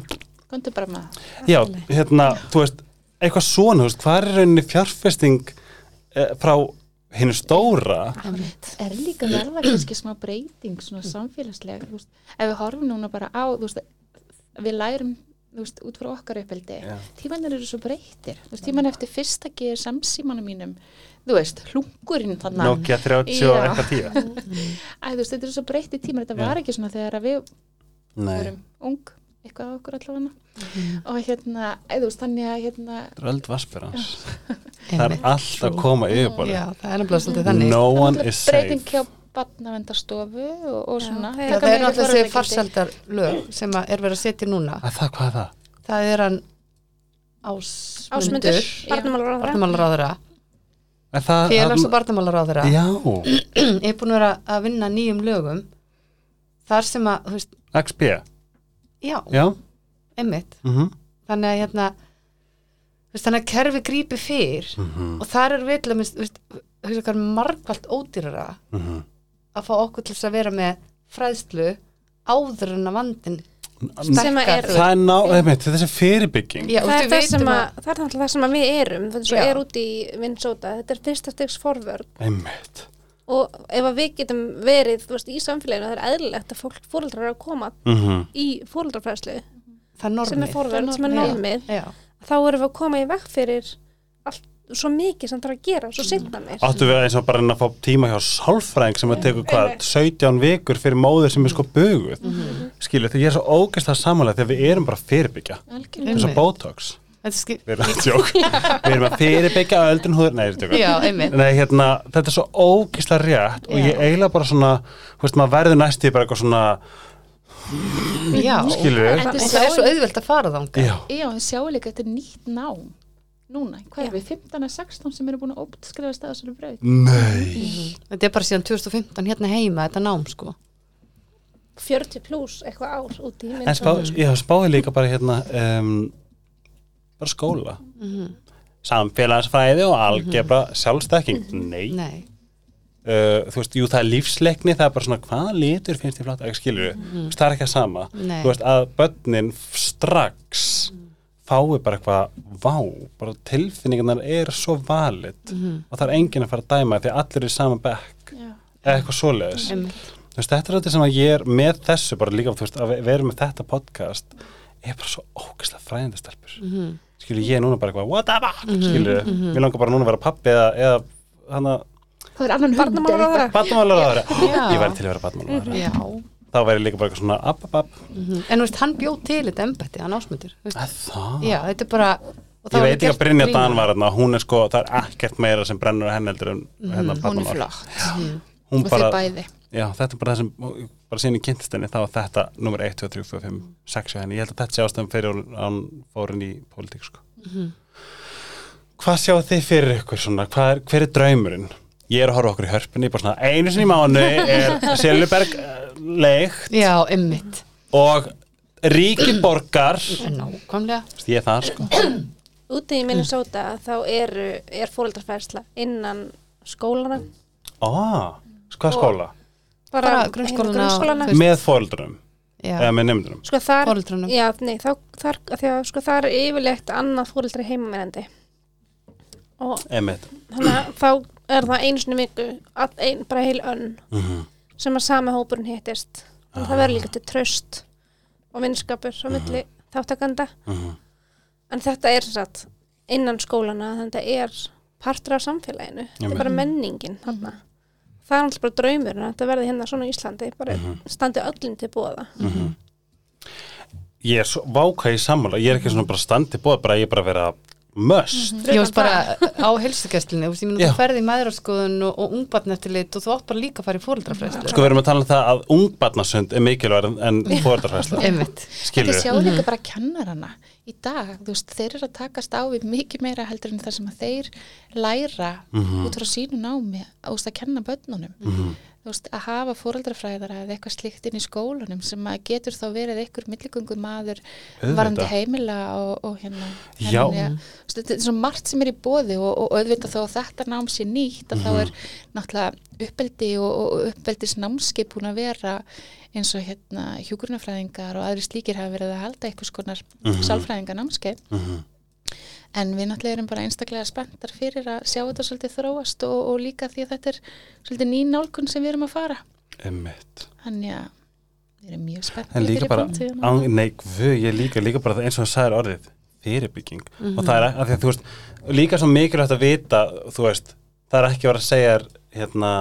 [0.49, 1.47] Kondu bara með það.
[1.51, 1.59] já,
[1.93, 2.79] hérna þú veist,
[3.21, 5.51] eitthvað svona, þú veist, hvað er rauninni fjárfesting
[6.15, 6.53] eh, frá
[7.19, 7.99] hinnu stóra?
[8.79, 13.29] Er líka verða kannski smá breyting svona samfélagslega, þú veist, ef við horfum núna bara
[13.35, 13.83] á, þú veist,
[14.59, 15.13] við lærum
[15.53, 16.79] þú veist, út frá okkar uppeldi.
[16.85, 16.97] Já.
[17.19, 20.75] tímanir eru svo breytir, þú veist, tíman eftir fyrsta geir samsímanum mínum
[21.29, 23.69] þú veist, hlungurinn þannig Nokia 30 og Já.
[23.69, 24.11] eitthvað tíu.
[25.03, 27.39] Æ, þú veist, þetta eru svo breytir tímar, þetta var ekki svona þegar að við
[28.19, 29.13] Nei, vorum ung
[29.45, 30.31] eitthvað á okkur allavega.
[31.07, 34.09] Og hérna, æ, þú veist, þannig að hérna, röld vaspirans
[34.89, 36.09] Það er allt að koma
[37.39, 38.73] er þannig No one is safe
[39.39, 41.31] barnavendarstofu og, og svona.
[41.35, 44.47] það er- Já, það er náttúrulega þessi farsældar lög sem að er verið að setja
[44.51, 44.77] núna.
[44.83, 45.49] Að Það, hvað er það?
[45.89, 46.39] það er hann
[47.39, 48.57] Ásmundur, ásmundur
[48.89, 50.09] barnamálar barnamálaráðara,
[51.15, 52.83] Er það félags- og barnamálaráðara Já,
[53.87, 55.61] er búin að vera að vinna nýjum lögum
[56.69, 58.01] þar sem að, veist, XP
[59.01, 59.45] já, Já,
[60.19, 60.59] einmitt.
[60.67, 60.91] Mhm.
[61.29, 61.85] Þannig að hérna
[63.13, 66.25] veist, þannig að kerfi grípi fyrr Mhm, og þar er við til að minnst, þú
[66.25, 66.37] veist,
[66.83, 67.07] þú veist,
[69.59, 70.83] að fá okkur til þess að vera með
[71.15, 71.69] fræðslu
[72.29, 73.39] áður en að vandin
[73.79, 76.65] Sem að er- Það er ná, einmitt, þetta er fyrirbygging.
[76.67, 78.71] Já, það, er það, við sem vitum að, það er náttúrulega það sem að við
[78.81, 79.43] erum þetta svo Já.
[79.45, 79.89] er út í
[80.19, 80.73] Minnesota.
[80.81, 82.09] Þetta er fyrsta stegs forvörn.
[82.19, 82.81] Einmitt.
[83.29, 86.91] Og ef að við getum verið þú veist, í samfélaginu, það er eðlilegt að fólk
[86.91, 88.27] fóreldrar eru að koma mhm.
[88.35, 89.37] í fóreldrafræðslu
[89.99, 91.67] það er sem er forvörn, sem er normið.
[92.25, 93.73] þá erum við að koma í vekk fyrir
[94.29, 94.45] allt,
[94.77, 96.61] svo mikið sem þarf að gera svo setna mér.
[96.65, 99.45] Áttu við eins og bara að reyna að fá tíma hjá sálfræðing sem að tekur
[99.49, 102.21] hvað, 17 vikur fyrir móður sem er sko buguð?
[102.21, 102.71] Mhm.
[102.85, 105.59] Skilju, þegar ég er svo ógæslega samanlega þegar við erum bara að fyrirbyggja.
[106.05, 106.35] Eins og.
[106.37, 106.95] Botox.
[107.19, 107.57] Þetta er.
[107.67, 111.87] Við erum að tjók Við erum að fyrirbyggja öldrun húður Nei, þetta er Nei, hérna,
[112.07, 114.69] þetta er svo ógæslega rétt og ég eiginlega bara svona,
[115.19, 116.63] veist, maður verður næstu bara eitthvað svona,
[118.39, 120.87] Já, skilju En en það er svo auðvelt að fara þangað.
[120.87, 122.87] Já, Já, en sjáu líka, þetta er nýtt nám
[123.49, 127.95] núna, hvað er við, 15 að 16 sem eru búin að óptskrifa staðsölu brauð nei.
[128.09, 130.53] Þetta er bara síðan 2015 hérna heima þetta nám sko.
[131.79, 135.39] 40 pluss eitthvað ár út í En spá, ég spáði líka bara hérna
[135.79, 135.93] um,
[137.19, 137.77] bara skóla.
[138.89, 141.89] Samfélagsfræði og algebra sjálfstekking, nei.
[141.95, 142.21] Nei,
[143.09, 146.29] uh, þú veist, jú það er lífsleikni það er bara svona, hvaða litur finnst þér
[146.29, 146.45] flott?
[146.47, 148.07] Ekki skilur við, það er ekki að sama.
[148.15, 148.39] Nei.
[148.43, 150.65] þú veist, að börnin strax
[151.49, 152.75] fái bara eitthvað vá,
[153.19, 155.53] bara tilfinningarnar er svo valid
[155.89, 158.33] og það er enginn að fara að dæma því að allir eru í sama bekk
[158.35, 158.49] Já.
[158.85, 159.67] eða eitthvað svoleiðis.
[159.73, 160.07] Einmitt.
[160.29, 162.79] Þú veist, þetta er þetta sem að ég er með þessu bara líka, þú veist,
[162.79, 164.35] að ve- vera með þetta podcast
[164.79, 166.57] er bara svo ógæslega fræðindastelpur.
[166.61, 166.97] Mm -hmm.
[167.19, 170.11] skilur ég er núna bara eitthvað what the fuck, skilur, mér langar bara núna að
[170.11, 171.03] vera pappi eða, eða
[171.49, 171.83] hann að
[172.37, 174.71] Það er annan hund eða barnamálaráðara badmálaráðara, Já.
[174.71, 175.91] ég væri til að vera Já,
[176.53, 177.97] þá væri líka bara eitthvað svona app, app, app.
[178.09, 178.43] Mhm.
[178.49, 180.53] en þú veist, hann bjóð til þetta embætti, hann ásmundur
[181.45, 182.11] Já, þetta er bara
[182.59, 185.39] og ég veit ekki að Brynja Dan var þarna hún er sko, það er ekkert
[185.39, 187.85] meira sem brennur að henni heldur en hérna Hún er flott.
[188.69, 189.45] Hún og bara, þau bæði.
[189.73, 190.49] Já, þetta er bara það sem
[191.09, 193.59] bara síðan í kynntist henni, þá var þetta nummer 1, 2, 3, 4, 5,
[193.95, 194.35] 6 hjá henni.
[194.37, 195.79] Ég held að þetta sé ástæðum fyrir hann
[196.13, 197.23] fór inn í pólitík sko.
[198.99, 201.69] hvað sjáu þið fyrir ykkur svona, hvað er, hver er draumurinn
[202.09, 205.55] ég er að horfa okkur í hörpunni, bara svona einu sinni í mánu er Siljuberg
[205.99, 207.63] leikt Já, einmitt.
[207.95, 208.29] Og
[208.85, 209.99] ríki borgar.
[210.33, 211.01] Nákvæmlega.
[211.27, 211.87] Ég er það sko.
[212.79, 216.27] Úti í Minnesota þá eru, er fóreldrafræðsla innan
[216.69, 217.17] skólana
[217.81, 218.37] ah,
[218.77, 219.29] hvað skóla?
[219.89, 222.17] Bara hérna, grunnskólana með fóldrunum
[222.59, 224.29] eða með nefndunum sko þar, Foreldrunum.
[224.29, 228.25] já, nei, þá, þar, af því að, sko, þar er yfirleitt annað fóreldri heimamenandi
[229.63, 230.27] og Einmitt.
[230.53, 231.09] þannig að þá
[231.49, 232.45] er það einu í viku
[232.75, 234.45] að ein, bara heil önn Mhm.
[234.77, 236.23] sem að sami hópurinn hittist.
[236.53, 237.83] Þannig að það verður líka til tröst
[238.53, 239.63] og vinskapur á milli
[239.93, 240.95] þáttakanda Mhm.
[241.71, 242.65] en þetta er sagt
[243.09, 244.49] innan skólana þetta er
[244.99, 246.07] partur af samfélaginu.
[246.19, 247.53] Þetta er bara menningin þarna.
[248.29, 250.75] Það er alltaf bara draumur að þetta verði hérna svona í Íslandi bara
[251.07, 252.75] standi öllum til búa það
[254.21, 257.03] Ég er svo vákað í sammála, ég er ekki svona bara standið bóð, bara ég
[257.03, 257.53] er bara að vera
[257.95, 258.55] möst.
[258.69, 263.47] Ég veist bara á helsugeslinni, þú ferði í maðurarskoðun og, og ungbarneftilit og þú átt
[263.49, 264.71] bara líka að fara í fóreldrafræðslu.
[264.71, 267.41] Sko við erum að tala um það að ungbarnasund er mikilvæg en.
[267.43, 270.53] Skilur Þetta sjá líka bara kennarana
[270.87, 273.97] í dag, þú veist, þeir eru að takast á við mikið meira heldur en það
[273.99, 274.51] sem að þeir
[274.95, 275.49] læra
[276.05, 278.33] út frá sínu námi þú veist, að kenna börnunum.
[278.99, 282.87] Þú veist, að hafa fóreldrafræðara eða eitthvað slíkt inn í skólanum sem að getur þá
[282.97, 284.95] verið einhver milligöngu maður Auðvitað.
[284.99, 286.67] varandi heimila og, og hérna
[287.47, 287.53] þú
[287.85, 290.67] veist, þetta er svo margt sem er í bóði og, og auðvitað þó að þetta
[290.73, 291.93] nám sé nýtt að þá er
[292.35, 295.75] náttúrulega uppeldi og, og uppeldis námskeið búin að vera
[296.35, 300.99] eins og hérna hjúgrunafræðingar og aðri slíkir hafa verið að halda einhvers konar mm sálfræðingar
[300.99, 301.41] námskeið
[302.77, 306.59] en við náttúrulega erum bara einstaklega spenntar fyrir að sjá þetta svolítið þróast og, og
[306.61, 307.39] líka því að þetta er
[307.87, 309.39] svolítið ný nálgun sem við erum að fara.
[309.79, 310.45] Emmitt.
[310.65, 311.07] þannig að
[311.79, 312.29] við erum mjög
[312.67, 316.09] líka fyrir á, nei, guð, ég líka, líka bara það eins og það sagðir orðið,
[316.45, 317.03] fyrirbygging.
[317.31, 318.25] Og það er að því að þú veist,
[318.79, 320.01] líka svo mikilvægt að vita,
[320.35, 320.73] þú veist,
[321.09, 321.93] það er ekki verið að segja,
[322.35, 322.71] hérna,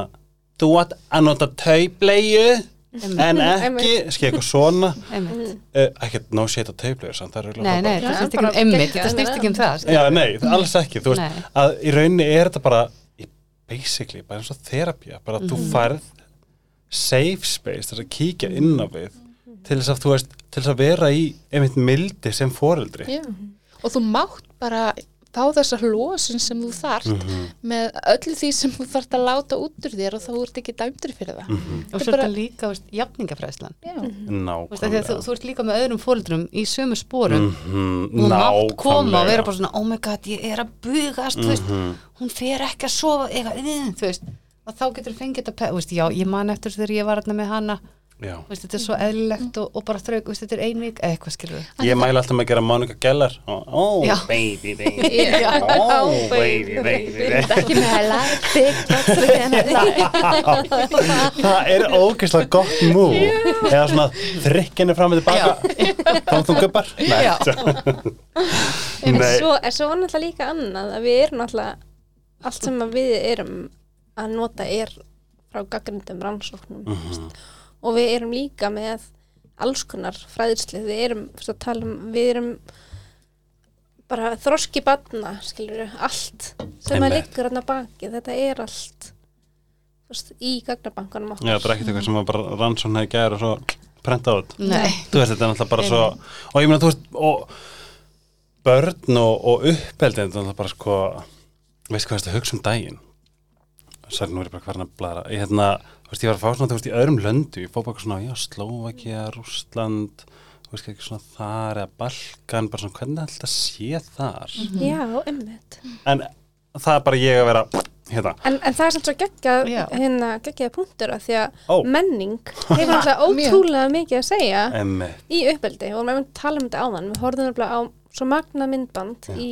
[0.61, 2.59] þú átt að nota taubleiu,
[2.99, 7.75] en ekki, skil eitthvað svona, uh, ekkert no shit á taubleiu, samt það er örugglega
[7.75, 8.05] Nei, nei, frábært.
[8.05, 9.85] það Já, snýst ekki bara um einmitt, þetta snýst ekki um það.
[9.95, 11.45] Já, nei, alls ekki, þú veist, Nei.
[11.63, 12.81] að í rauninni er þetta bara,
[13.69, 16.07] basically, bara eins og þerapía, bara að þú færð
[16.89, 19.13] safe space, þess að kíkja inn á við,
[19.69, 23.05] til þess að þú veist, til þess að vera í einmitt mildi sem foreldri.
[23.19, 23.23] Já.
[23.85, 24.87] og þú mátt bara
[25.39, 27.45] fá þessa hlósun sem þú þarft Mhm.
[27.71, 30.75] með öllu því sem þú þarft að láta út úr þér og þá ert ekki
[30.83, 31.49] dæmdur fyrir það.
[31.49, 31.79] Mhm.
[31.79, 33.75] Og Þetta svo er þetta líka, veist, jafningafræðslan.
[33.87, 33.95] Já.
[33.99, 37.49] Þú að Þú, þú ert líka með öðrum fóreldrum í sömu sporum.
[37.55, 40.69] Mhm, og þú mátt koma og vera bara svona oh my god, ég er að
[40.83, 41.69] bugast þú veist,
[42.21, 44.23] hún fer ekki að sofa eitthvað, þú veist,
[44.67, 47.49] og þá getur fengið þetta þú já, ég man eftir þegar ég var hérna með
[47.49, 47.81] hana
[48.19, 50.01] Veist, þetta er svo eðlilegt og, og bara
[50.33, 52.97] veist, þetta er ein vik eða eitthvað skilur Ég mæla alltaf með að gera Monika
[53.05, 53.35] Geller.
[53.47, 54.17] Oh, Já.
[54.27, 55.21] baby, baby.
[55.79, 58.09] Oh, baby, baby, ekki með að
[58.91, 59.13] butts
[61.45, 64.07] Það er ógeðslega gott mú Eða svona
[64.49, 65.53] þrykkinni fram og tilbaka.
[66.27, 66.91] Þá þú gubbar?
[66.99, 67.37] Nei, Já.
[69.09, 71.79] En svo, en svo er náttúrulega líka annað að við erum náttúrulega
[72.51, 73.55] allt sem að við erum
[74.19, 74.91] að nota er
[75.53, 77.31] frá gaggrindum rannsóknum Mhm.
[77.83, 79.07] Og við erum líka með
[79.59, 82.51] alls konar fræðisli við erum, fyrst að tala um, við erum
[84.09, 86.53] bara þroski batna, skilur við, allt
[86.85, 89.11] sem að liggur hérna baki, þetta er allt
[90.09, 93.43] veist, í gagnabankanum Já, það er ekkert eitthvað sem að bara rannsókn hefði gæður og
[93.43, 96.05] svo prenta át Nei, Þú veist, þetta er náttúrulega bara svo
[96.55, 97.59] Og ég meina, þú veist, og
[98.69, 100.97] börn og, og uppeldi Þetta er náttúrulega bara sko
[101.89, 103.03] Veist hvað, þetta hugsa um daginn
[104.09, 105.67] Særi, nú er ég bara hvernig að blara Ég hérna,
[106.07, 108.03] þú veist, ég var að fá svona, þú veist, í öðrum löndu Ég fór bara
[108.05, 110.25] svona, já, Slóvakia, Rússland
[110.69, 114.57] Þú veist, ekki svona þar eða Balkan, bara svona, hvernig er alltaf sé þar?
[114.81, 115.79] Já, einmitt.
[116.09, 116.25] En
[116.77, 117.63] það er bara ég að vera
[118.09, 119.81] hérna, En, en það er samt svo geggjað Já.
[119.93, 121.77] hérna, geggjaða punktur að því að Ó.
[121.97, 125.93] menning hefur alltaf ótrúlega mikið að segja emmi í uppeldi.
[125.97, 127.09] Og við tala um þetta áðan.
[127.15, 127.81] Við horfum nefnilega á
[128.19, 129.49] svo magna myndband í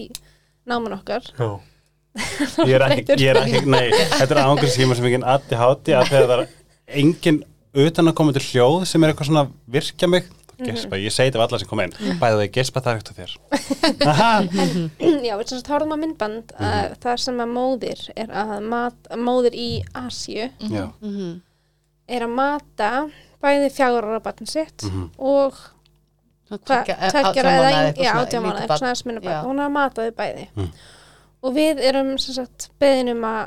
[0.69, 1.33] náman okkar.
[1.37, 1.51] Já
[2.67, 5.95] Ég er ekki, ég er ekki, nei, þetta er ángur sem sem enginn addi háti
[5.97, 6.49] að þegar það er
[7.03, 7.43] enginn
[7.77, 10.29] utan að koma til hljóð sem er eitthvað svona að virkja mig.
[10.57, 11.97] Þá gespa, ég segi þetta við alla sem koma inn.
[12.21, 13.33] Bæðu þau gespa það á þér.
[14.13, 14.31] Aha,
[15.27, 18.97] Já, við sem sagt horfum á myndband að það sem að móðir er að mat,
[19.13, 19.69] að móðir í
[20.01, 20.87] Asíu já,
[22.09, 22.91] er að mata
[23.45, 24.87] bæði fjagur ára batn sitt
[25.21, 25.61] og
[26.65, 29.29] tveggjara eða ein- já, átján mánuði, eitthvað svona aðeins minna Já.
[29.29, 29.47] barn.
[29.51, 30.45] hún er að mata þau bæði
[31.43, 33.43] og við erum sem sagt beðin um að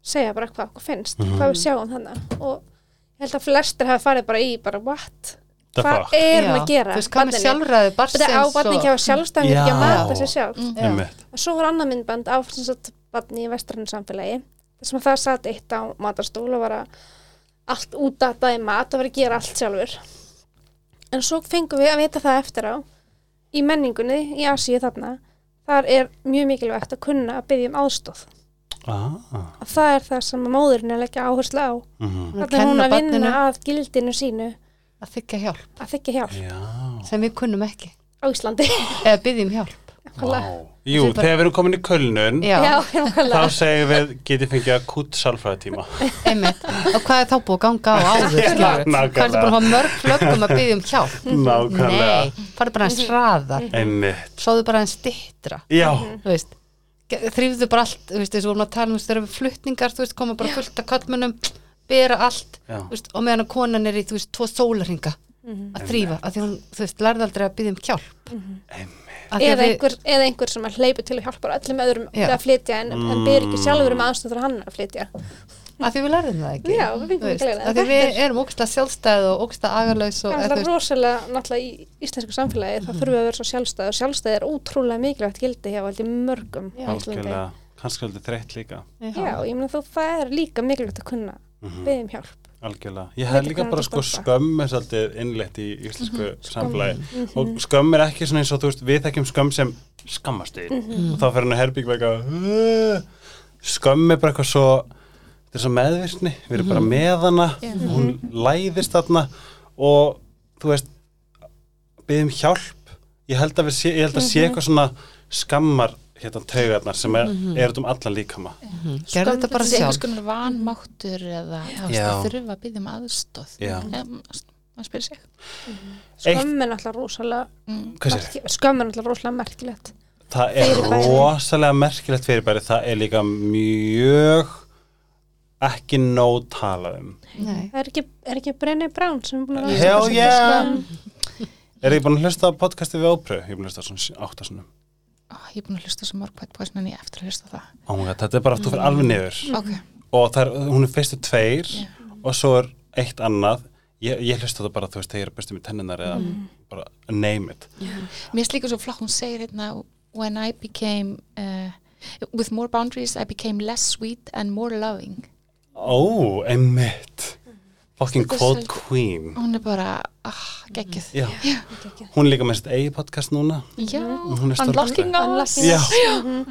[0.00, 4.04] segja bara hvað okkur finnst hvað við sjáum þannig og ég held að flestir hafa
[4.06, 5.36] farið bara í bara what?
[5.76, 6.14] The hvað fuck?
[6.18, 6.94] er hún að gera?
[6.94, 10.16] Þú veist, hvað með sjálfræði þetta á barni ekki að hafa sjálfstæðan ekki að mata
[10.18, 14.40] sér sjálf emmi og svo var annað myndband á sem sagt barni í vestrannu samfélagi
[14.82, 17.00] sem að það satt eitt á matarstól og var að
[17.70, 19.92] allt út að dæma mat og var að gera allt sjálfur.
[21.14, 22.74] En svo fengum við að vita það eftir á
[23.54, 25.18] í menningunni í Asíu þarna
[25.70, 28.24] þar er mjög mikilvægt að kunna að byggja um aðstóð
[28.90, 29.18] ah,
[29.60, 31.72] og það er það sem að móðurinn er að leggja áherslu á.
[32.00, 34.50] Mhm, þannig er hún að vinna að gildinu sínu.
[35.00, 35.68] Að þykja hjálp.
[35.80, 36.34] Að þykja hjálp.
[36.36, 36.56] Já.
[37.08, 37.94] Sem við kunnum ekki.
[38.20, 38.66] Á Íslandi.
[39.08, 39.89] Eða byggjum hjálp
[40.20, 40.50] Nákvæmlega.
[40.50, 40.66] Vá.
[40.90, 43.50] Jú, er bara- þegar við erum komin í kölnun Já, Já, þá nákvæmlega.
[43.52, 45.84] segir við getið fengið að kút sálfræðitíma.
[46.30, 46.62] Einmitt.
[46.94, 48.60] Og hvað er þá búið að ganga á áður skilurðu?
[48.60, 49.10] nákvæmlega.
[49.10, 51.18] hvað er það bara að hafa mörg flöggum að byggja um hjálp?
[51.50, 52.16] Nákvæmlega.
[52.24, 53.68] Nei, farið bara hans hraðar.
[53.82, 55.90] Emmi, sóðu bara hans stittra já,
[56.24, 56.56] þú veist
[57.10, 60.04] þrýfðu bara allt, þú veist, þessu vorum að tala um þess þegar við flutningar, þú
[60.04, 61.32] veist, koma bara fullt af kallmönnum
[61.90, 62.76] bera allt Já.
[62.86, 65.12] þú veist, og meðan að konan er í, þú veist, tvo sólarhinga
[65.74, 68.30] að þrýfa, að því hún, þú veist, lærði aldrei að byggja um hjálp.
[68.70, 68.86] Af að
[69.38, 72.26] eða við- einhver, eða einhver sem að hleypi til að hjálpa öllum öðrum Já.
[72.34, 75.06] að flytja en, en byrja ekki sjálfur um aðstöður hann að flytja.
[75.80, 76.72] Að því við lærðum það ekki.
[76.76, 80.64] Já, við að því við er- erum ógstlega sjálfstæð og ógstlega agarlaus og, það er
[80.68, 84.44] rosalega náttúrulega í íslensku samfélagi það þurfum við að vera svo sjálfstæð og sjálfstæð er
[84.50, 86.68] ótrúlega mikilvægt gildi hjá veldi mörgum
[87.80, 88.82] kannski aldrei þreytt líka.
[89.00, 91.84] Já, ég meina þú það er líka mikilvægt að kunna Mhm.
[91.84, 96.24] beðið um hjálp algjörlega, ég hef líka bara sko skömm er svolítið innlegt í íslensku
[96.26, 96.42] Mhm.
[96.44, 97.28] samfélagi.
[97.36, 99.74] Og skömm er ekki svona eins og þú veist við þekkjum skömm sem
[100.06, 101.12] skammast við Mhm.
[101.14, 103.04] og þá fyrir hann að herbygg eitthvað
[103.62, 107.48] skömm er bara eitthvað svo þetta er svo meðvirkni, við erum bara með hana.
[107.62, 107.72] Já.
[107.74, 109.28] hún læðist þarna.
[109.78, 110.20] Og
[110.60, 110.86] þú veist
[112.06, 112.94] byggjum hjálp.
[113.28, 114.90] Ég held að, við sé, ég held að sé eitthvað svona
[115.30, 117.32] skammar hérna taugarnar sem er,
[117.64, 122.54] er um allan líkama gerðu þetta bara Þessi einhvers sjálf konar vanmáttur eða að þurfa
[122.56, 123.56] að byggja um aðstóð
[123.90, 125.18] maður spyrir sig
[126.20, 127.84] skömm er náttúrulega rosalega mm.
[128.00, 128.24] Hvað sér?
[128.24, 129.92] merki- skömm er náttúrulega rosalega merkilegt
[130.30, 131.06] Það er Fyrirbæri.
[131.10, 134.52] rosalega merkilegt fyrirbæri, það er líka mjög
[135.66, 137.08] ekki nóg talað um.
[137.42, 137.64] Nei.
[137.72, 141.50] það er ekki, er ekki Brené Brown sem er búin að rannsaka yeah!
[141.80, 143.42] Er ég búin að hlusta á podcastið við ópröðu?
[143.42, 144.66] Ég er búin að hlusta á svona áttasunum.
[145.30, 147.50] Ó, ég er búin að hlusta svo mörg podcast en ég eftir að hlusta á
[147.54, 149.40] það Oh god, þetta er bara aftur fyrir alveg niður.
[149.60, 149.70] ok,
[150.12, 151.86] Og það er, hún er fyrstu tveir Já.
[152.24, 153.62] og svo er eitt annað.
[154.02, 156.16] Ég, ég hlusta það bara, þú veist, þegar ég er bestu með tenninar eða
[156.72, 157.68] bara name it.
[158.32, 159.84] mér er líka svo flott hún segir hérna
[160.16, 161.70] when I became uh,
[162.32, 165.26] with more boundaries I became less sweet and more loving
[165.76, 167.38] Ó, einmitt.
[168.00, 169.34] Fucking er svolítið- queen.
[169.36, 169.88] hún er bara,
[170.24, 171.10] ah, geggjuð.
[171.14, 171.26] Já.
[172.14, 173.62] Hún er líka með sitt eigi podcast núna.
[173.76, 175.12] já, Hún er unlocking stórkostleg.
[175.12, 175.58] us.
[175.58, 175.80] Unlocking Já,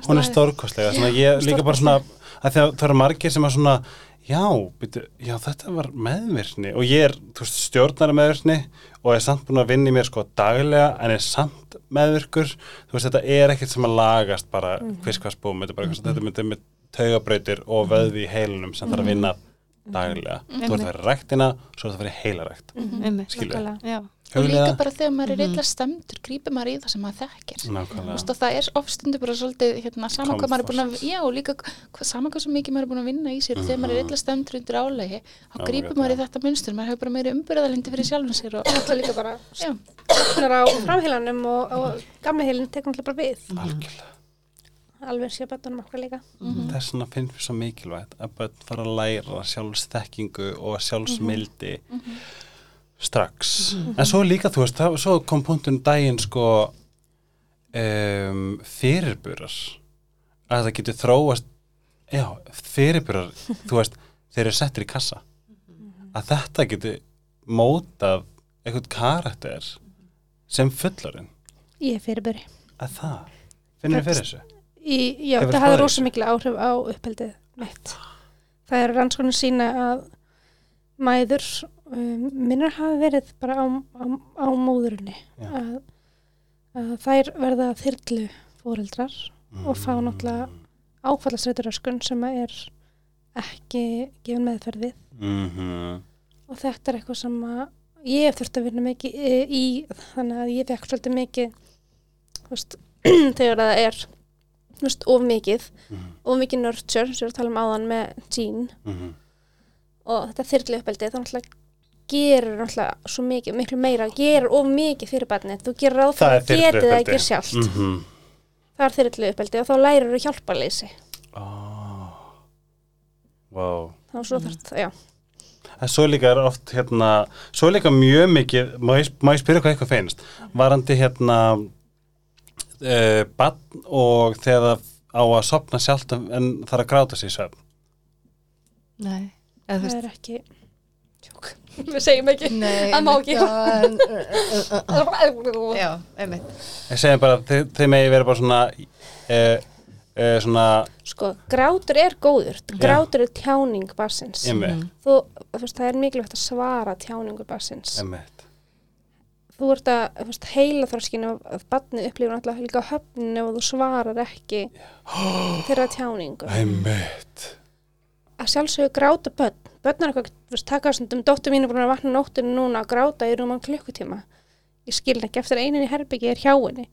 [0.08, 2.04] hún er stórkostlega ég líka bara svona
[2.44, 3.84] að það, það eru margir sem er svona
[4.30, 4.44] já,
[4.80, 6.76] byrju, já, þetta var meðvirkni.
[6.76, 8.66] Og ég er, þú veist, stjórnara meðvirkni
[9.04, 12.54] og er samt búin að vinna í mér sko daglega en er samt meðvirkur.
[12.90, 16.14] Þú veist, þetta er ekkert sem að lagast bara kviskvarsbúm, þetta er bara eitthvað sem
[16.14, 16.60] þetta myndi með
[16.96, 19.34] taugabrautir og vöðvi í heilunum sem þarf að vinna
[19.96, 20.40] daglega.
[20.50, 23.30] Þú ert að vera ræktina, svo er það að vera heilarækt Einmitt.
[23.36, 23.94] skilur, Nákvæmlega.
[23.94, 24.00] Já.
[24.38, 27.62] og líka bara þegar maður er illa stemdur grípur maður í það sem maður þekkir.
[27.64, 30.84] Þú nákvæmlega, veist, og það er ofstundu bara svolítið hérna, sama hvað maður er búin
[30.84, 33.58] að, já, líka hvað, sama hvað svo mikið maður er búin að vinna í sér
[33.64, 37.02] þegar maður er illa stemdur undir álegi þá rétt, maður í þetta munstur, maður hefur
[37.08, 39.74] bara meiri umbyrðalindi fyrir sjálfum sér og Það er líka bara já,
[40.06, 43.50] stofnar á framheilanum og, og gamli heilin tekur náttúrulega bara við.
[43.58, 44.19] Algjörlega
[45.08, 46.20] alveg sé bættunum okkar líka.
[46.40, 51.74] Þess vegna finnst mér svo mikilvægt að börn fara að læra sjálfsþekkingu og sjálfsmildi
[53.00, 53.54] strax.
[53.96, 56.46] En svo líka þú veist, það, svo kom punktun daginn sko
[57.72, 59.56] um, fyrirburar.
[60.50, 61.50] Að það getur þróast
[62.12, 63.32] já, fyrirburar
[63.70, 64.00] þú veist,
[64.36, 65.22] þeir eru settir í kassa.
[66.18, 67.02] Að þetta getur
[67.50, 68.26] mótað
[68.66, 69.74] eitthvað karakter
[70.50, 71.30] sem fullarinn
[71.80, 72.42] Ég er fyrirböri
[72.84, 73.36] að það,
[73.80, 74.59] finnir þið fyrir þessu?
[74.90, 74.98] Í,
[75.30, 77.92] já, Hefur það hafði rosa mikil áhrif á uppeldið mitt.
[78.70, 80.04] Það er rannskonum sína að
[81.00, 81.46] mæður
[81.92, 84.04] um, minnar hafi verið bara á, á,
[84.42, 85.70] á móðurinni að,
[86.78, 88.26] að þær verða þyrlu
[88.64, 89.16] fóreldrar
[89.66, 90.04] og fá Mm.
[90.06, 90.50] náttúrulega
[91.10, 92.52] áfallasreituröskun sem er
[93.40, 93.84] ekki
[94.26, 96.02] gefin meðferðið Mhm.
[96.50, 97.64] og þetta er eitthvað sem að
[98.06, 99.64] ég hef þurft að vinna mikið í, í
[100.14, 101.54] þannig að ég fekk svolítið mikið
[102.52, 102.76] veist,
[103.40, 103.98] þegar það er
[104.88, 106.12] veist, of mikið Mhm.
[106.26, 109.14] of mikið nurture, sem við erum að tala um áðan með Jean Mhm.
[110.06, 111.58] og þetta þyrlu uppeldi, það náttúrulega
[112.10, 116.38] gerir náttúrulega svo mikið, miklu meira gerir of mikið fyrir barnið, þú gerir ráð Það
[116.40, 118.04] að getið það ekki sjálft Mhm.
[118.80, 120.90] það er þyrlu uppeldi og þá lærir þú hjálparleysi
[121.36, 122.10] Oh.
[123.52, 123.94] Wow.
[124.14, 124.92] þá svo þarf það, já
[125.82, 127.26] En svo líka er oft hérna,
[127.56, 130.20] svo líka mjög mikið, má ég, má ég spyrja hvað eitthvað finnst,
[130.54, 131.38] varandi hérna
[132.84, 137.66] uh, bann og þegar það á að sopna sjálft en þarf að gráta sér svefn.
[139.00, 139.30] Nei.
[139.70, 140.40] Það veist, er ekki
[141.24, 141.50] tjók,
[141.94, 142.52] við segjum ekki.
[142.58, 143.36] Nei, það má ekki.
[145.26, 146.54] einmitt, já, einmitt.
[146.90, 148.62] Ég segi bara, þið, þið megi verið bara svona,
[149.36, 149.68] uh,
[150.16, 150.66] uh, svona,
[151.14, 152.62] sko, grátur er góður.
[152.82, 158.39] Grátur er tjáning emmitt, þú, þú veist, það er mikilvægt að svara tjáningu barsins emmitt,
[159.60, 164.22] þú ert að, veist, heila þorskinu að barnið upplifur náttúrulega líka höfninu og þú svarar
[164.24, 164.62] ekki
[165.68, 166.50] þeirra tjáningu.
[168.40, 169.58] Að sjálfsögðu gráta börn.
[169.84, 172.80] Börn er eitthvað, þú veist, taka stundum dóttur mín er búin að vakna nóttinu núna
[172.86, 174.22] að gráta í rúman klukkutíma.
[174.88, 176.86] Ég skil henni ekki eftir einin í herbyggi er hjá henni.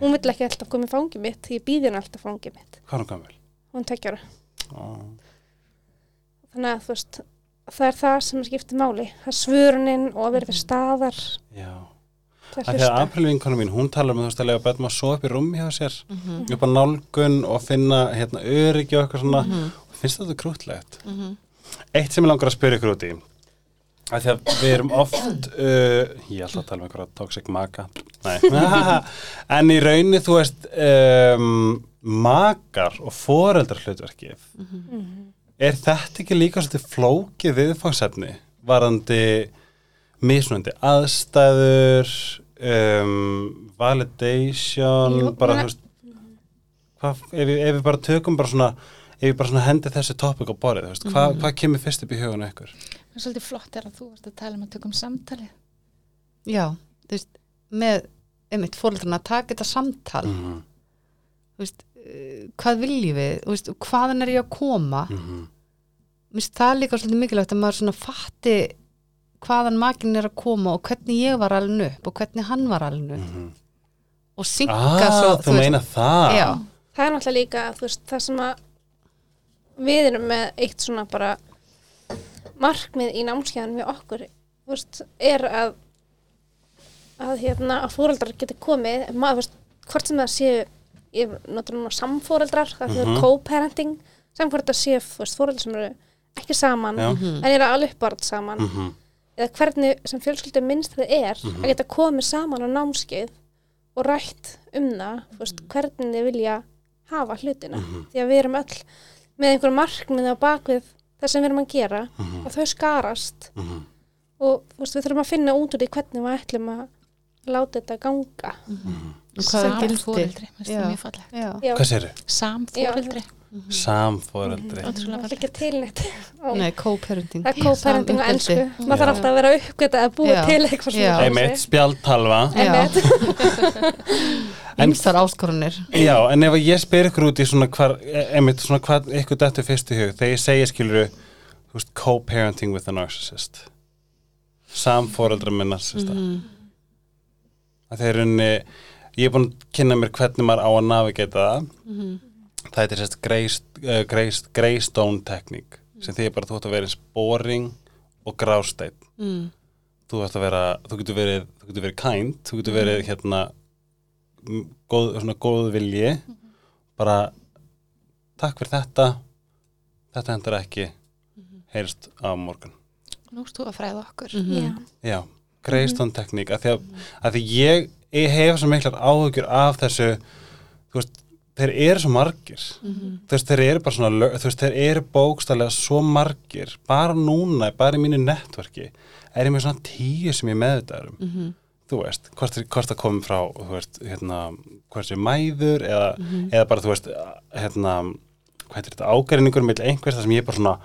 [0.00, 2.80] Hún vill ekki alltaf koma í fangi mitt því ég býði henni alltaf fangi mitt.
[2.88, 3.36] Hvað er hún gamvel?
[3.74, 4.18] hún tekjar
[4.72, 5.02] Oh.
[6.54, 7.18] þannig að þú veist
[7.74, 9.04] það er það sem skiptir máli.
[9.20, 11.18] Það er svörunin og að vera við staðar.
[11.52, 11.72] Já.
[12.54, 14.48] Til Af að því að hlusta April vinkonu mín, hún talar um þú veist að
[14.50, 15.98] lega bætum að sofa upp í rúmi hjá sér.
[16.14, 16.40] Mhm.
[16.54, 19.42] upp á nálgun og finna hérna öryggi og eitthvað svona.
[19.46, 19.70] Mhm.
[19.90, 20.98] og finnst þetta krútlegt
[21.94, 23.12] Eitt sem ég langar að spyrja ykkur út í.
[24.12, 27.86] Að því að við erum oft uh, ég alltaf að tala um einhverja toxic maka.
[28.24, 28.38] Nei.
[29.56, 34.36] En í raunni þú veist um, makar og foreldrar hlutverkið
[35.58, 38.34] er þetta ekki líka svolítið flókið viðfangsefni
[38.66, 39.48] varandi
[40.24, 42.10] mismunandi aðstæður
[42.60, 45.80] um, validation Jú, bara þú veist
[47.00, 48.68] hvað, ef, við, ef við bara tökum bara svona
[49.18, 52.04] ef við bara svona hendi þessi topic á borðið þú veist, hvað, hvað kemur fyrst
[52.06, 52.74] upp í hugunum ykkur?
[52.74, 55.50] Það er svolítið flott er að þú varst að tala um að tökum samtalið.
[56.50, 56.64] Já,
[57.06, 57.36] þú veist,
[57.70, 58.06] með
[58.54, 60.24] einmitt fóreldrarna að taka þetta samtal.
[60.28, 60.62] Mm
[61.54, 63.34] þú veist, uh, hvað viljum við?
[63.44, 65.06] Þú veist, hvaðan er ég að koma?
[65.10, 65.42] -hmm.
[66.34, 68.56] mér finnst það líka svolítið mikilvægt að maður svona fatti
[69.44, 72.82] hvaðan makinn er að koma og hvernig ég var alveg upp og hvernig hann var
[72.88, 76.46] alveg upp og synka ah, svo þú meina það já,
[76.96, 78.62] það er náttúrulega líka veist, það sem að
[79.88, 81.36] við erum með eitt svona bara
[82.62, 84.24] markmið í námskeiðan við okkur
[84.70, 85.74] veist, er að
[87.24, 89.52] að hérna að fóreldrar geti komið maður, veist,
[89.90, 90.64] hvort sem það séu
[91.14, 93.20] ég notur núna samfóreldrar það er Mhm.
[93.22, 93.92] co-parenting
[94.34, 95.94] sem hvort það séu þú veist, fóreldrar sem eru
[96.36, 97.08] ekki saman Já.
[97.14, 98.94] en eru alveg uppbárð saman Mhm.
[99.36, 103.32] Eða hvernig sem fjölskyldu minnst það er að geta komið saman á námskeið
[103.96, 106.56] og rætt um það veist, hvernig þið vilja
[107.12, 107.80] hafa hlutina.
[108.12, 108.76] Því að við erum öll
[109.38, 110.84] með einhver markmið á bakvið
[111.20, 112.02] það sem við erum að gera
[112.44, 113.50] og þau skarast.
[113.54, 113.82] Mhm.
[114.44, 116.88] og veist, við þurfum að finna út úr því hvernig við ætlum að
[117.54, 118.50] láta þetta ganga.
[119.34, 121.24] Samfóreldri, mér finnst það mjög falleg.
[121.32, 122.10] já, Já, hvað séru?
[122.26, 123.22] Samfóreldri.
[123.54, 125.32] Það er falleg.
[125.36, 126.00] ekki til neitt.
[126.42, 127.44] Á- nei, co-parenting.
[127.44, 128.30] Co-parenting Samuppeldið.
[128.32, 130.40] ennsku maður þarf alltaf að vera uppgötað að búa Já.
[130.48, 132.40] til eitthvað einmitt spjaldtalva.
[132.58, 132.72] Já.
[134.76, 137.94] En- ymsar áskorunir Já, en ef ég spyr ykkur út í svona hvar,
[138.34, 141.04] einmitt svona hvað ykkur dættu fyrst í hug, þegar ég segi skiluru,
[141.70, 143.68] þú veist, co-parenting with a narcissist,
[144.66, 146.10] samforeldra með narcissista.
[146.18, 146.40] Mm.
[147.94, 148.50] Það er unni,
[149.14, 151.70] ég er búin að kynna mér hvernig maður á að navigata það.
[152.72, 156.88] Það er sérst Greystone uh, Grey, Greystone tekník, sem því bara þú ætti að vera
[156.88, 157.68] eins boring
[158.26, 158.96] og grásteinn.
[159.20, 159.44] mm.
[160.10, 163.38] Þú ætti að vera, þú getur verið, þú getur verið kind, þú getur verið hérna,
[164.48, 166.10] m- góð, svona góð vilji,
[167.00, 167.16] bara
[168.38, 169.06] takk fyrir þetta
[170.14, 170.88] þetta hendur ekki
[171.74, 172.74] heyrst á morgun
[173.34, 174.34] Nú erst þú að fræða okkur.
[174.38, 174.60] Mhm.
[174.62, 174.74] Já.
[175.10, 175.18] já,
[175.66, 176.84] Greystone tekník að því að,
[177.24, 180.12] að því ég, ég hef svo miklar áhugjur af þessu
[180.92, 181.23] þú veist,
[181.58, 182.62] þeir eru svo margir.
[182.82, 186.72] Þú veist, þeir eru bara svona þú veist, þeir eru bókstælega svo margir.
[186.90, 188.88] Bara núna, bara í mínu netverki
[189.34, 191.20] er ég með svona tíu sem ég meðvitaður um.
[191.20, 191.52] Mhm.
[191.90, 194.36] þú veist, hvort, hvort það komið frá þú veist, hérna,
[194.90, 196.06] hvort sem mæður eða,
[196.48, 197.08] eða bara, þú veist
[197.52, 197.96] hérna,
[198.64, 200.78] hvað heitir þetta, ágærinningur með einhvers það sem ég bara svona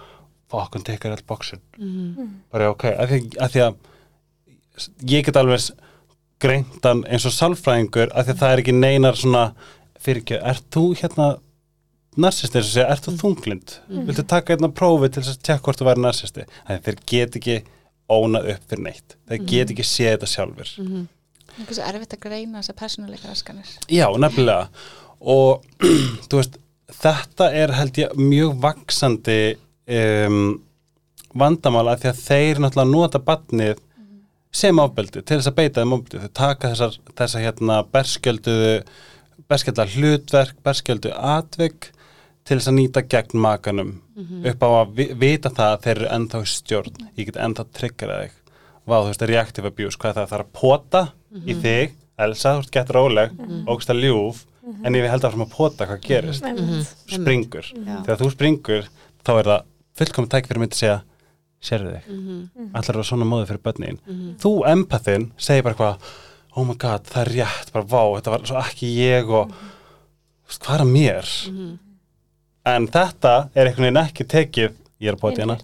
[0.50, 1.62] fuck, hann tekar all boxin.
[2.52, 3.20] Bara ok, að því
[3.54, 3.76] því að
[5.14, 5.70] ég get alveg
[6.40, 9.46] greintan eins og sálfræðingur að því að það er ekki neinar svona
[10.04, 11.30] fyrir ekki, ert þú hérna
[12.20, 13.76] narsistir sem segja, ert þú þunglind
[14.08, 17.40] viltu taka hérna prófi til þess að tjekka hvort þú væri narsisti, þannig þeir get
[17.40, 17.58] ekki
[18.10, 20.76] ónað upp fyrir neitt, þeir get ekki séð þetta sjálfur
[21.60, 23.70] Einhvers er erfitt að greina þessar persónuleika raskanir.
[23.92, 24.70] Já, nefnilega.
[25.20, 25.66] Og
[26.30, 26.58] þú veist,
[27.02, 29.42] þetta er held ég mjög vaksandi
[30.00, 30.58] um,
[31.38, 33.84] vandamál að því að þeir náttúrulega nota batnið
[34.50, 38.72] sem ábeldi til þess að beita þeim ábeldi þau taka þessar, þessar hérna berskjölduðu
[39.50, 41.90] berskjölda hlutverk, berskjöldu atvik
[42.48, 43.96] til þess að nýta gegn makanum.
[44.50, 47.02] Upp á að vi vita það að þeir eru ennþá stjórn.
[47.16, 48.38] Ég get ennþá tryggjara þig.
[48.90, 50.30] Vá, þú veist, reactive abuse, hvað er það?
[50.30, 51.02] Það er að pota
[51.46, 53.36] í þig, Elsa, þú ert gett róleg
[53.70, 54.46] ógst að ljúf,
[54.84, 56.90] en ég held að fram að pota hvað gerist, Einmitt.
[57.14, 57.70] springur.
[58.06, 58.90] Þegar þú springur,
[59.24, 60.98] þá er það fullkomið tæk fyrir mig til að segja
[61.60, 62.20] sérðu þig,
[62.72, 63.98] allar eru svona móðið fyrir börnin
[64.40, 66.06] þú, empathin, segir bara hvað
[66.56, 70.50] oh my god, það er rétt, bara vá þetta var svo ekki ég og þú
[70.50, 71.34] veist, hvað er að mér?
[72.70, 74.70] En þetta er einhvern veginn ekki tekið
[75.00, 75.56] ég er að bóta hérna,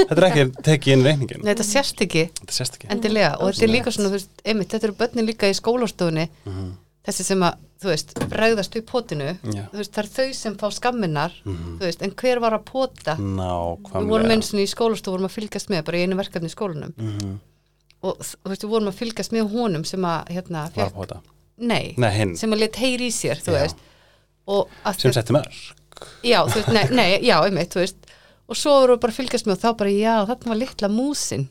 [0.00, 2.24] þetta er ekki tekið inn í reikningin, Nei, þetta sérst ekki.
[2.40, 2.88] Þetta sést ekki.
[2.90, 6.28] Endilega og þetta er líka svona, þú veist, einmitt, þetta eru börnin líka í skólastofunni.
[6.46, 6.70] Mhm.
[7.06, 9.62] þessi sem að, þú veist, bregðast upp potinu, Já.
[9.70, 13.14] þú veist, það er þau sem fá skamminar, þú veist, en hver var að pota?
[13.16, 16.50] Við nákvæmlega vorum eins og í skólastofu vorum að fylgjast með, bara í einu verkefni
[16.50, 16.92] í skólanum.
[16.98, 17.38] Mhm.
[18.02, 20.64] Og þú veist, við vorum að fylgjast með honum sem að, hérna,
[20.94, 21.20] pota
[21.60, 23.60] nei, Nei, sem að let heyri í sér, þú Já.
[23.60, 23.86] veist
[25.02, 25.58] sem setti mörg
[26.24, 28.12] já, þú veist, nei, nei, já, einmitt, þú veist
[28.50, 31.48] og svo voru bara að fylgjast með og þá bara já, þarna var litla músin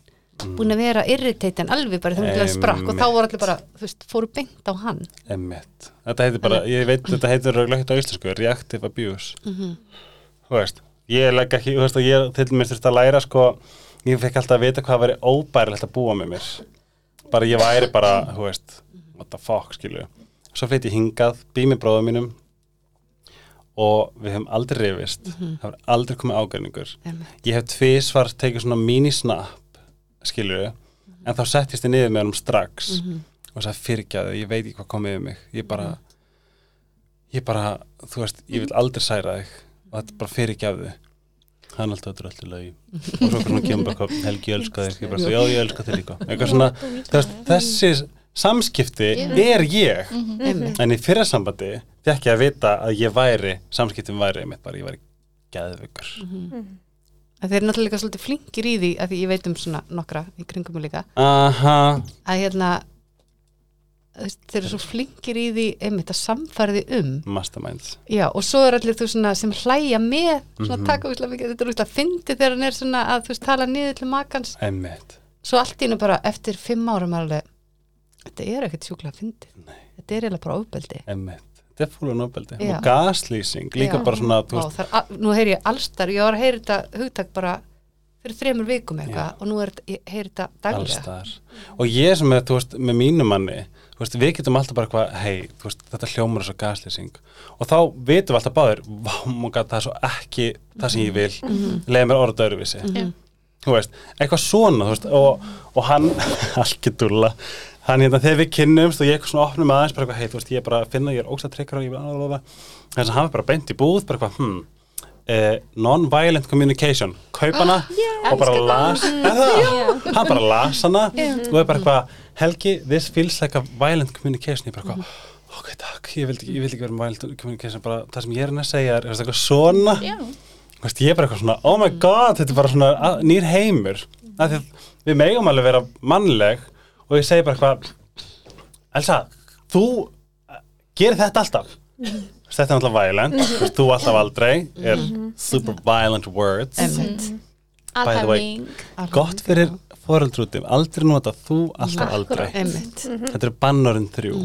[0.57, 3.85] búin að vera irritating alveg bara þegar það sprakk og þá voru allir bara, þú
[3.85, 5.01] veist, fóru beint á hann
[5.35, 5.89] Emmitt.
[6.07, 9.35] Þetta heitir bara, ég veit, þetta heitir lögt á íslensku, reactive abuse.
[9.43, 9.76] Mhm.
[10.47, 10.80] Þú veist,
[11.11, 13.43] ég legg ekki, þú veist, ég til dæmis þurfti að læra, sko,
[14.10, 16.49] ég fekk alltaf að vita hvað væri óbærilegt að búa með mér.
[17.30, 18.80] Bara ég væri bara, þú veist,
[19.18, 20.06] what the fuck, skilu.
[20.52, 22.30] Svo flytti ég hingað, bý með bróðum mínum
[23.80, 26.94] og við hefum aldrei rifist, það var aldrei komið ágæringur.
[27.07, 27.36] Einmitt.
[27.48, 29.80] Ég hef tvisvar tekið svona mini-snap,
[30.27, 30.65] skilu,
[31.23, 32.90] en þá settist ég niður með honum strax
[33.53, 35.88] og sagði fyrirgjaðu, ég veit ekki hvað komið við mig ég bara
[37.36, 39.53] ég bara, þú veist, ég vil aldrei særa þig
[39.90, 40.91] og þetta bara fyrirgjaðu
[41.80, 42.68] hann alltaf þetta er alltaf lög
[42.99, 45.10] og svo hvernig kemur bara Helgi, ég elska þig.
[45.11, 46.18] Bara, já, ég elska þig líka.
[46.49, 46.69] Svona,
[47.14, 47.93] veist, þessi
[48.39, 49.10] samskipti
[49.45, 50.11] er ég.
[50.39, 50.80] Einmitt.
[50.80, 51.73] en í fyrra sambandi
[52.07, 55.01] fekk ég að vita að ég væri samskiptum væri, mitt bara, ég væri
[55.56, 56.14] geðvöggur
[57.39, 59.81] að þeir eru náttúrulega líka svolítið flinkir í því að því ég veit um svona
[59.95, 61.06] nokkra í kringum mig líka.
[61.19, 61.76] Aha,
[62.27, 62.72] að hérna
[64.19, 67.11] þeir eru svo flinkir í því einmitt að samfæriði um.
[67.25, 67.97] Masterminds.
[68.11, 70.85] Já, og svo er allir þú svona sem hlæja með svona Mhm.
[70.85, 73.65] taka úslega mikið, þetta er úslega fyndi þegar hann er svona að þú veist tala
[73.65, 74.55] niður til makans.
[74.61, 77.41] Emmitt, svo allt í hennu bara eftir fimm árum alveg,
[78.25, 79.47] þetta er ekkert sjúklega fyndi
[79.99, 81.01] þetta er eiginlega bara ofbeldi.
[81.07, 81.43] Emmitt
[81.79, 82.57] þetta er fúlan ofbeldi.
[82.59, 82.75] Já.
[82.77, 84.03] og gaslýsing líka Já.
[84.03, 87.33] bara svona, það er, al- nú heyri ég allstar, ég var að heyri þetta hugtak
[87.33, 87.61] bara
[88.21, 90.83] fyrir þremur vikum eitthvað og nú er heyri þetta daglega.
[90.83, 91.29] Allstaðar
[91.79, 94.88] og ég sem er, þú veist, með mínu manni þú veist, við getum alltaf bara
[94.88, 95.47] eitthvað hei,
[95.91, 97.21] þetta hljómar er svo gaslýsing.
[97.57, 97.77] Og þá
[98.07, 101.31] vitum við alltaf báðir vá, móka, það er svo ekki það sem ég vil.
[101.89, 102.84] Leiði mér orða öðruvísi.
[103.59, 106.09] Þú veist, eitthvað svona þú veist, og, og hann,
[106.63, 107.34] algjördulla
[107.89, 110.51] hann hérna, þegar við kynnumst og ég eitthvað svona opnum aðeins, bara hei, þú veist,
[110.53, 112.41] ég er bara að finna, ég er ógst að tryggja
[112.89, 114.59] þess að hann var bara beint í búð, bara eitthvað, hm
[115.30, 117.15] eh, non-violent communication.
[117.31, 117.84] Kaupa hana
[118.31, 120.15] og bara las yeah.
[120.15, 124.69] hann bara las hana og er bara eitthvað, Helgi, this feels like a violent communication,
[124.69, 128.25] ég bara eitthvað ok, takk, ég vildi, vildi ekki vera með violent communication bara það
[128.25, 129.95] sem ég er henni að segja er er eitthvað svona?
[130.05, 130.15] Já.
[130.83, 133.47] Veist, ég er bara eitthvað svona, oh my god, þetta er bara svona að- nýr
[133.49, 134.03] heimur.
[134.39, 134.55] Að
[135.09, 135.81] við megum alveg vera
[136.13, 136.61] mannleg
[137.09, 137.89] og ég segi bara eitthvað
[138.95, 139.17] Elsa,
[139.73, 139.83] þú
[140.97, 141.75] gerir þetta alltaf.
[141.99, 143.35] Veist, þetta er alltaf violent.
[143.59, 145.03] Veist, þú alltaf aldrei er
[145.35, 146.79] super violent words.
[147.99, 148.61] By the way,
[149.11, 149.73] gott fyrir
[150.10, 152.48] foreldrúti aldrei nota þú alltaf aldrei.
[152.57, 153.03] Einmitt.
[153.06, 154.40] þetta eru bannorinn þrjú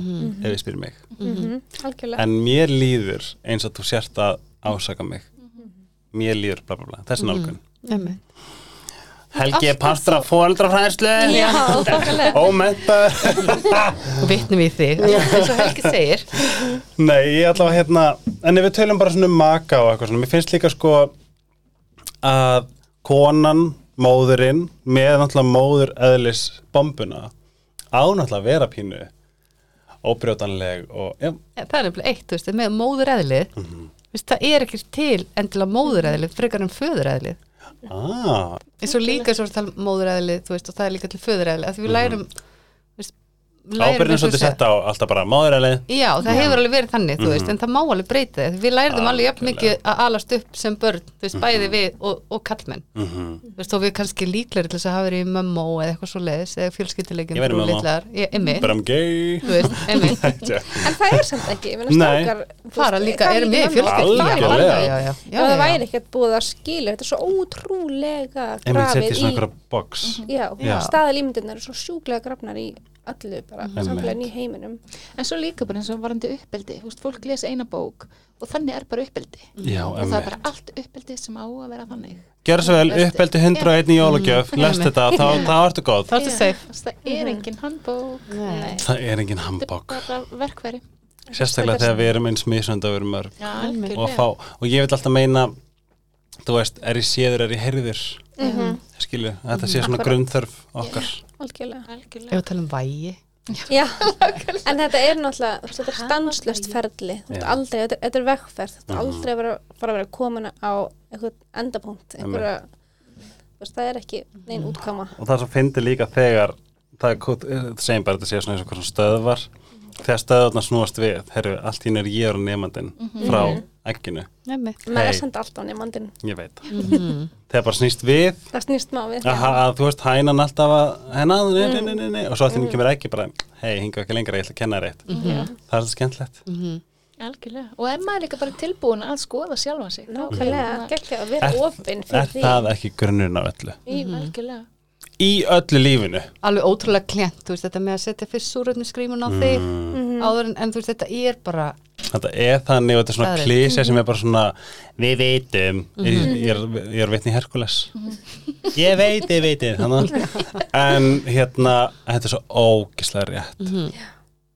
[0.45, 0.99] ef ég spyr mig.
[1.19, 2.21] Mhm, algjörlega.
[2.25, 5.25] En mér líður eins og þú sért að ásaka mig.
[6.15, 7.59] Mér líður bla bla bla, þessi nálgun.
[7.91, 8.21] Einmitt.
[9.35, 11.49] Helgi er pastra fóreldrafræðslu Já,
[11.83, 12.39] þokkalega.
[12.45, 13.17] Ómentaður
[14.23, 16.23] og vitnum í þig eins og Helgi segir.
[17.03, 18.05] Nei, ég allavega hérna
[18.47, 20.93] en ef við tölum bara svona um maka og eitthvað svona mér finnst líka sko
[22.25, 22.69] að
[23.05, 23.65] konan,
[24.01, 26.45] móðurinn með náttúrulega móður eðlis
[26.75, 27.29] bombuna
[27.95, 29.03] á náttúrulega að vera pínu
[30.05, 33.85] óbrjótanleg og já, Ja, það er nefnilega eitt, þú veist, með móðureðlið Mhm.
[34.15, 37.37] veist, það er ekki til endilega móðureðlið frekar en föðureðlið.
[37.91, 41.09] Ah, eins og líka svo að tala um móðureðlið þú veist, og það er líka
[41.13, 42.27] til föðureðlið að því við veist, við lærum
[43.65, 47.29] ábyrðin og svolítið sett á alltaf bara móðureðli Já, það hefur alveg verið þannig, þú
[47.33, 47.51] veist, Mhm.
[47.55, 48.59] en það má alveg breyta þið.
[48.65, 52.23] Við lærðum alveg jafn mikið að alast upp sem börn, þú veist, bæði við og,
[52.31, 52.83] og kallmenn.
[52.95, 53.31] mm -hmm.
[53.41, 56.11] Þú veist, og við kannski líklegri til þess að hafa verið í mömmó eða eitthvað
[56.13, 57.81] svo leiðis, eða fjölskyldileikin Ég væri mömmó.
[59.41, 60.09] þú veist, emmi,
[60.85, 61.77] En það er samt ekki,
[62.65, 63.75] þú fara veist, líka, ekki með.
[63.75, 65.89] Já, já, já, já, Ef það já, væri já.
[65.89, 69.37] ekkert búið að skilja, þetta er svo ótrúlega grafið í,
[70.29, 70.81] já, Já.
[70.89, 72.75] staðalímyndirnar eru svo sjúklega grafnar í
[73.11, 73.87] allu bara, Einmitt.
[73.89, 74.77] samfélagin í heiminum.
[75.19, 78.07] En svo líka bara eins og varandi uppeldi, þú veist, fólk lesa eina bók
[78.41, 79.43] og þannig er bara uppeldi.
[79.65, 82.17] Já, og það er bara allt uppeldi sem á að vera þannig.
[82.45, 86.35] Gjör svo vel, uppeldi 101 í jólagjöf lest þetta, þá, þá ertu góð Þá ertu
[86.35, 86.75] safe.
[86.81, 88.27] Það er engin handbók.
[88.35, 88.75] Nei.
[88.85, 90.83] Það er engin Þetta er handbók bara verkværi.
[91.33, 93.53] Sérstaklega þegar við erum eins misönd að vera mörg Já,
[93.97, 95.47] og, fá, og ég vil alltaf meina
[96.45, 98.03] þú veist, er ég séður, er ég heyrður
[98.35, 98.75] Mm
[99.05, 100.07] skilu, þetta sé svona Akkurat.
[100.09, 101.24] grunnþörf okkar Algjörlega.
[101.43, 101.99] Algjörlega.
[101.99, 103.15] Ef við tala um vægi.
[103.69, 103.85] Já,
[104.71, 107.43] en þetta er náttúrulega, þetta er stanslöst ferli, Já.
[107.53, 109.03] aldrei, þetta, þetta er vegferð, þetta er Mhm.
[109.05, 110.73] aldrei að vera, fara að vera komin á
[111.13, 112.55] eitthvað endapunkt, einhverja,
[113.65, 115.09] það er ekki neinn útkama.
[115.19, 116.55] og það sem fyndi líka þegar
[116.99, 117.19] það er,
[117.51, 119.45] eh, segjum bara að þetta sé svona eins og stöðvar.
[119.95, 122.93] Þegar stöðvarnar snúast við herru, allt í er ég og nefandinn
[123.29, 124.73] frá ekkinu, Emmi.
[124.89, 126.63] Maður er samt alltaf nefnandinn, ég veit.
[126.71, 127.29] Mhm.
[127.53, 128.39] þegar bara snýst við.
[128.53, 129.27] Það snýst má við.
[129.29, 130.89] að þú veist hænan alltaf að
[131.19, 133.29] hennan, nei, nei, nei, nei, nei, og svo allir kemur ekki bara
[133.63, 135.07] hei, hinga ekki lengra, ég ætla að kenna þér eitt.
[135.09, 135.39] Já.
[135.45, 136.43] það er alltaf skemmtilegt.
[136.49, 136.83] Mhm.
[137.25, 137.69] algjörlega.
[137.79, 140.09] Og ef maður er líka bara tilbúin að skoða sjálfa sig?
[140.13, 142.43] Nákvæmlega, geggja að vera Er- opinn Er fyrir því.
[142.43, 143.75] það ekki grunnurinn af öllu?
[143.87, 144.65] í, algjörlega
[145.23, 146.21] Í öllu lífinu.
[146.43, 150.23] Alveg ótrúlega klent, þú veist, þetta með að setja fyrst súröfni skrímun á þig mm.
[150.25, 151.67] áður en, en þú veist, þetta er bara
[152.05, 153.49] Þetta er þannig og þetta er svona Staðreynd.
[153.49, 154.43] klísja sem er bara svona
[155.01, 156.61] Við veitum ég, ég, er,
[156.95, 157.77] ég er vitni Herkules
[158.79, 159.81] Ég veit, ég veit ég
[160.85, 161.75] En hérna
[162.05, 163.63] Þetta er svo ógislega rétt.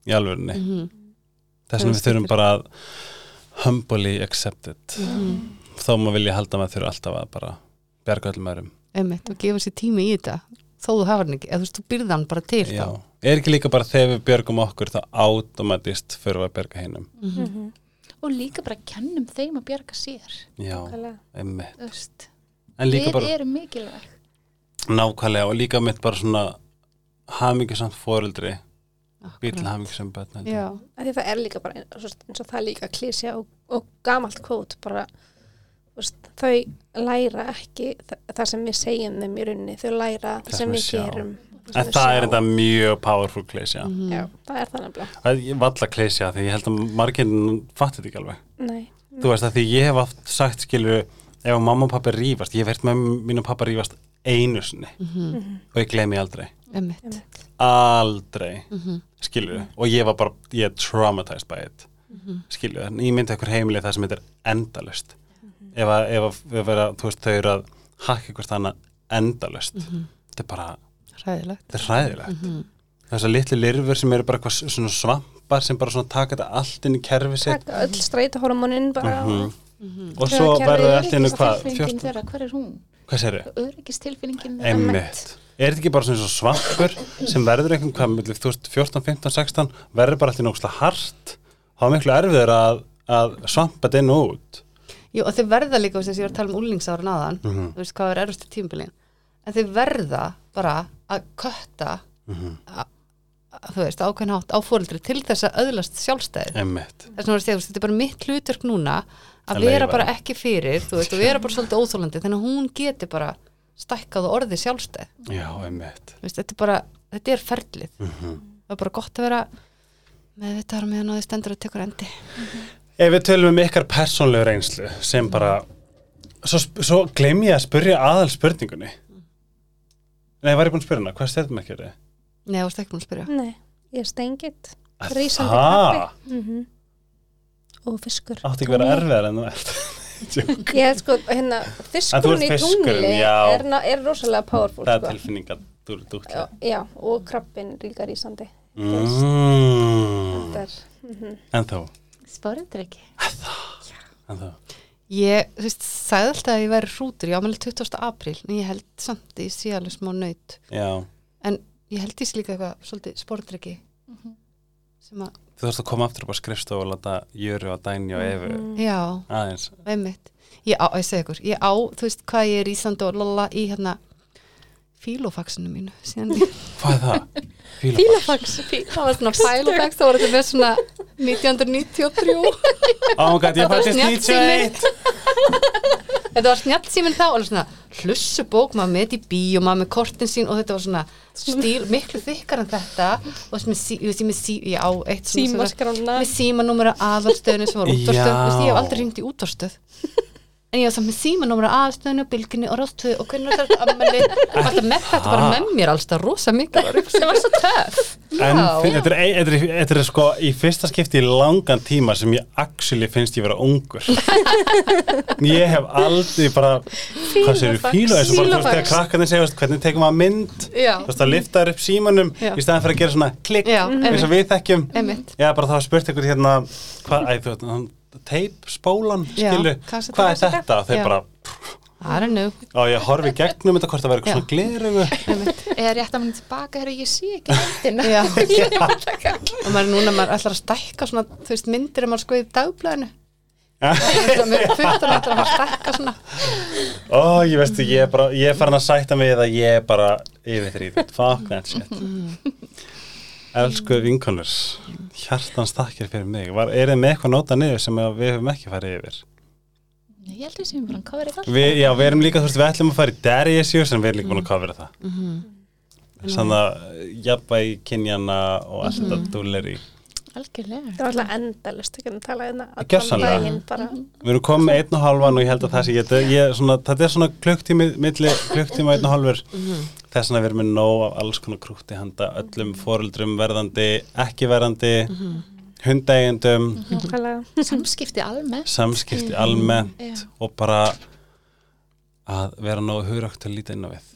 [0.09, 0.57] Í alvörunni.
[1.69, 2.67] Þess vegna við þurfum bara að
[3.65, 4.99] Humbly accept it.
[5.79, 7.55] Þó maður vilja halda maður þurfa alltaf að bara
[8.09, 10.40] Berga öllum öðrum einmitt, og gefa sér tími í þetta
[10.78, 13.01] þó þú hafar hann ekki, eða þú veist, þú byrði hann bara til Já, þá.
[13.23, 17.73] er ekki líka bara þegar við björgum okkur þá automatist fyrir við að berga hinnum
[18.19, 20.32] og líka bara kennum þeim að bjarga sér.
[20.59, 21.19] Já, nákvæmlega.
[21.39, 22.28] einmitt.
[22.78, 24.06] Við bara erum mikilvæg.
[24.89, 26.43] Nákvæmlega og líka mitt bara svona
[27.39, 28.56] hamingjusamt foreldri.
[29.43, 29.70] Býr til Akkurat.
[29.73, 30.47] hamingjusamt börn.
[30.47, 30.66] Já,
[30.98, 33.86] því það er líka bara eins og, eins og það er líka klísja og, og
[34.06, 35.06] gamalt kvót bara
[35.99, 40.59] veist, þau læra ekki það, það sem við segjum þeim í rauninni þau læra það
[40.62, 41.05] sem við sjá.
[41.05, 41.37] gerum
[41.69, 43.97] það En við það er þetta mjög powerful klísja mm.
[43.99, 44.12] Mhm.
[44.15, 47.33] Já, það er það nefnilega Það er valla klísja því ég held að margir
[47.77, 48.37] fattir þetta ekki alveg
[48.70, 48.85] Nei,
[49.19, 51.03] Þú veist að því ég hef oft sagt skilur
[51.45, 53.95] ef mamma og pappa rífast ég hef verið með mínu pappa rífast
[54.25, 55.61] einu sinni Mhm.
[55.75, 57.20] og ég gleymi aldrei einmitt.
[57.61, 59.01] aldrei Mhm.
[59.20, 62.43] skilur og ég var bara, ég er traumatized by it Mhm.
[62.49, 64.23] skilur, en ég myndi ekkur heimili það sem þetta er
[64.53, 65.15] endalust
[65.79, 67.65] ef að, ef að, að þú veist, þau eru að
[68.09, 68.81] hakka ykkur þannig
[69.19, 70.67] endalust þetta er bara,
[71.25, 72.59] Ræðilegt þetta er hræðilegt Mhm.
[73.11, 76.87] þessar litlu lirfur sem eru bara eitthvað svona svampar sem bara svona taka þetta allt
[76.91, 79.53] inn í kerfi sitt taka öll streitahormonin bara Mhm.
[79.81, 80.15] Mhm.
[80.19, 82.79] og svo verður er allt hvað, Öryggistilfinningin 14, þeirra, hver er hún?
[83.09, 83.53] hvað sér þau?
[83.65, 85.37] Öryggistilfinningin þeirra Einmitt.
[85.59, 89.03] Er þetta ekki bara svona svo svampur sem verður einhvern hvað, milli, þú veist, 14,
[89.03, 91.37] 15, 16 verður bara allt í nógslega hart
[91.79, 94.61] þá er miklu erfiður að, að svampa þetta inn og út
[95.15, 97.67] Jú, og þau verða líka, þess að ég var að tala um úlingsáran aðan Mhm.
[97.75, 98.91] þú veist, hvað er erfstu tímbilin
[99.47, 100.75] en þau verða bara
[101.09, 102.57] að kötta Mhm.
[102.69, 102.85] a-
[103.53, 106.53] a- þú veist, ákveðin hátt á fóreldri til þess að öðlast sjálfstæði.
[107.17, 109.05] Þess vegna, þú veist, þetta er bara mitt hlutverk núna
[109.49, 112.45] að Að vera bara ekki fyrir, þú veist, og vera bara svolítið óþólandi þannig að
[112.45, 113.35] hún geti bara
[113.79, 116.15] stækkað og orðið sjálfstæð, Já, einmitt.
[116.21, 116.83] Veist, þetta er bara
[117.13, 119.49] þetta er ferlið, mm það er bara gott að vera
[120.39, 122.07] með þetta að þið stendur að tekur endi
[122.99, 125.61] Ef við tölum um ykkar persónlegu reynslu sem bara
[126.43, 128.91] svo, svo gleym ég að spyrja aðal spurningunni.
[130.43, 131.93] Nei, var ég búin að spyrja hana, hvað stefnum ekki þið?
[132.49, 133.29] Nei, þú múin að spyrja.
[133.31, 133.53] Nei,
[133.95, 134.75] ég er stengið
[135.15, 136.66] Rísandi krabbi mm
[137.89, 138.41] og fiskur.
[138.45, 139.69] Átti ekki að vera erfiðar en þú ert.
[140.77, 145.12] Ég held sko, hérna, þú fiskurinn í tungli er, er rosalega powerful Það er sko.
[145.15, 145.57] tilfinninga
[145.89, 148.49] dúr, dúr, já, já, og krabbin líka rísandi.
[148.77, 149.07] Mm.
[150.51, 150.75] Þetta er,
[151.07, 151.39] mhm.
[151.55, 151.81] En þú,
[152.39, 153.02] Spárindur ekki
[154.28, 154.51] en þú
[155.09, 157.94] Ég, þú veist, sagði alltaf að ég væri hrútur, ég ámæli 20.
[158.05, 160.59] apríl, en ég held samt sé alveg smá nöyt.
[160.69, 161.05] Já,
[161.48, 161.56] En
[161.89, 163.73] ég held ég sé líka eitthvað svolítið sportryggi
[165.01, 168.12] sem að, þú þarfst að koma aftur upp á skrifstofu og láta Jöru og Dæni
[168.19, 168.77] og Efu Mhm.
[168.77, 168.98] já,
[169.31, 169.70] aðeins.
[169.86, 170.31] Einmitt.
[170.66, 173.48] Ég á, ég segi ykkur, ég á, þú veist hvað ég er ísandi og lala
[173.48, 173.97] í hérna
[175.05, 177.45] fílofaxinu mínu, síðan ég, Hvað er það?
[177.79, 178.57] Fílofax,
[178.91, 180.73] það var svona fílofax, það var þetta með svona
[181.19, 182.39] 1993,
[183.19, 184.59] Oh my god, ég snjallsími.
[184.79, 185.09] 91
[186.39, 187.65] þetta var snjallsíminn þá, alveg svona
[187.99, 191.03] hlussu bók, maður með þetta í bíó, maður með kortin sín og þetta var svona
[191.39, 193.09] stíl, miklu þykkar en þetta.
[193.51, 198.33] Og sí, ég sí, ég á eitt svona- Símaskrána með símanúmera aðalstöðinu sem var útvarstöð,
[198.33, 198.39] Já.
[198.39, 199.79] þú veist, ég hef aldrei ringt í útvarstöð
[200.69, 204.19] en ég var samt með símanúmera aðalstöðinu bylginni og rástöðu og hvernig er þetta ammali
[204.28, 205.93] alltaf með þetta bara með mér?
[205.95, 206.99] Alltaf rosa mikið.
[207.09, 208.11] Sem var svo töff.
[208.36, 213.49] En þetta er, sko í fyrsta skipti í langan tíma sem ég actually finnst ég
[213.49, 214.05] vera ungur.
[215.49, 219.51] Ég hef aldrei bara Hvað séu fílu eins og bara þú veist þegar krakkarnir segja
[219.62, 220.66] hvernig tekum maður mynd.
[220.69, 224.35] Þú veist að lifta upp símanum í staðan fyrir að gera svona klikk eins og
[224.35, 224.89] við þekkjum.
[224.99, 225.32] Einmitt.
[225.39, 226.59] Já, bara það var spurt ykkur hérna
[227.09, 227.98] hvað, æ,
[228.29, 230.79] teip, spólan, Já, skilu hvað er þetta?
[230.81, 231.05] Og þeir Já.
[231.05, 231.21] bara,
[231.99, 232.47] það er nú.
[232.73, 234.33] Og ég horfi í gegnum þetta hvort það verður Já.
[234.33, 235.05] eitthvað svona glerugu
[235.79, 238.09] Eða rétt að mann tilbaka þegar ég sé ekki myndina.
[238.09, 238.23] Já.
[239.67, 242.45] og maður er núna, maður ætlar að stækka svona, þú veist, myndir ef maður skoði
[242.45, 243.11] í dagblæðinu
[243.79, 246.15] með puttan ætlar að að stækka svona.
[247.15, 249.85] Ó, ég veistu, ég er bara, ég er farin að sætta mig að ég er
[249.87, 251.87] bara yfir þrýðið, fuck that shit
[253.57, 254.51] Elsku vinkonur
[255.19, 256.51] hjartans takkir fyrir mig.
[256.55, 259.20] Var, er þið með eitthvað nota niður sem að við höfum ekki farið yfir?
[260.29, 262.49] Nei, Ég held að við séum bara að all Vi, já, við erum líka, þú
[262.49, 264.79] veist, við ætlum að fara í daddy issues en við erum líka búin að kofra
[264.79, 264.99] það.
[265.09, 265.39] Mhm.
[266.35, 266.66] Sann að
[267.25, 269.77] jafnvægi kynjana og allt þetta dúlir í
[270.39, 270.93] algjörlega.
[270.97, 273.39] Það var alltaf endalist ekki að tala hérna allan Gjörsamlega.
[273.39, 273.87] daginn bara.
[274.25, 276.77] Við erum komið einn og halvan og ég held að það sé ég, ég svona,
[276.89, 279.43] þetta er svona klukktími milli klukktíma og einn og halfur
[280.13, 283.89] þess vegna við erum með nóg af alls konar krúti handa öllum foreldrum verðandi
[284.25, 284.93] ekki verðandi
[285.85, 286.71] hundeigendum.
[286.89, 287.65] Nákvæmlega.
[287.71, 288.69] samskipti almennt.
[288.69, 290.15] Samskipti almennt Já.
[290.41, 290.81] og bara
[292.29, 294.09] að vera nógu hugrögt að líta inn á við.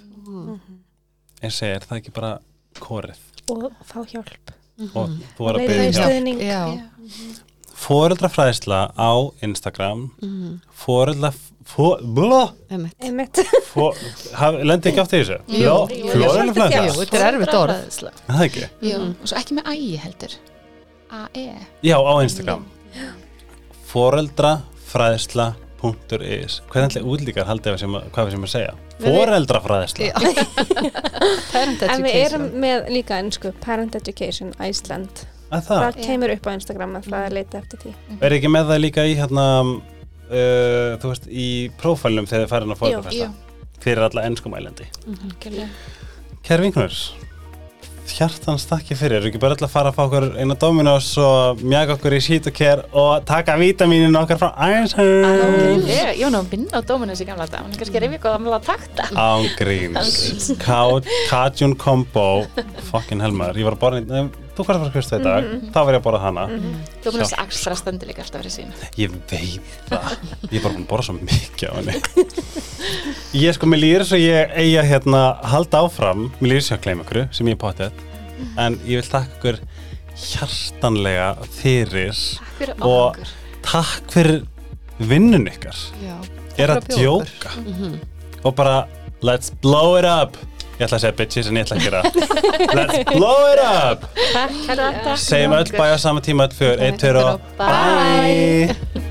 [1.42, 2.32] Eins og ég er það ekki bara
[2.80, 3.22] korið?
[3.52, 4.52] Og fá hjálp.
[4.92, 6.42] Og þú er að Leita byrja í hjá stuðning.
[6.42, 6.62] Já,
[7.82, 9.12] foreldrafræðisla á
[9.44, 10.04] Instagram.
[10.82, 11.32] Foreldra
[14.66, 15.36] lendi ekki átt í þessu?
[15.46, 15.68] Jú, jú,
[16.12, 16.86] flóreldrafræðisla?
[16.86, 17.72] Jú, þetta er erfitt orð.
[17.72, 18.10] Foreldrafræðsla.
[18.12, 18.64] Er það ekki?
[18.88, 20.32] Já, og svo ekki með ægi heldur.
[21.12, 21.44] AE.
[21.84, 22.62] Já, á Instagram.
[23.92, 28.72] Foreldrafræðisla.is Hvernig útlíkar haldið við sem, að- hvað við sem að segja?
[29.02, 30.04] Foreldrafræðisla
[31.52, 35.12] Parent en við erum með líka ennsku Parent Education Iceland.
[35.52, 37.90] Að það, það kemur upp á Instagram að það er leita eftir því.
[38.24, 39.44] Er ekki með það líka í hérna
[40.32, 41.48] uh, þú veist, í
[41.80, 43.32] prófælnum þegar þið farin að foreldrafræðisla
[43.82, 45.68] fyrir alla ennskumælandi algjörlega.
[46.42, 47.02] Kæri vinkunur
[48.12, 51.62] hjartans þakki fyrir, eru ekki bara öll að fara að fá okkur eina Dominos og
[51.62, 52.48] mjaka okkur í Sheet
[52.98, 54.50] og taka vítaminin okkar frá
[54.82, 58.18] Iceland Ég, ég var nú að vinna á Dominus í gamla dag, en kannski reyfi
[58.18, 59.08] eitthvað að mjög takta.
[59.26, 60.50] Ángríns
[61.30, 62.28] Cajun Combo.
[62.90, 65.46] Fucking helmaður, ég var að borða nei, Þú er að fara að kvista í dag,
[65.72, 66.42] þá var ég að borða hana.
[67.04, 67.38] Dominus Sjá.
[67.46, 68.72] Extra stendur líka alltaf fyrir sín.
[69.00, 69.32] Ég veit
[69.88, 70.10] það.
[70.50, 71.94] Ég er bara búin að borða svo mikið á henni.
[73.40, 75.22] Ég sko, mér líður svo ég eigi að hérna
[75.54, 76.26] halda áfram.
[76.42, 78.08] Mér líður svo að gleyma ykkur sem ég er potið
[78.60, 79.58] En ég vil takka ykkur
[80.18, 83.32] hjartanlega fyrir Takk fyrir Og- okkur.
[83.62, 84.42] Takk fyrir
[84.98, 85.76] vinnun ykkar.
[86.02, 86.16] Já.
[86.58, 87.52] Er að að djóka.
[87.64, 88.00] Mhm.
[88.44, 88.86] Og bara,
[89.22, 90.36] let's blow it up
[90.78, 92.00] Ég ætla að segja bitches en ég ætla að gera
[92.78, 94.08] Let's blow it up.
[95.20, 98.72] Segjum öll bæja á sama tíma Öll fyrir, eitt, tveir og Bye.
[98.72, 99.01] Bye